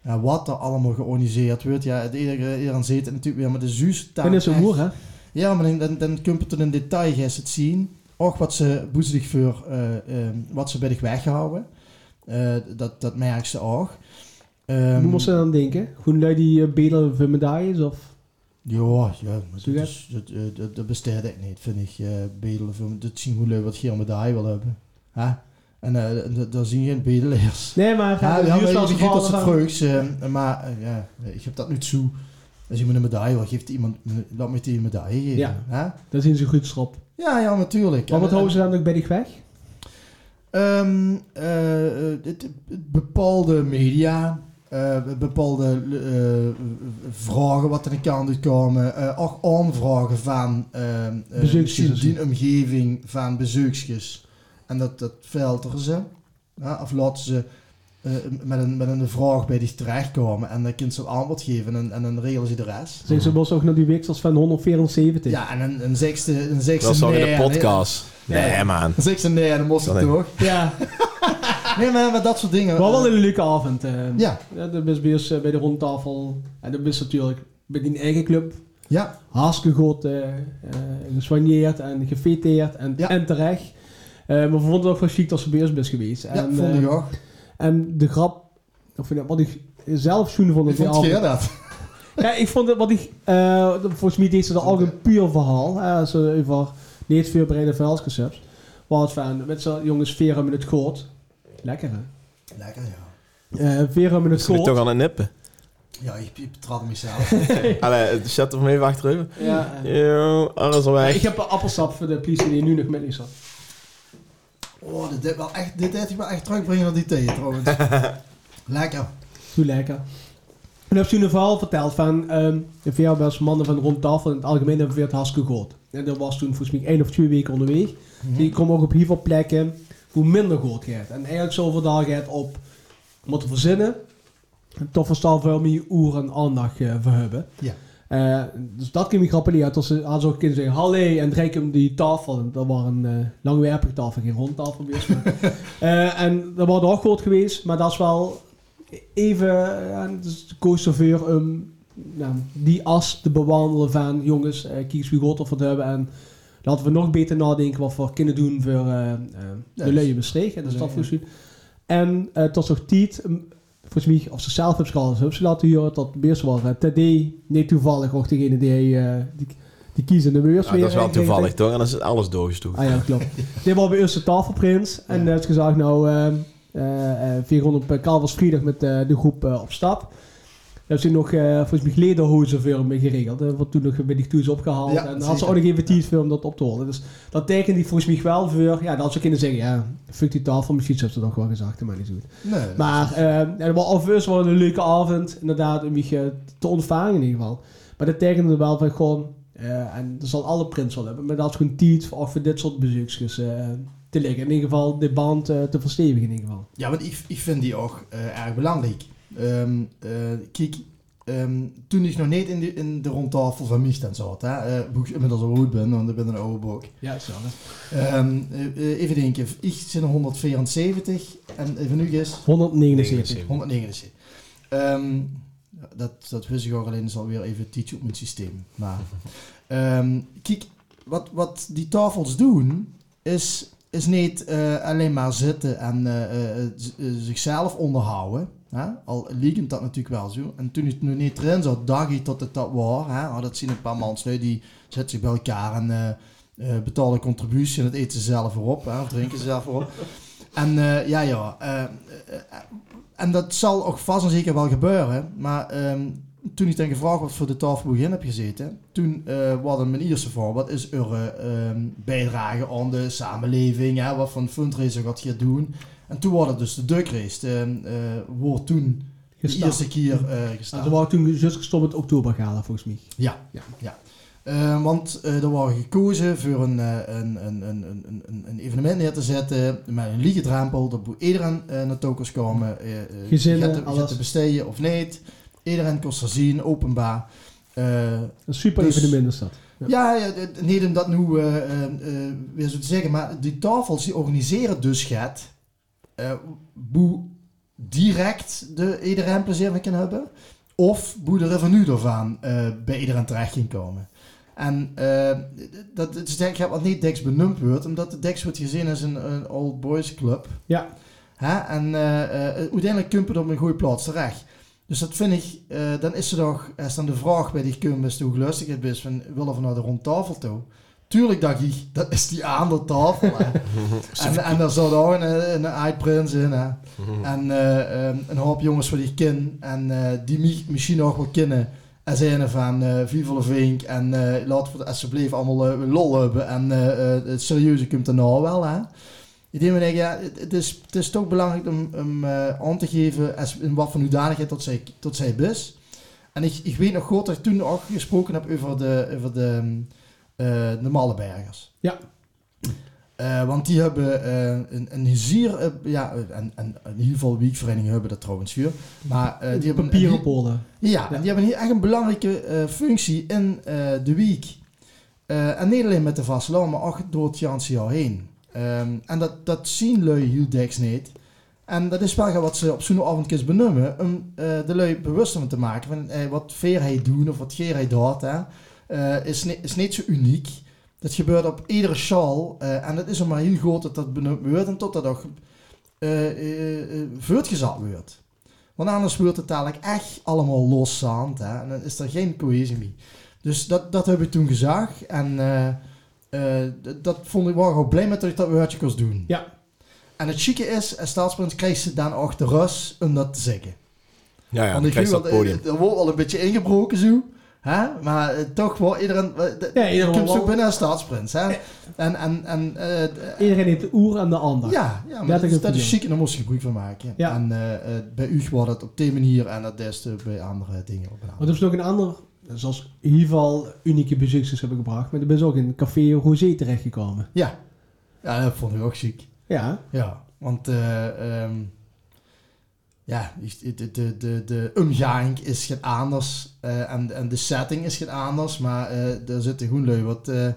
[0.02, 1.84] En wat er allemaal georganiseerd wordt.
[1.84, 4.88] Ja, het iedereen, zit natuurlijk weer, maar de zuus Dan is echt- moer, hè?
[5.32, 7.90] ja, maar dan, dan, dan kun je het in detail gaan het zien.
[8.18, 11.66] Ook wat ze boezelig voor, eh, ehm, wat ze bij zich weghouden.
[12.76, 13.98] Dat, dat merk ze ook.
[14.66, 15.88] Ehm, Hoe moest ze dan denken?
[16.02, 17.80] Gewoon lui die uh, bedelen voor medailles?
[17.80, 17.98] Of?
[18.62, 22.06] Ja, ja maar dat, is, dat, eh, dat, dat bestaat ik niet, vind ik.
[22.06, 22.08] eh
[22.40, 24.78] bedelen voor, dat zien hoe leuk wat geen medaille wil hebben.
[25.12, 25.30] Hè?
[25.80, 25.94] En
[26.34, 27.76] d- daar zien geen bedelaars.
[27.76, 28.22] Nee, maar...
[28.22, 28.88] Ja, ja maar je dat
[29.26, 29.82] ze van- vreugds.
[29.82, 32.10] eh, maar ja, ik heb dat niet zo.
[32.70, 33.98] Als je me een medaille wil, geeft iemand,
[34.38, 35.38] laat me die een medaille geven.
[35.38, 35.64] Ja.
[35.68, 35.88] Hè?
[36.10, 36.96] Daar zien ze goed op.
[37.16, 38.10] ja, ja, natuurlijk.
[38.10, 39.28] Maar wat En- houden ze dan ook bij die weg?
[40.50, 42.50] Ehm, eh, eh, het-
[42.92, 44.40] bepaalde media,
[45.20, 45.82] bepaalde
[47.12, 50.68] vragen wat er aan kant komen, eh ook aanvragen van
[51.44, 51.94] zo.
[51.94, 54.28] die omgeving van bezoekjes.
[54.66, 56.00] En dat, dat filteren ze.
[56.62, 57.44] Ja, of laten ze
[58.02, 58.12] eh,
[58.44, 61.76] met, een, met een vraag bij die terechtkomen en dan kunnen ze een antwoord geven
[61.76, 63.02] en, en dan regelen ze de rest.
[63.06, 65.32] Zijn ze bos ook nog die wissels van 174?
[65.32, 68.06] Ja, en een, een zekste, een zekste Dat is al in nee, de podcast.
[68.26, 68.52] nee.
[68.52, 68.94] Nee, man.
[68.96, 70.26] Een zekste nee, dan moest Dat toch?
[70.38, 70.74] Ja,
[71.80, 72.80] Nee, maar, maar dat soort dingen.
[72.80, 73.84] maar wel eh, een leuke avond.
[73.84, 73.92] eh.
[74.18, 76.42] Ja, dat is bij, ons, eh, bij de rondtafel.
[76.62, 78.54] En dat is natuurlijk bij die eigen club
[78.88, 80.12] ja, hartstikke goed eh,
[81.16, 83.10] gesoigneerd en gefeteerd en, Ja.
[83.10, 83.64] en terecht.
[84.28, 86.24] Maar we vonden het ook wel chic dat ze bij is geweest.
[86.24, 87.04] ja en, vond ook.
[87.58, 88.44] En de grap,
[88.98, 91.06] of wat ik zelf zoen vond Ik vond avond.
[91.06, 91.50] Geer dat.
[92.16, 95.30] Ja, ik vond het wat ik, eh, volgens mij deed ze er ook een puur
[95.30, 95.82] verhaal.
[95.82, 96.68] als ze over
[97.06, 98.42] niet veel breide vuilsconcepts.
[98.88, 101.08] Wat van, met zo'n jongens, Vera met het goot.
[101.64, 101.98] Lekker hè?
[102.58, 103.80] Lekker, ja.
[103.80, 105.32] Eh Vera met het me toch aan het nippen.
[106.02, 107.34] Ja, ik, ik betrad mezelf.
[107.80, 109.28] Allee, zet hem even achterover.
[109.40, 109.98] Ja, eh.
[109.98, 111.16] Yo, alles al Ja, weg.
[111.16, 113.28] ik heb een appelsap voor de politie die nu nog met is zat.
[114.80, 117.70] Oh, dit, dit, wel echt, dit heeft wel echt terugbrengen naar die thee trouwens.
[118.66, 119.08] Lekker.
[119.54, 120.00] Zo lekker.
[120.88, 124.36] En heb ze een verhaal verteld van um, de VHBS mannen van rond tafel in
[124.36, 125.74] het algemeen hebben we het hartstikke goed.
[125.92, 127.90] En dat was toen volgens mij één of twee weken onderweg.
[128.22, 129.74] Die komen ook op heel veel plekken
[130.12, 131.10] hoe minder goed gaat.
[131.10, 132.58] En eigenlijk zoveel daar gaat op
[133.26, 133.96] moeten verzinnen.
[134.78, 137.46] En toch verstaan veel meer oer en aandacht eh, voor hebben.
[137.60, 137.74] Ja.
[138.08, 138.44] Eh,
[138.76, 139.74] dus dat kan ik grappig leren.
[139.74, 142.40] Als ze aan zo'n kind zeggen, halle, en drink hem die tafel.
[142.40, 143.12] En dat was een eh,
[143.42, 145.10] langwerpige tafel, geen rondtafel geweest.
[145.10, 145.36] maar-
[145.80, 148.42] Eh, en dat was ook goed geweest, maar dat is wel
[149.14, 149.48] even,
[149.88, 155.40] ja, dus de co-chauffeur om nou, die as te bewandelen van jongens, kies wie goed
[155.40, 156.10] of wat hebben en
[156.70, 159.20] laten we nog beter nadenken wat we kunnen doen voor eh, eh,
[159.74, 160.92] de dus- luie bestreek en de de stad.
[161.86, 163.22] En eh tot nog tijd,
[163.82, 166.62] volgens mij, of ze zelf hebben gehaald, hebben ze laten horen dat best was.
[166.62, 166.98] Uh, TD,
[167.48, 169.48] niet toevallig ook degene die, eh, die,
[169.94, 170.82] die kiezen de beurs Ja, weer.
[170.82, 171.72] dat is wel eh, toevallig toch?
[171.72, 172.80] En dan is alles doorgestoken.
[172.80, 173.26] Ah ja, klopt.
[173.64, 175.06] Dit was bij ons de tafelprins.
[175.06, 175.32] En Ja.
[175.32, 176.28] heb gezegd, nou, eh
[176.72, 180.14] eh eh, 400 op Kalversvrijdag met eh, de groep eh, op stap.
[180.90, 183.40] Dan hebben ze nog, eh volgens mij, lederhozen voor hem geregeld.
[183.40, 184.92] Dat wordt toen nog bij die toes opgehaald.
[184.92, 186.86] Ja, en dan had ze ook nog even voor om dat op te houden.
[186.86, 188.84] Dus dat tekent die volgens mij wel voor...
[188.84, 190.74] Ja, dat had ze kunnen zeggen, ja, fuck die tafel.
[190.74, 192.52] Misschien hebben ze dat nog wel gezegd, maar niet zo goed.
[192.52, 196.26] Nee, Maar eh dat was alvast wel een leuke avond, inderdaad, om je eh,
[196.58, 197.62] te ontvangen in ieder geval.
[197.98, 201.36] Maar dat tekende wel van gewoon, eh, en dat zal alle prins wel hebben, maar
[201.36, 203.48] dat is gewoon tijd voor, voor dit soort bezoekjes eh,
[204.10, 204.44] te liggen.
[204.44, 206.68] In ieder geval de band eh, te verstevigen in ieder geval.
[206.74, 209.04] Ja, want ik, ik vind die ook eh, erg belangrijk.
[209.38, 210.12] Ehm, eh,
[210.52, 210.76] kijk,
[211.26, 214.82] ehm, toen ik nog niet in de, in de rondtafel van Miestan zat, hè, eh,
[214.94, 216.84] hoe ik inmiddels al oud ben, want ik ben een oude boek.
[217.00, 217.32] Ja, zo.
[217.92, 223.48] Ehm, eh, eh, even denken, ik zit in 174 en even nu is 179.
[223.48, 224.10] 179.
[224.70, 225.16] Ehm,
[225.80, 228.66] ja, dat, dat wist ik ook alleen, is alweer even teach op mijn systeem.
[228.76, 229.00] Maar,
[229.68, 230.66] ehm, kijk,
[231.06, 236.64] wat, wat die tafels doen, is, is niet eh, alleen maar zitten en eh, eh,
[236.66, 236.72] eh,
[237.18, 238.50] zichzelf onderhouden.
[238.70, 238.86] Hè?
[239.06, 240.54] Al liegend dat natuurlijk wel zo.
[240.56, 243.06] En toen ik nu niet erin zat, dacht ik dat het dat was.
[243.08, 243.42] Hè?
[243.42, 246.10] Dat zien een paar mensen nu, die zetten zich bij elkaar en eh,
[246.76, 249.02] eh, betalen contributie en het eten ze zelf erop, hè?
[249.02, 249.92] of drinken ze zelf erop.
[250.54, 251.58] En eh, ja, ja.
[253.16, 255.34] en dat zal ook vast en zeker wel gebeuren.
[255.38, 256.10] Maar ehm,
[256.54, 260.02] toen ik dan gevraagd werd voor de tafel begin heb gezeten, toen eh was mijn
[260.02, 263.98] eerste vraag, wat is uw ehm, bijdrage aan de samenleving?
[263.98, 264.16] Hè?
[264.16, 265.76] Wat voor een fundraiser gaat je doen?
[266.10, 267.40] En toen was het dus de duckrace.
[267.40, 267.94] De, eh,
[268.38, 269.02] wordt toen
[269.40, 269.66] de Gestart.
[269.66, 270.88] eerste keer eh Nou, gestart.
[270.88, 272.98] waren toen juist gestopt met oktobergala volgens mij.
[273.16, 273.62] Ja, Ja.
[273.78, 273.98] ja.
[274.44, 278.60] Eh, want eh, er waren gekozen voor een, eh, een, een, een, een, een, een
[278.60, 280.90] evenement neer te zetten met een liegedrempel.
[280.90, 281.98] Dat moet iedereen eh, naar
[282.34, 282.80] komen.
[282.80, 284.10] eh, eh, Gezinnen, gaat te- alles.
[284.10, 285.22] te besteden of niet.
[285.64, 287.30] Iedereen kon er zien, openbaar.
[287.74, 289.52] Eh, Een super Dus- evenement is dat.
[289.88, 290.16] Ja.
[290.16, 290.32] ja,
[290.62, 294.16] niet om dat nu eh, eh, eh, weer zo te zeggen, maar die tafels die
[294.16, 295.42] organiseren dus gaat
[296.20, 296.34] eh
[296.92, 297.24] hoe
[297.76, 300.28] direct de iedereen plezier van kan hebben,
[300.76, 304.10] of hoe de revenue ervan eh, bij iedereen terecht kan komen.
[304.60, 305.38] En eh,
[305.94, 309.02] dat is denk ik wat niet Dex benoemd wordt, omdat de Dex wordt gezien als
[309.02, 310.48] een, een old boys club.
[310.66, 310.88] Ja.
[311.36, 311.58] Hè?
[311.58, 314.46] En eh, eh, uiteindelijk komt het op een goede plaats terecht.
[314.86, 315.44] Dus dat vind ik,
[316.02, 319.24] dan is er toch, als dan de vraag bij die kumpers toe geluisterd is, van
[319.36, 320.60] willen we naar de rondtafel toe?
[321.10, 323.32] Tuurlijk dacht ik, dat is die aan de tafel.
[324.24, 325.22] En, en daar zat ook een,
[325.66, 325.66] een
[326.34, 326.52] in.
[326.52, 326.70] Hè.
[327.24, 331.16] En eh, ehm, een hoop jongens wat ik ken en eh, die mi- misschien nog
[331.16, 331.70] wel kennen.
[332.04, 336.48] En zeiden van eh Viva la Vink en eh laten we alsjeblieft allemaal lol hebben.
[336.48, 336.70] En
[337.30, 338.66] het serieuze komt er nou wel.
[338.66, 338.80] Hè.
[339.50, 343.38] Ik denk, me ja, het, is, het is toch belangrijk om, om aan te geven
[343.38, 345.78] als, in wat voor hoedanigheid tot zij, tot zij is.
[346.34, 349.34] En ik, ik weet nog goed dat ik toen ook gesproken heb over de, over
[349.34, 349.88] de, eh
[350.82, 351.76] de Mallebergers.
[351.80, 351.98] Ja.
[353.16, 357.38] Eh, want die hebben eh, een, een zier, eh, ja, en, en in ieder geval
[357.38, 358.72] wiekverenigingen hebben dat trouwens weer.
[359.02, 360.62] Maar eh, die hebben een- Papieren polen.
[360.80, 361.12] ja, Ja.
[361.12, 364.46] en die hebben hier echt een belangrijke eh, functie in eh, de week.
[365.26, 368.28] Eh, en niet alleen met de vasteland, maar ook door het ganse jaar heen.
[368.52, 371.12] Ehm, en dat, dat zien lui heel deks niet.
[371.66, 375.34] En dat is wel wat ze op zo'n avondjes benoemen, om eh, de lui bewust
[375.34, 378.40] van te maken van eh, wat veerheid doen of wat geerheid doet, hè,
[378.90, 380.48] eh, is, niet, is niet zo uniek.
[381.00, 384.14] Dat gebeurt op iedere sjaal eh, en het is er maar heel goed dat dat
[384.14, 385.26] benoemd wordt en tot dat ook
[385.98, 388.22] eh, voortgezet wordt.
[388.76, 391.40] Want anders wordt het dadelijk echt allemaal loszaand.
[391.40, 391.62] Hè?
[391.62, 392.92] En dan is er geen cohesie meer.
[393.42, 395.06] Dus dat, dat heb ik toen gezegd.
[395.06, 395.68] En eh,
[396.30, 396.72] eh,
[397.02, 399.24] dat vond ik wel gewoon blij met dat ik dat woordje kon doen.
[399.28, 399.58] Ja.
[400.16, 403.40] En het chique is, als staatsprins krijgt ze dan ook de rust om dat te
[403.40, 403.76] zeggen.
[404.50, 405.60] Ja, ja, Want dan ik krijg je weet dat podium.
[405.66, 407.24] er wordt wel een beetje ingebroken zo.
[407.60, 407.88] Hè?
[408.02, 409.32] Maar eh, toch wel iedereen...
[409.38, 411.34] eh, Ja, iedereen komt zo binnen als staatsprins.
[411.34, 411.48] Hè?
[411.96, 414.72] En, en, en, eh, Iedereen heeft de oer en de ander.
[414.72, 417.14] ja, ja maar Dat is dat is chic en daar moest je gebruik van maken.
[417.18, 417.36] Ja.
[417.36, 417.48] En
[418.16, 421.12] bij u wordt het op die manier en dat is eh, bij andere dingen op
[421.12, 421.50] een Maar andere.
[421.50, 422.16] er is nog een ander,
[422.54, 425.12] zoals in ieder geval unieke bezoekers hebben gebracht.
[425.12, 427.28] Maar er is ook in Café Rosé terechtgekomen.
[427.34, 427.60] Ja.
[428.24, 429.28] ja, dat vond ik ook chic.
[429.48, 431.54] Ja, Ja, want eh, ehm,
[433.10, 433.34] ja,
[433.76, 438.10] de, de, de, de, omgang is geen anders eh, en, en de setting is geen
[438.10, 440.48] anders, maar eh er zitten gewoon lui wat eh,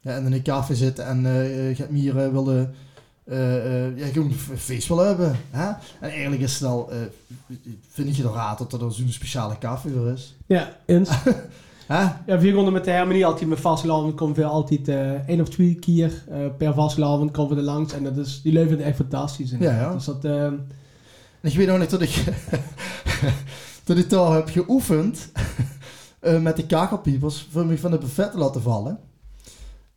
[0.00, 2.74] ja, in een café zitten en eh gaat meer eh, willen
[3.96, 5.36] ja, gewoon een feest willen hebben.
[5.50, 5.66] Hè?
[6.00, 6.90] En eigenlijk is het al,
[7.88, 10.36] vind ik je er raad dat er zo'n speciale café voor is.
[10.46, 11.10] ja eens.
[11.86, 12.02] Hè?
[12.26, 14.88] Ja, we konden met de harmonie altijd met vastelavond komen we altijd
[15.26, 16.24] één of twee keer
[16.58, 17.92] per vastelavond komen we er langs.
[17.92, 19.54] En dat is, die leuven echt fantastisch.
[19.58, 19.92] Ja, ja.
[19.92, 20.24] Dus dat,
[21.44, 22.22] En ik weet nog niet dat ik,
[23.84, 25.28] dat ik daar heb geoefend
[26.20, 28.98] eh, met de kakelpiepers voor me van het buffet te laten vallen.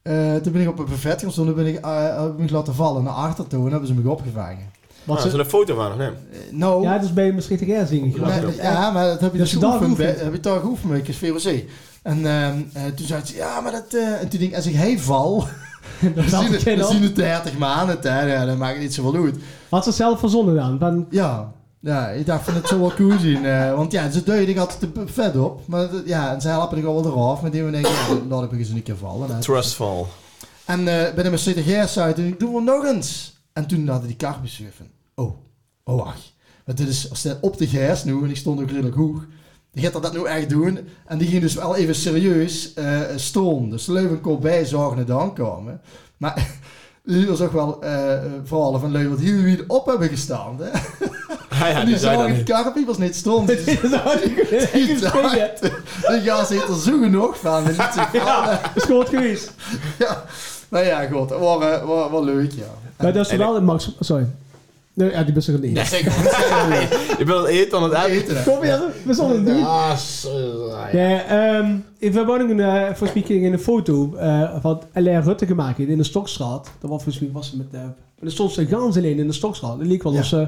[0.01, 2.75] Eh, toen ben ik op het buffet toen ben ik, eh, heb ik me laten
[2.75, 4.71] vallen naar achter toe en hebben ze me opgevangen.
[5.03, 6.09] wat Ah, ze, is er een foto van, of nee?
[6.51, 8.15] Nou, ja, dat is bij Maastricht Gerzing.
[8.17, 10.25] maar- ja, maar dat heb je Dat dus je geoefend, bij, geoefend.
[10.25, 11.63] heb ik daar geoefend met VOC.
[12.01, 13.93] En ehm, eh, toen zei ze, ja, maar dat...
[13.93, 15.37] eh, en toen denk ik, als ik hij val,
[16.15, 19.23] dat dan zien het- zien het 30 maanden, hè, ja, dan maakt het niet zoveel
[19.23, 19.35] uit.
[19.69, 20.79] Had ze zelf verzonnen dan?
[20.79, 23.45] Van, Ja, ja, ik dacht van het zou wel cool zien.
[23.45, 25.67] eh, want ja, ze duiden altijd de vet op.
[25.67, 27.41] Maar dat- ja, en ze helpen ik al wel eraf.
[27.41, 29.29] Maar die we denken, ja, laat ik eens een keer vallen.
[29.35, 29.39] hè.
[29.41, 30.07] Trustful.
[30.65, 33.37] En uh, ben ik met CTGS uit en ik doe wel nog eens.
[33.53, 34.33] En toen hadden die kar
[34.77, 34.87] van,
[35.25, 35.33] oh,
[35.83, 36.33] oh wacht.
[36.65, 39.25] Want dit is, als dit op de GS nu, en ik stond ook redelijk hoog.
[39.71, 40.79] Die gaat dat nu echt doen.
[41.05, 43.69] En die ging dus wel even serieus eh stoom.
[43.69, 45.81] Dus Leuven kon bij zorgen het aankomen.
[46.17, 46.49] Maar
[47.07, 48.11] er was ook wel eh
[48.43, 50.57] verhalen van Leuven wat hier weer op hebben gestaan.
[50.61, 50.69] Hè?
[51.49, 52.43] Ah, ja, en die die dat zagen die niet.
[52.49, 53.47] karrepiepers niet stond.
[53.47, 53.81] Die Ik
[55.01, 57.57] dacht, de gas heeft er zo genoeg van.
[57.65, 58.59] En liet zich vallen.
[58.75, 59.51] is goed geweest.
[59.99, 60.23] Ja.
[60.69, 61.29] Nou ja, goed.
[61.29, 62.65] Het was, eh, was, was leuk, ja.
[62.97, 63.95] Maar dat is En- wel max...
[63.99, 64.27] Sorry.
[64.97, 65.77] Nee, ja, die er niet.
[65.77, 66.11] Ja, zeker.
[67.17, 68.37] Je wilt eten, dan het eten.
[68.37, 68.43] Eten.
[68.51, 69.57] Kom weer, we zullen het doen.
[69.57, 69.95] Ja.
[70.91, 72.93] Ja, ehm we hebben ook een, eh,
[73.23, 75.09] kreeg ik een foto eh, van L.R.
[75.23, 76.71] Rutte gemaakt in de Stokstraat.
[76.79, 77.81] Dat was volgens mij was ze met, eh
[78.19, 79.77] er stond ze gans alleen in de Stokstraat.
[79.79, 80.19] Het leek wel Ja.
[80.19, 80.47] of ze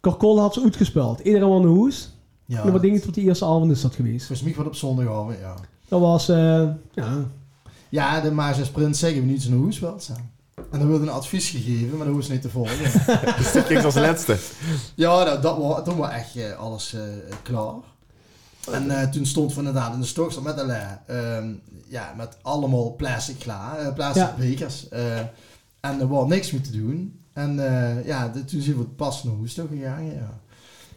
[0.00, 1.20] Karkol had ze uitgespeeld.
[1.20, 2.10] Iedereen in de hoes.
[2.44, 2.64] Ja.
[2.64, 4.26] En wat denk je tot de eerste avond is dat geweest?
[4.26, 5.54] Volgens mij wat op zondagavond, ja.
[5.88, 6.62] Dat was, eh,
[6.94, 7.24] ja,
[7.88, 10.30] Ja, de Maasjes Prins zeggen we niet zo'n hoes wel staan.
[10.70, 12.76] En dan werd een advies gegeven, maar dat hoes niet te volgen.
[13.38, 14.36] Dus dat ging als laatste.
[14.94, 17.00] ja, dat, dat was, toen was echt eh, alles eh,
[17.42, 17.74] klaar.
[18.70, 20.70] En eh, toen stond we inderdaad in de stokstad met een
[21.06, 21.52] ehm
[21.88, 24.34] ja, met allemaal plastic klaar, plastic Ja.
[24.38, 24.88] bekers.
[24.88, 25.18] eh,
[25.80, 27.20] en er was niks meer te doen.
[27.32, 30.40] En eh, ja, de- toen zijn we pas naar toe gegaan, ja.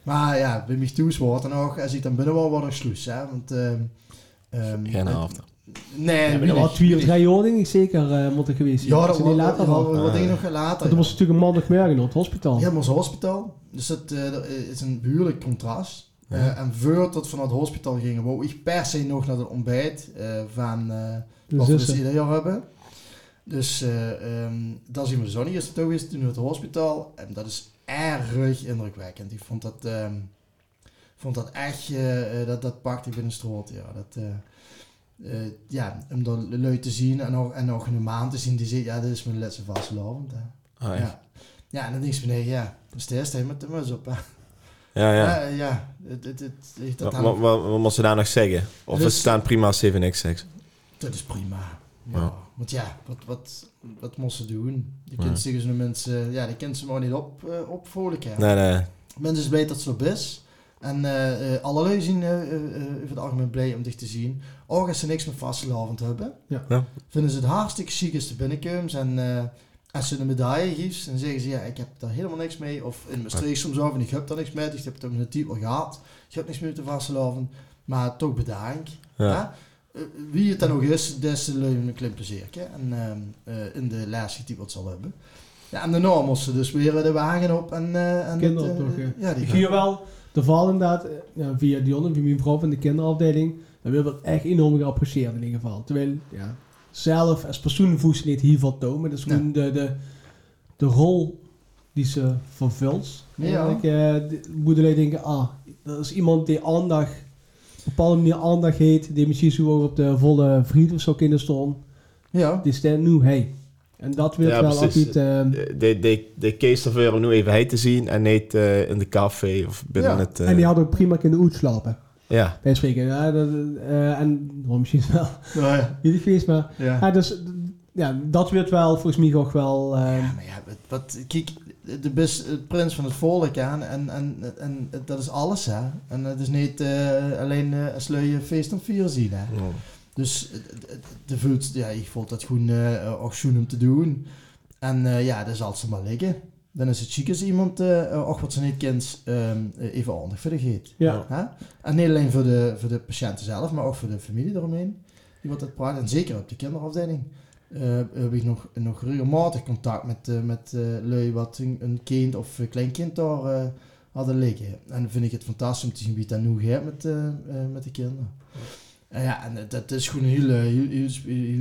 [0.03, 2.73] Maar ja, bij mij toes wordt dan nog, als ik dan binnen was, was er
[2.73, 3.27] sluis, hè.
[3.29, 3.79] Want, ehm,
[4.49, 5.39] ehm, Geen het- helft.
[5.95, 7.05] Nee, ja, maar dat was niet.
[7.05, 8.95] denk ik zeker eh moeten geweest zijn.
[8.95, 9.65] Ja, dat Als ze was niet later.
[9.65, 10.13] Wat, Ah.
[10.13, 10.87] denk je nog later?
[10.87, 12.59] Dat was natuurlijk een maandagmorgen op het hospitaal.
[12.59, 13.55] Ja, maar ons hospitaal.
[13.71, 16.11] Dus het eh, dat is een behoorlijk contrast.
[16.29, 16.37] Ja.
[16.37, 19.47] Eh, en voordat we van het hospitaal gingen, wou ik per se nog naar het
[19.47, 21.15] ontbijt eh, van eh
[21.57, 22.63] wat we dus ieder jaar hebben.
[23.43, 24.53] Dus eh ehm
[24.87, 27.11] dat zien we de zonnig is het geweest toen we het hospitaal.
[27.15, 29.31] En dat is erg indrukwekkend.
[29.31, 30.13] Ik vond dat, ehm,
[31.15, 33.69] vond dat echt, eh, eh, dat, dat pakte ik binnen stroot.
[33.73, 34.23] Ja, dat,
[35.23, 38.37] eh, eh, ja, om dan lui te zien en nog, en nog een maand te
[38.37, 40.31] zien die zegt, ja, dit is mijn laatste vastelavond.
[40.31, 40.37] hè.
[40.87, 41.21] Ah, ja.
[41.69, 41.85] Ja.
[41.85, 44.05] en dan denk je van, nee, ja, dat is eerste met de mus op.
[44.05, 44.11] hè.
[44.93, 45.41] Ja, ja.
[45.41, 48.27] Ja, ja, het, het, het, het- dat, Wat, wat, wat, wat moet ze daar nog
[48.27, 48.67] zeggen?
[48.85, 50.45] Of Dus- is het staan prima als 7x6?
[50.97, 51.79] dat is prima.
[52.03, 52.19] Ja.
[52.19, 52.33] Ja.
[52.55, 53.69] Want ja, wat, wat,
[53.99, 54.93] wat moest ze doen?
[55.03, 55.23] Je Ja.
[55.23, 58.31] kunt tegen zo'n mensen, ja, die kent ze maar niet op, eh opvrolijken.
[58.39, 58.81] Nee, nee.
[59.19, 60.43] Mensen weten dat ze op is.
[60.79, 64.05] En eh eh allerlei zien eh, eh, eh, over het algemeen blij om dich te
[64.05, 64.41] zien.
[64.73, 66.65] Ook als ze niks met vastelavond hebben, Ja.
[66.69, 66.85] Ja.
[67.07, 68.93] vinden ze het hartstikke chic als ze binnenkomt.
[68.93, 69.43] En eh,
[69.91, 72.85] als ze een medaille geeft, dan zeggen ze ja, ik heb daar helemaal niks mee.
[72.85, 74.65] Of in Maastricht soms over, en ik heb daar niks mee.
[74.65, 75.99] Ik heb het op mijn type al gehad.
[76.29, 77.51] Ik heb niks meer met de vastelavond.
[77.85, 78.89] Maar toch bedankt.
[79.15, 79.25] Ja.
[79.25, 79.55] Ja.
[79.93, 82.47] Eh, wie het dan ook is, des te leuk een klein plezier.
[82.75, 85.13] En ehm, eh, in de laatste die wat zal hebben.
[85.69, 87.95] Ja, en daarna moest ze dus weer de wagen op en...
[87.95, 91.05] eh en Kinderen eh, toch, ja, die Ik hier wel de val inderdaad,
[91.57, 95.43] via Dionne, via mijn vrouw van de kinderafdeling, dan wil dat echt enorm geapprecieerd in
[95.43, 95.83] ieder geval.
[95.83, 96.55] Terwijl, ja,
[96.91, 99.35] zelf als persoon voelt ze niet veel toon, maar dat is Ja.
[99.35, 99.89] gewoon de, de,
[100.75, 101.39] de rol
[101.93, 103.25] die ze vervult.
[103.35, 103.45] Ja.
[103.67, 103.83] Eigenlijk,
[104.75, 105.47] eh, denken, ah,
[105.83, 109.83] dat is iemand die aandacht, op een bepaalde manier aandacht heeft, die misschien zo ook
[109.83, 111.75] op de volle vriend of zo kunnen staan.
[112.29, 113.53] Ja, Die staat nu, hey.
[113.97, 115.05] En dat wil Ja, wel precies.
[115.07, 115.55] altijd...
[115.55, 118.89] eh, De, de, de case ervoor om nu even hij te zien en niet eh,
[118.89, 120.17] in de café of binnen Ja.
[120.17, 120.39] het...
[120.39, 121.97] eh, en die hadden ook prima kunnen uitslapen.
[122.31, 123.03] Ja, Bij spreken.
[123.05, 123.47] Ja, dat,
[123.87, 125.99] eh, en oh, misschien wel ja, ja.
[126.01, 126.97] niet geweest, maar ja.
[127.01, 127.41] ja, dus,
[127.91, 129.95] ja, dat wordt wel volgens mij ook wel.
[129.95, 131.49] eh, Ja, maar ja, wat, wat, kijk,
[131.83, 135.81] de het prins van het volk aan en, en, en dat is alles, hè.
[136.07, 139.45] En het is niet eh, alleen eh als lui je feest om vier zien, hè.
[140.13, 140.51] Dus
[141.25, 144.25] de voelt, ja, ik vond dat gewoon eh ook schoon om te doen.
[144.79, 146.35] En eh, ja, dat zal ze maar liggen.
[146.71, 149.93] Dan is het chic als iemand, eh eh, ook wat ze niet kent, ehm, eh,
[149.95, 150.93] even aandacht voor de geet.
[151.29, 151.57] ja.
[151.81, 154.97] En niet alleen voor de, voor de patiënten zelf, maar ook voor de familie eromheen.
[155.41, 155.97] Die wat dat praat.
[155.97, 157.23] En zeker op de kinderafdeling.
[157.73, 157.81] eh,
[158.13, 162.35] heb ik nog, nog regelmatig contact met, eh, met eh lui wat een, een kind
[162.35, 163.65] of een kleinkind daar eh,
[164.11, 164.65] hadden liggen.
[164.67, 167.05] En dan vind ik het fantastisch om te zien wie het dan nu gaat met,
[167.05, 167.33] eh, eh,
[167.73, 168.29] met de kinderen.
[169.07, 171.09] En ja, en dat- is gewoon heel, heel, heel,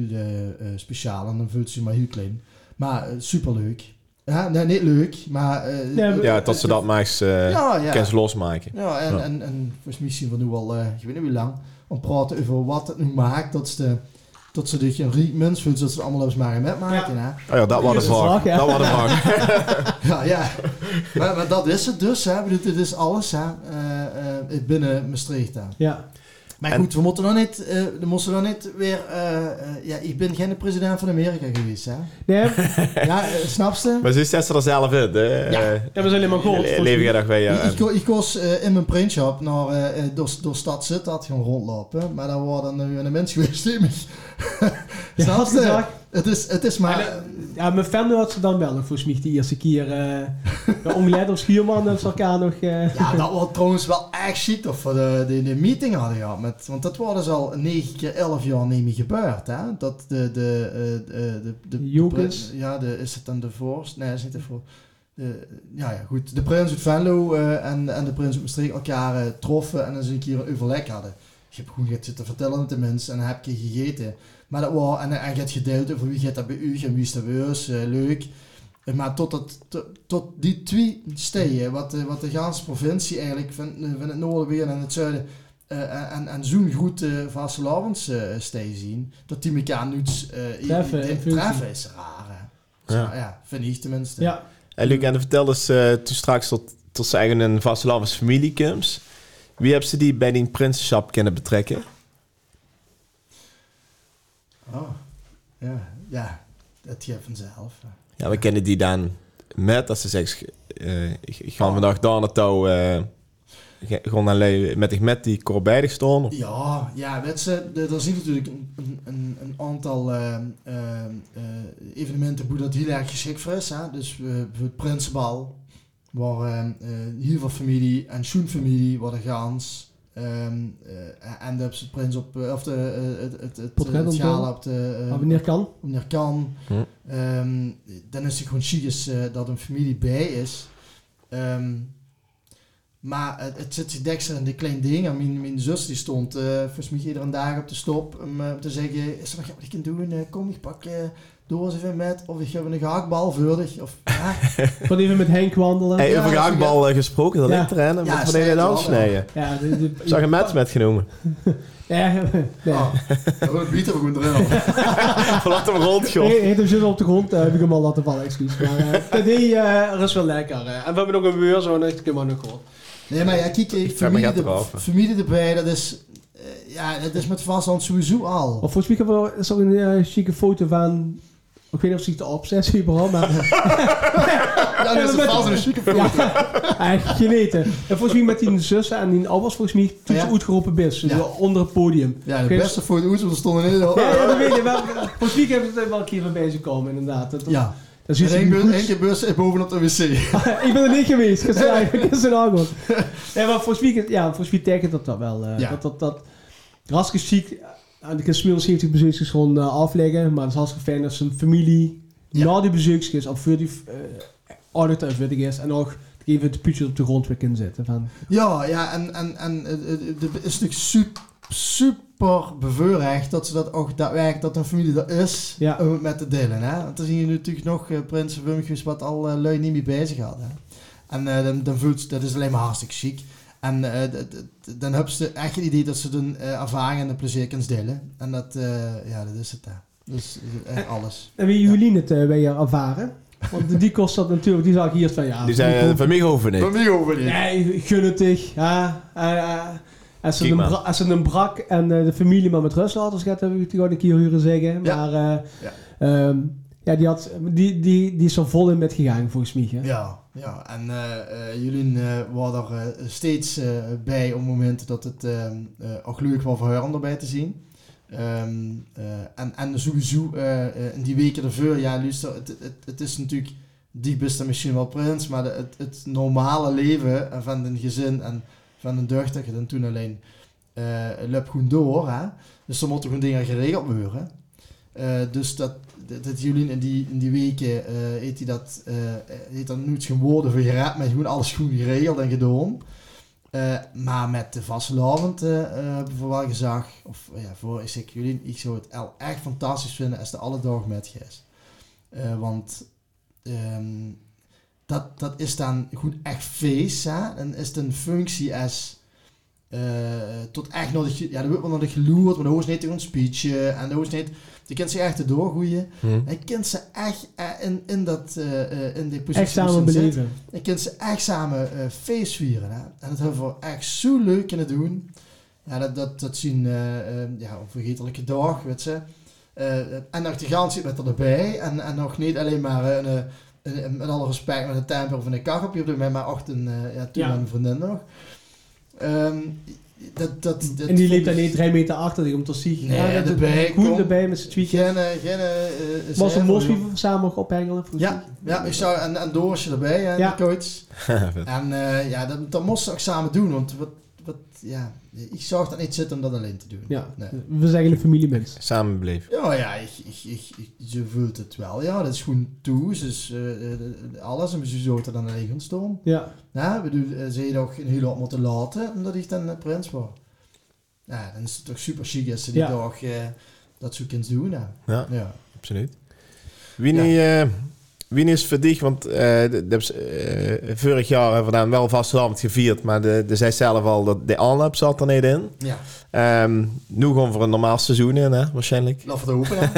[0.08, 1.28] heel speciaal.
[1.28, 2.40] En dan voelt ze maar heel klein.
[2.76, 3.92] Maar superleuk.
[4.24, 5.64] Ja, nee, niet leuk, maar...
[5.66, 7.90] eh, Ja, maar- ja tot ze dat maar eens eh Ja, ja.
[7.90, 8.70] kunnen ze losmaken.
[8.74, 9.22] Ja, en, Ja.
[9.22, 11.52] en, en volgens mij zien we nu al, eh, ik weet niet hoe lang,
[11.86, 13.96] om praten over wat het nu maakt dat ze,
[14.52, 17.18] dat ze zich een riek mens voelt, dat ze het allemaal eens maar met maken.
[17.18, 17.28] Hè?
[17.28, 18.42] Oh ja, dat was de Dat is vraag.
[18.42, 18.56] vraag, ja.
[18.56, 19.98] Dat was de vraag.
[20.10, 20.50] Ja, ja.
[21.14, 22.34] maar, maar dat is het dus, hè.
[22.48, 23.38] Dit is alles, hè.
[23.70, 25.60] eh, eh, binnen Maastricht, hè.
[25.76, 26.04] ja.
[26.60, 29.52] Maar En- goed, we moeten nog niet, eh we moeten nog niet weer, eh, eh,
[29.82, 31.92] ja, ik ben geen president van Amerika geweest, hè.
[32.26, 32.50] Nee,
[33.06, 33.98] Ja, snap je?
[34.02, 35.10] Maar ze zet ze er zelf in.
[35.12, 35.50] hè.
[35.50, 35.82] Ja.
[35.94, 36.78] Was alleen maar goed.
[36.78, 37.28] Leven je dag.
[37.28, 37.62] Ja.
[37.62, 39.66] Ik, ik, ik koos eh, in mijn printshop naar,
[40.14, 42.14] door, door stad zit dat gaan rondlopen.
[42.14, 43.78] Maar daar waren dan nu een mens geweest die
[45.16, 45.88] Ja, gezegd.
[46.10, 46.96] Het is, het is maar...
[46.96, 47.22] Maar,
[47.54, 49.92] ja, mijn fan had ze dan wel nog volgens mij die eerste keer.
[49.92, 50.26] eh
[50.82, 52.52] de omgelet of schuurman hebben ze elkaar nog.
[52.60, 56.16] eh, Ja, dat was trouwens wel echt shit of we de, de, de meeting hadden
[56.16, 56.40] gehad.
[56.40, 59.46] Met, want dat was dus al 9 keer 11 jaar niet meer gebeurd.
[59.46, 59.56] Hè?
[59.78, 60.30] Dat de...
[60.30, 62.50] de, eh, de, de, de, Jokers?
[62.54, 63.96] ja, de, is het dan de vorst?
[63.96, 64.64] Nee, is niet de vorst.
[65.14, 66.34] De, ja, ja, goed.
[66.34, 69.96] De prins uit Venlo eh, en, en de prins uit Maastricht elkaar eh, troffen en
[69.96, 71.14] eens een keer een overleg hadden.
[71.52, 74.14] Je hebt gewoon gaat zitten vertellen met de mensen en dan heb je gegeten.
[74.48, 76.94] Maar dat was, en, en je hebt gedeeld over wie gaat dat bij u en
[76.94, 78.26] wie is dat bij ons, eh, leuk.
[78.84, 83.18] Eh, Maar tot, het, tot, tot die twee steden, wat, de- wat de ganse provincie
[83.18, 85.26] eigenlijk van, eh, van het noorden weer en het zuiden,
[85.66, 90.66] eh, en, en zo'n goed uh, vastelavonds uh, steden zien, dat die elkaar nu uh,
[90.66, 92.26] Treffen, in treffen is raar.
[92.28, 92.94] Hè?
[92.94, 93.00] Ja.
[93.02, 93.14] Ja.
[93.16, 94.22] ja, vind ik tenminste.
[94.22, 94.46] ja.
[94.74, 98.52] En Luc, en vertel eens eh, toen straks tot, tot ze eigen een vastelavonds familie
[98.52, 99.00] komt.
[99.60, 101.82] Wie hebben ze die bij die prinsenschap kunnen betrekken?
[104.72, 104.90] Oh,
[105.58, 106.44] ja, ja,
[106.82, 107.72] dat gaat vanzelf.
[107.82, 107.88] hè.
[108.24, 109.10] Ja, we kennen die dan
[109.54, 112.68] met, als ze zegt, eh, ik, ga vandaag daar naartoe,
[113.86, 115.42] ge- gewoon alleen met, met die
[115.90, 116.24] staan.
[116.24, 120.38] Of- Ja, ja, je, er zijn natuurlijk een, een, een, aantal eh,
[121.94, 123.68] evenementen hoe dat heel erg geschikt voor is.
[123.68, 123.90] Hè?
[123.92, 124.14] Dus
[124.52, 125.54] voor het Prinsenbal,
[126.10, 126.64] waar
[127.20, 129.88] heel veel familie en Schoen familie worden gaans.
[130.12, 134.06] Ehm, eh, en de het prins op, eh, of de, eh, het, het, het, het
[134.06, 135.68] op schaal de- op de, eh, Maar wanneer kan?
[135.80, 136.54] wanneer kan.
[136.66, 136.72] Hm.
[137.06, 137.70] Ehm,
[138.10, 138.82] dan is het gewoon chic
[139.32, 140.68] dat een familie bij is.
[141.28, 141.76] Ehm,
[143.00, 145.16] maar het, het zit zich deksel in de kleine dingen.
[145.16, 148.70] Mijn, mijn zus die stond eh volgens mij iedere dag op de stop om te
[148.70, 150.26] zeggen, is er nog wat ik kan doen?
[150.30, 150.92] Kom, ik pak eh,
[151.50, 153.80] Doe eens even met, of ik heb een gehaktbal voordig.
[153.80, 154.34] Of, ja,
[154.88, 155.98] Van even met Henk wandelen.
[155.98, 157.58] Hey, Ja, over gehaktbal eh, gesproken, dat Ja.
[157.58, 158.04] ligt erin.
[158.04, 159.26] Ja, Wat snijden ben je wel, snijden?
[159.32, 161.06] Ja, de, de, Zag een mens metgenomen.
[161.86, 162.74] Ja, nee.
[162.74, 162.94] oh,
[163.40, 164.46] dan bieten we gewoon erin.
[165.52, 166.30] Laat hem rondgooien.
[166.30, 168.52] Hij heeft hem zitten op de grond, uh, heb ik hem al laten vallen, excuus.
[168.56, 170.56] Maar uh, die uh, is wel lekker.
[170.56, 170.86] Uh.
[170.86, 172.60] En we hebben nog een muur, zo, ik heb hem nog gewoon.
[173.06, 175.98] Nee, maar ja, kijk, eh, Ik familie, gaat de, familie erbij, dat is,
[176.32, 178.58] eh, ja, dat is met vastland sowieso al.
[178.60, 181.20] Of volgens mij hebben we een uh, chique foto van...
[181.72, 183.30] Ik weet niet of ze het opzet, überhaupt, maar...
[184.84, 185.96] ja, dat is een chique foto.
[185.96, 187.60] ja, eigenlijk geneten.
[187.62, 191.00] En volgens mij met die zussen en die ouders volgens mij toen ze uitgeroepen best.
[191.00, 191.18] Ja.
[191.20, 192.22] Onder het podium.
[192.24, 193.78] Ja, de beste foto ooit, want er stonden in.
[193.78, 194.78] Ja, ja, dat weet je wel.
[195.18, 197.30] Volgens mij hebben ze er wel een keer van bezig komen, inderdaad.
[197.30, 197.74] Dat, Ja.
[198.06, 199.98] dat is En één, iets één keer bus en bovenop de wc.
[200.64, 201.44] ik ben er niet geweest.
[202.24, 202.66] Een aangon.
[203.34, 205.44] Ja, maar volgens mij, ja, volgens mij tekent dat dat wel.
[205.44, 205.68] eh, Ja.
[205.70, 206.20] Dat, dat, dat,
[206.90, 207.58] hartstikke chic.
[208.00, 210.32] En de gemiddelde 70 bezoekers gewoon eh, afleggen.
[210.32, 212.44] Maar het is hartstikke fijn dat zijn familie Ja.
[212.44, 213.94] na die bezoekers of voor die uh,
[214.72, 215.58] ouder thuiswittig is.
[215.58, 217.84] En ook even de puutjes op de grond weer kunnen zetten.
[217.84, 219.98] Van, Ja, ja, en, en, en eh, eh,
[220.32, 225.10] het is natuurlijk super, super bevoorrecht dat ze dat ook daadwerkelijk, dat een familie er
[225.20, 225.76] is, Ja.
[225.80, 226.62] om het met te delen.
[226.62, 226.82] Hè?
[226.84, 230.18] Want dan zie je natuurlijk nog uh, Prins wat al uh, lui niet mee bezig
[230.18, 230.58] hadden.
[231.08, 233.20] En uh, dan, dan voelt dat is alleen maar hartstikke chic.
[233.60, 237.08] En uh, d- dan hebben ze echt het idee dat ze hun uh, ervaring en
[237.08, 238.00] de plezier kunnen delen.
[238.18, 238.64] En dat, uh,
[239.08, 239.64] ja, dat is het.
[239.64, 239.72] Hè.
[240.14, 240.38] Dus
[240.74, 241.32] echt alles.
[241.36, 243.12] en wie jullie het uh, weer ervaren?
[243.50, 245.44] Want die kost dat natuurlijk, die zag ik hier van ja.
[245.44, 246.60] Die zijn van mij hoeven niet.
[246.60, 247.24] Van mij over niet.
[247.26, 248.54] Nee, gunnetig.
[248.54, 249.68] Ja, uh,
[250.20, 253.20] als ze, een als ze een brak en uh, de familie maar met rust laten,
[253.20, 254.84] gaat heb ik het gewoon een keer horen zeggen.
[254.84, 254.96] Ja.
[254.96, 255.72] Maar uh, Ja.
[256.00, 256.34] ja.
[256.84, 259.68] ja, die, had, die, die, die is er vol in met gegaan volgens mij.
[259.72, 259.80] Hè?
[259.88, 260.66] Ja, ja.
[260.66, 263.60] en uh, uh, jullie uh, waren er steeds
[264.04, 265.26] bij op momenten dat het
[266.02, 267.64] ook leuk was voor haar om erbij te zien.
[268.10, 268.42] Uh,
[269.34, 270.30] en, en sowieso
[270.94, 273.52] in die weken ervoor, ja, luister, het, het, het is natuurlijk
[273.90, 278.44] die beste misschien wel prins, maar het, het normale leven van een gezin en
[278.78, 280.20] van een dochter dan toen alleen
[280.74, 282.10] uh, gewoon door.
[282.10, 282.26] Hè?
[282.64, 284.30] Dus er moeten gewoon dingen geregeld worden.
[285.30, 285.76] Dus dat,
[286.22, 288.94] dat, jullie in die, in die weken uh, heeft hij dat, uh,
[289.50, 292.80] heeft dat nooit geen woorden voor geraakt, maar gewoon alles goed geregeld en gedaan.
[293.50, 298.58] Uh, maar met de vastelavond hebben we wel gezegd, of ja, voor ik jullie, ik
[298.58, 301.14] zou het echt fantastisch vinden als de alle dag met.
[302.10, 302.84] Uh, want
[303.42, 304.18] um,
[304.86, 307.34] dat, dat is dan goed echt feest, hè?
[307.34, 309.00] en is het een functie als
[309.68, 309.80] uh,
[310.50, 313.44] tot echt de, ja, dan wordt wel de geloerd, maar dan hoort niet een speech
[313.44, 314.30] en dan hoort niet,
[314.70, 315.88] je kent ze echt te doorgroeien.
[316.00, 316.06] Hm.
[316.28, 319.42] Je kent ze echt uh, in, in, dat, uh, in die positie.
[319.42, 320.32] Echt samen beleven.
[320.52, 322.70] Je kent ze echt samen uh, feest vieren.
[322.70, 322.80] Hè?
[322.80, 325.10] En dat hebben we echt zo leuk kunnen doen.
[325.64, 326.62] Ja, dat, dat, dat zien
[327.38, 328.98] ja, onvergetelijke dag, weet je.
[330.10, 331.58] en nog de gans zit met erbij.
[331.58, 333.24] En, en nog niet alleen maar een,
[333.62, 336.48] een, met alle respect met een temper of een kachelpje op de moment, maar ook
[336.48, 337.28] een, ja, toen Ja.
[337.28, 337.98] mijn vriendin nog.
[339.02, 339.60] Um,
[340.14, 342.86] dat, dat, dat en die liep ik- niet drie meter achter die om te zien.
[342.86, 344.78] Nee, ja, dat erbij, Koen erbij met zijn tweetje.
[344.78, 347.84] Geen, eh, geen, uh, Was een mos wie we samen nog ophengelen.
[347.96, 350.34] Ja, ja, ik zou, en, en Dorisje erbij, en Ja.
[350.36, 350.66] de coach.
[351.56, 353.88] En uh, ja, dat, dat moesten we ook samen doen, want wat,
[354.24, 356.84] wat, ja, ik zag dat niet zitten om dat alleen te doen.
[356.88, 357.28] Ja, Nee.
[357.30, 358.56] we zijn eigenlijk familiemens.
[358.58, 359.30] Samen bleef.
[359.30, 361.82] Ja, ja, ik, ik, ik, ik, je voelt het wel.
[361.82, 362.90] Ja, dat is gewoon toe.
[362.90, 366.00] Dus uh, alles en we zouden dan staan.
[366.04, 369.28] Ja, Ja, we doen, uh, ze heeft ook een hele hoop moeten laten, omdat ik
[369.28, 370.08] dan prins was.
[371.04, 372.68] Ja, dan is het toch super chic als ze die Ja.
[372.68, 373.10] dag uh,
[373.78, 374.50] dat zo kunt doen.
[374.50, 374.72] Ja.
[374.86, 375.34] Ja, ja.
[375.56, 375.96] absoluut.
[376.76, 377.48] Wie, ja.
[378.10, 381.88] Wie is voor dich, want uh, de, de, uh, vorig jaar hebben we dan wel
[381.88, 385.50] vastelavond gevierd, maar de, de zei zelf al dat de aanloop zat er niet in.
[385.58, 386.42] Ja.
[386.42, 389.02] Um, nu gewoon voor een normaal seizoen in, hè, waarschijnlijk.
[389.04, 389.68] Laat het open, hè.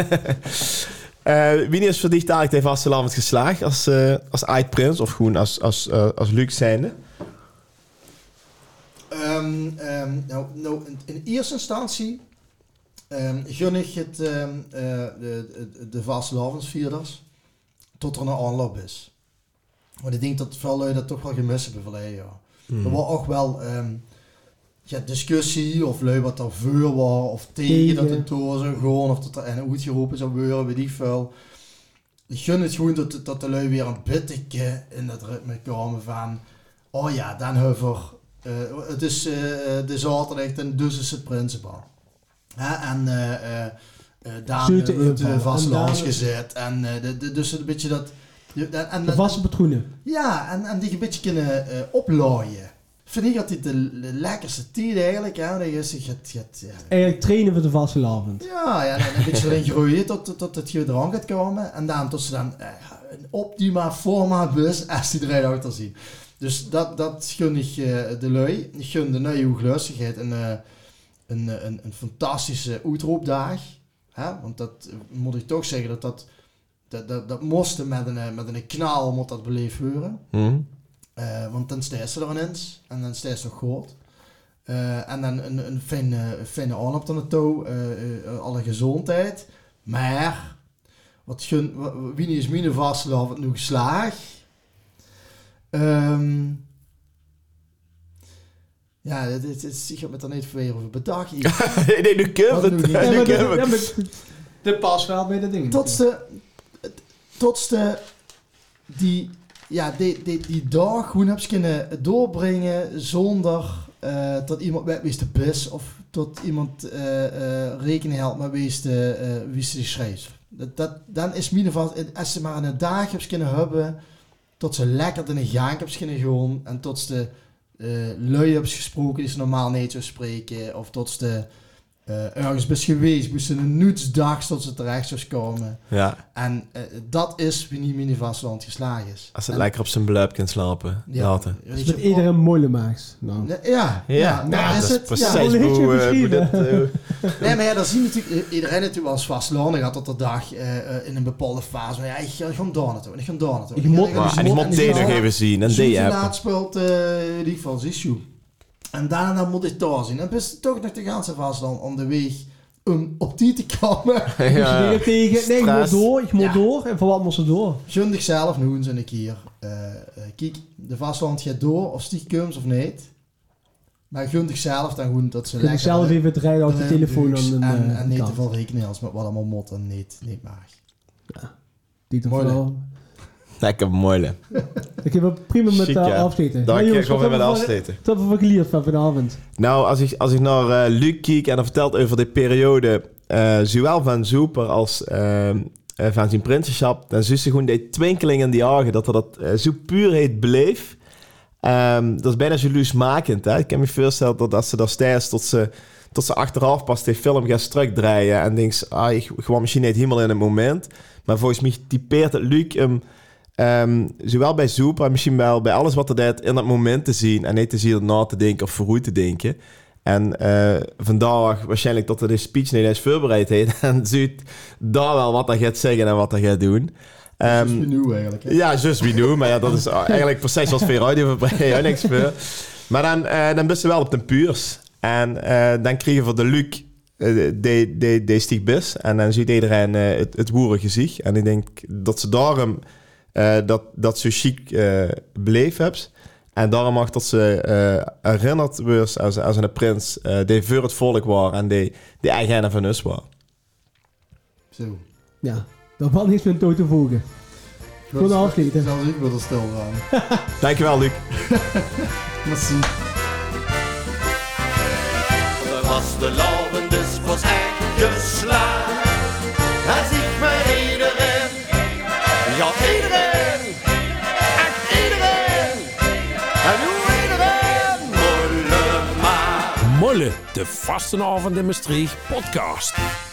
[1.63, 5.61] Uh, wie is voor dich eigenlijk de vastelavond geslaagd als, uh, als of gewoon als,
[5.61, 6.93] als, als Luc zijnde?
[9.13, 12.21] Um, um, nou, nou, in, eerste instantie
[13.47, 14.63] gun ik het de,
[15.21, 17.23] de, de vastelavondsvierders
[18.03, 19.15] tot er een aanloop is.
[20.03, 22.41] Want ik denk dat veel lui dat toch wel gemist hebben verleden jaar.
[22.67, 22.85] Hmm.
[22.85, 23.61] Er was ook wel
[24.83, 27.95] ja, discussie of lui wat er voor was of tegen, Tegen.
[27.95, 31.33] dat het door zou gaan of dat er en uitgeroepen zou worden, weet ik veel.
[32.27, 36.03] Ik gun het gewoon dat, dat de lui weer een beetje in dat ritme komen
[36.03, 36.41] van
[36.91, 37.99] oh ja, dan hebben we
[38.43, 39.35] uh, het is uh,
[39.87, 41.85] de zaterdag en dus is het Prinsenbal.
[42.57, 43.09] Ja, en
[44.27, 46.53] uh, daar de vaste daar- lans gezet.
[46.53, 48.13] En de, de, dus een beetje dat...
[48.55, 49.85] En, en, de vaste patroenen.
[50.03, 52.71] ja, en, en die een beetje kunnen uh, oplaaien.
[53.05, 55.37] vind ik altijd de, de lekkerste tijd eigenlijk.
[55.37, 55.59] Hè?
[55.59, 58.45] Dat je het, het, ja, Eigenlijk trainen voor de vastelavond.
[58.45, 61.73] ja, ja, dan een beetje erin groeien tot, tot het je eraan gaat komen.
[61.75, 62.67] En dan tot ze dan eh,
[63.11, 65.97] een optima forma bus als die eruit uit te zien.
[66.39, 68.71] Dus dat, dat gun ik eh, de lui.
[68.77, 70.51] Ik gun de nieuwe hooglustigheid een, eh,
[71.27, 73.61] een, eh, een, een fantastische uitroepdag.
[74.13, 74.41] Hè?
[74.41, 76.27] Want dat moet ik toch zeggen dat dat,
[76.89, 77.29] dat, dat,
[77.89, 80.19] met een, met een knal moet dat beleefd worden.
[80.31, 80.59] Hm?
[81.15, 83.95] Eh, want dan ze er ineens en dan staat ze goed.
[84.63, 89.49] Eh, en dan een, een fijne, fijne aanloop naar toe, eh, eh, alle gezondheid.
[89.83, 90.57] Maar,
[91.25, 91.75] wat gun,
[92.15, 94.21] wie niet is mijn vastgelopen nu geslaagd?
[95.71, 96.51] Ehm,
[99.03, 101.33] ja, dit, dit, dit, ik heb me er niet weer over bedacht.
[102.03, 102.87] Nee, nu kun Wat je doe het.
[102.87, 103.69] Nu Ja, de- ja, het.
[103.97, 104.07] maar
[104.63, 105.71] de pas wel bij de dingen.
[105.71, 106.17] tot de,
[107.37, 107.99] tot de,
[108.87, 109.31] die,
[109.69, 113.65] ja, die, die, die dag gewoon heb je kunnen doorbrengen zonder
[113.99, 118.51] eh, dat iemand met wie de bus of tot iemand eh, eh, rekening houdt met
[118.51, 120.31] wie de, eh, wie schrijft.
[120.49, 123.97] Dat, dat, dan is mijn vast, als ze maar een dag hebben kunnen hebben,
[124.57, 127.29] tot ze lekker in een gang hebben kunnen gaan en tot ze
[127.83, 127.89] eh
[128.19, 131.45] lui hebben gesproken ze normaal niet zou spreken of tot ze
[132.05, 135.79] eh, ergens best geweest, moesten een nutsdag tot ze terecht zou komen.
[135.89, 139.31] Ja, En eh, dat is wie niet mini vastland geslagen is.
[139.33, 141.03] als het En- lekker op zijn bluip kunt slapen.
[141.07, 141.57] ja, laten.
[141.65, 143.17] Dus je, met iedereen molle maakt.
[143.19, 143.47] Nou.
[143.49, 145.47] Ja, ja, Ja, ja, nou, dat is is het, precies ja.
[145.49, 146.53] hoe eh, hoe dit...
[147.41, 150.79] Nee, maar ja, dan zien natuurlijk iedereen natuurlijk als vastland gaat tot de dag eh,
[150.97, 151.99] eh, in een bepaalde fase.
[152.01, 153.77] Maar ja, ik ga gewoon daar naartoe en ik ga daar naartoe.
[153.77, 155.63] Ik moet- en ik moet nog even zien.
[155.63, 156.35] En die laat app.
[156.35, 158.17] speelt eh, in ieder geval Zishu.
[158.93, 160.21] En daarna moet ik daar zien.
[160.21, 162.33] En dan is het toch nog de ganse vastland om de weg
[162.85, 164.23] om op die te komen.
[164.59, 164.81] Ja.
[164.89, 166.53] dingen tegen, nee, ik moet door, ik moet Ja.
[166.53, 166.85] door.
[166.87, 167.77] En voor wat moet ze door?
[167.87, 169.37] Gun zelf nog eens een keer.
[169.59, 169.97] eh, eh,
[170.37, 173.11] kijk, de vastland gaat door of stiekums of niet.
[174.09, 175.79] Maar gun zelf dan gewoon dat ze lekker...
[175.79, 178.53] zelf even het rijden op de eh, telefoon aan en, een en niet te veel
[178.53, 180.53] rekenen als met wat allemaal mot en niet, niet mag.
[182.09, 182.77] Die toch Mooi, wel.
[183.63, 184.31] Lekker mooi.
[185.03, 186.23] Ik heb het prima met uh, ja.
[186.23, 186.65] afschieten.
[186.65, 187.97] Dank Maar je, jongens, ik ga wat weer met afsteten.
[188.03, 189.39] Wat hebben we geleerd van vanavond?
[189.57, 193.03] Nou, als ik, als ik naar eh, Luc kijk en hij vertelt over de periode,
[193.27, 195.57] eh, zowel van Super als eh, eh,
[195.97, 199.37] van zijn prinsenschap, dan zie je gewoon die twinkeling in die ogen, dat er dat
[199.37, 200.97] eh, zo puurheid bleef.
[201.61, 203.45] Ehm, dat is bijna jaloersmakend.
[203.45, 203.59] Hè?
[203.59, 205.71] Ik kan me voorstellen dat als ze daar steeds tot ze,
[206.13, 209.83] tot ze achteraf pas die film gaat strak draaien en denkt, ah, ik gewoon misschien
[209.83, 210.87] niet helemaal in het moment.
[211.25, 213.03] Maar volgens mij typeert het Luc hem
[213.63, 217.05] ehm, zowel bij Zoep, maar misschien wel bij alles wat er deed in dat moment
[217.05, 219.57] te zien en niet te zien na te denken of vooruit te denken.
[220.03, 224.43] En eh, vandaag waarschijnlijk dat er de speech niet eens voorbereid heeft en ziet
[224.79, 226.91] daar wel wat hij gaat zeggen en wat hij gaat doen.
[227.37, 228.43] dat Ehm, is nu eigenlijk.
[228.43, 228.51] Hè?
[228.51, 229.37] ja, just we do.
[229.37, 231.39] Maar ja, dat is eigenlijk precies zoals veel radio.
[231.59, 232.33] Ja, niks voor.
[232.87, 234.81] Maar dan, eh dan ben je wel op de puurs.
[235.01, 236.85] En eh, dan kregen we de Luc,
[238.25, 238.97] die stieg bis.
[238.97, 241.21] En dan ziet iedereen het, het gezicht.
[241.21, 242.79] En ik denk dat ze daarom
[243.33, 246.01] eh, dat, dat zo chic eh beleefd hebben.
[246.53, 250.83] En daarom mag dat ze eh herinnerd wordt als, als een prins eh, die voor
[250.83, 253.21] het volk was en die, die eigenaar van ons was.
[254.71, 254.99] Zo.
[255.41, 255.65] Ja,
[255.99, 257.23] daar valt niets meer toe te voegen.
[258.11, 258.83] Gewoon afsluiten.
[258.83, 260.21] Zelfs ik wil er stil gaan.
[260.61, 261.11] Dankjewel, Luc.
[262.49, 262.81] Merci.
[265.63, 269.03] De vastelavond dus was echt geslaagd.
[280.03, 283.32] Molle de Vastenavond in Maastricht podcast.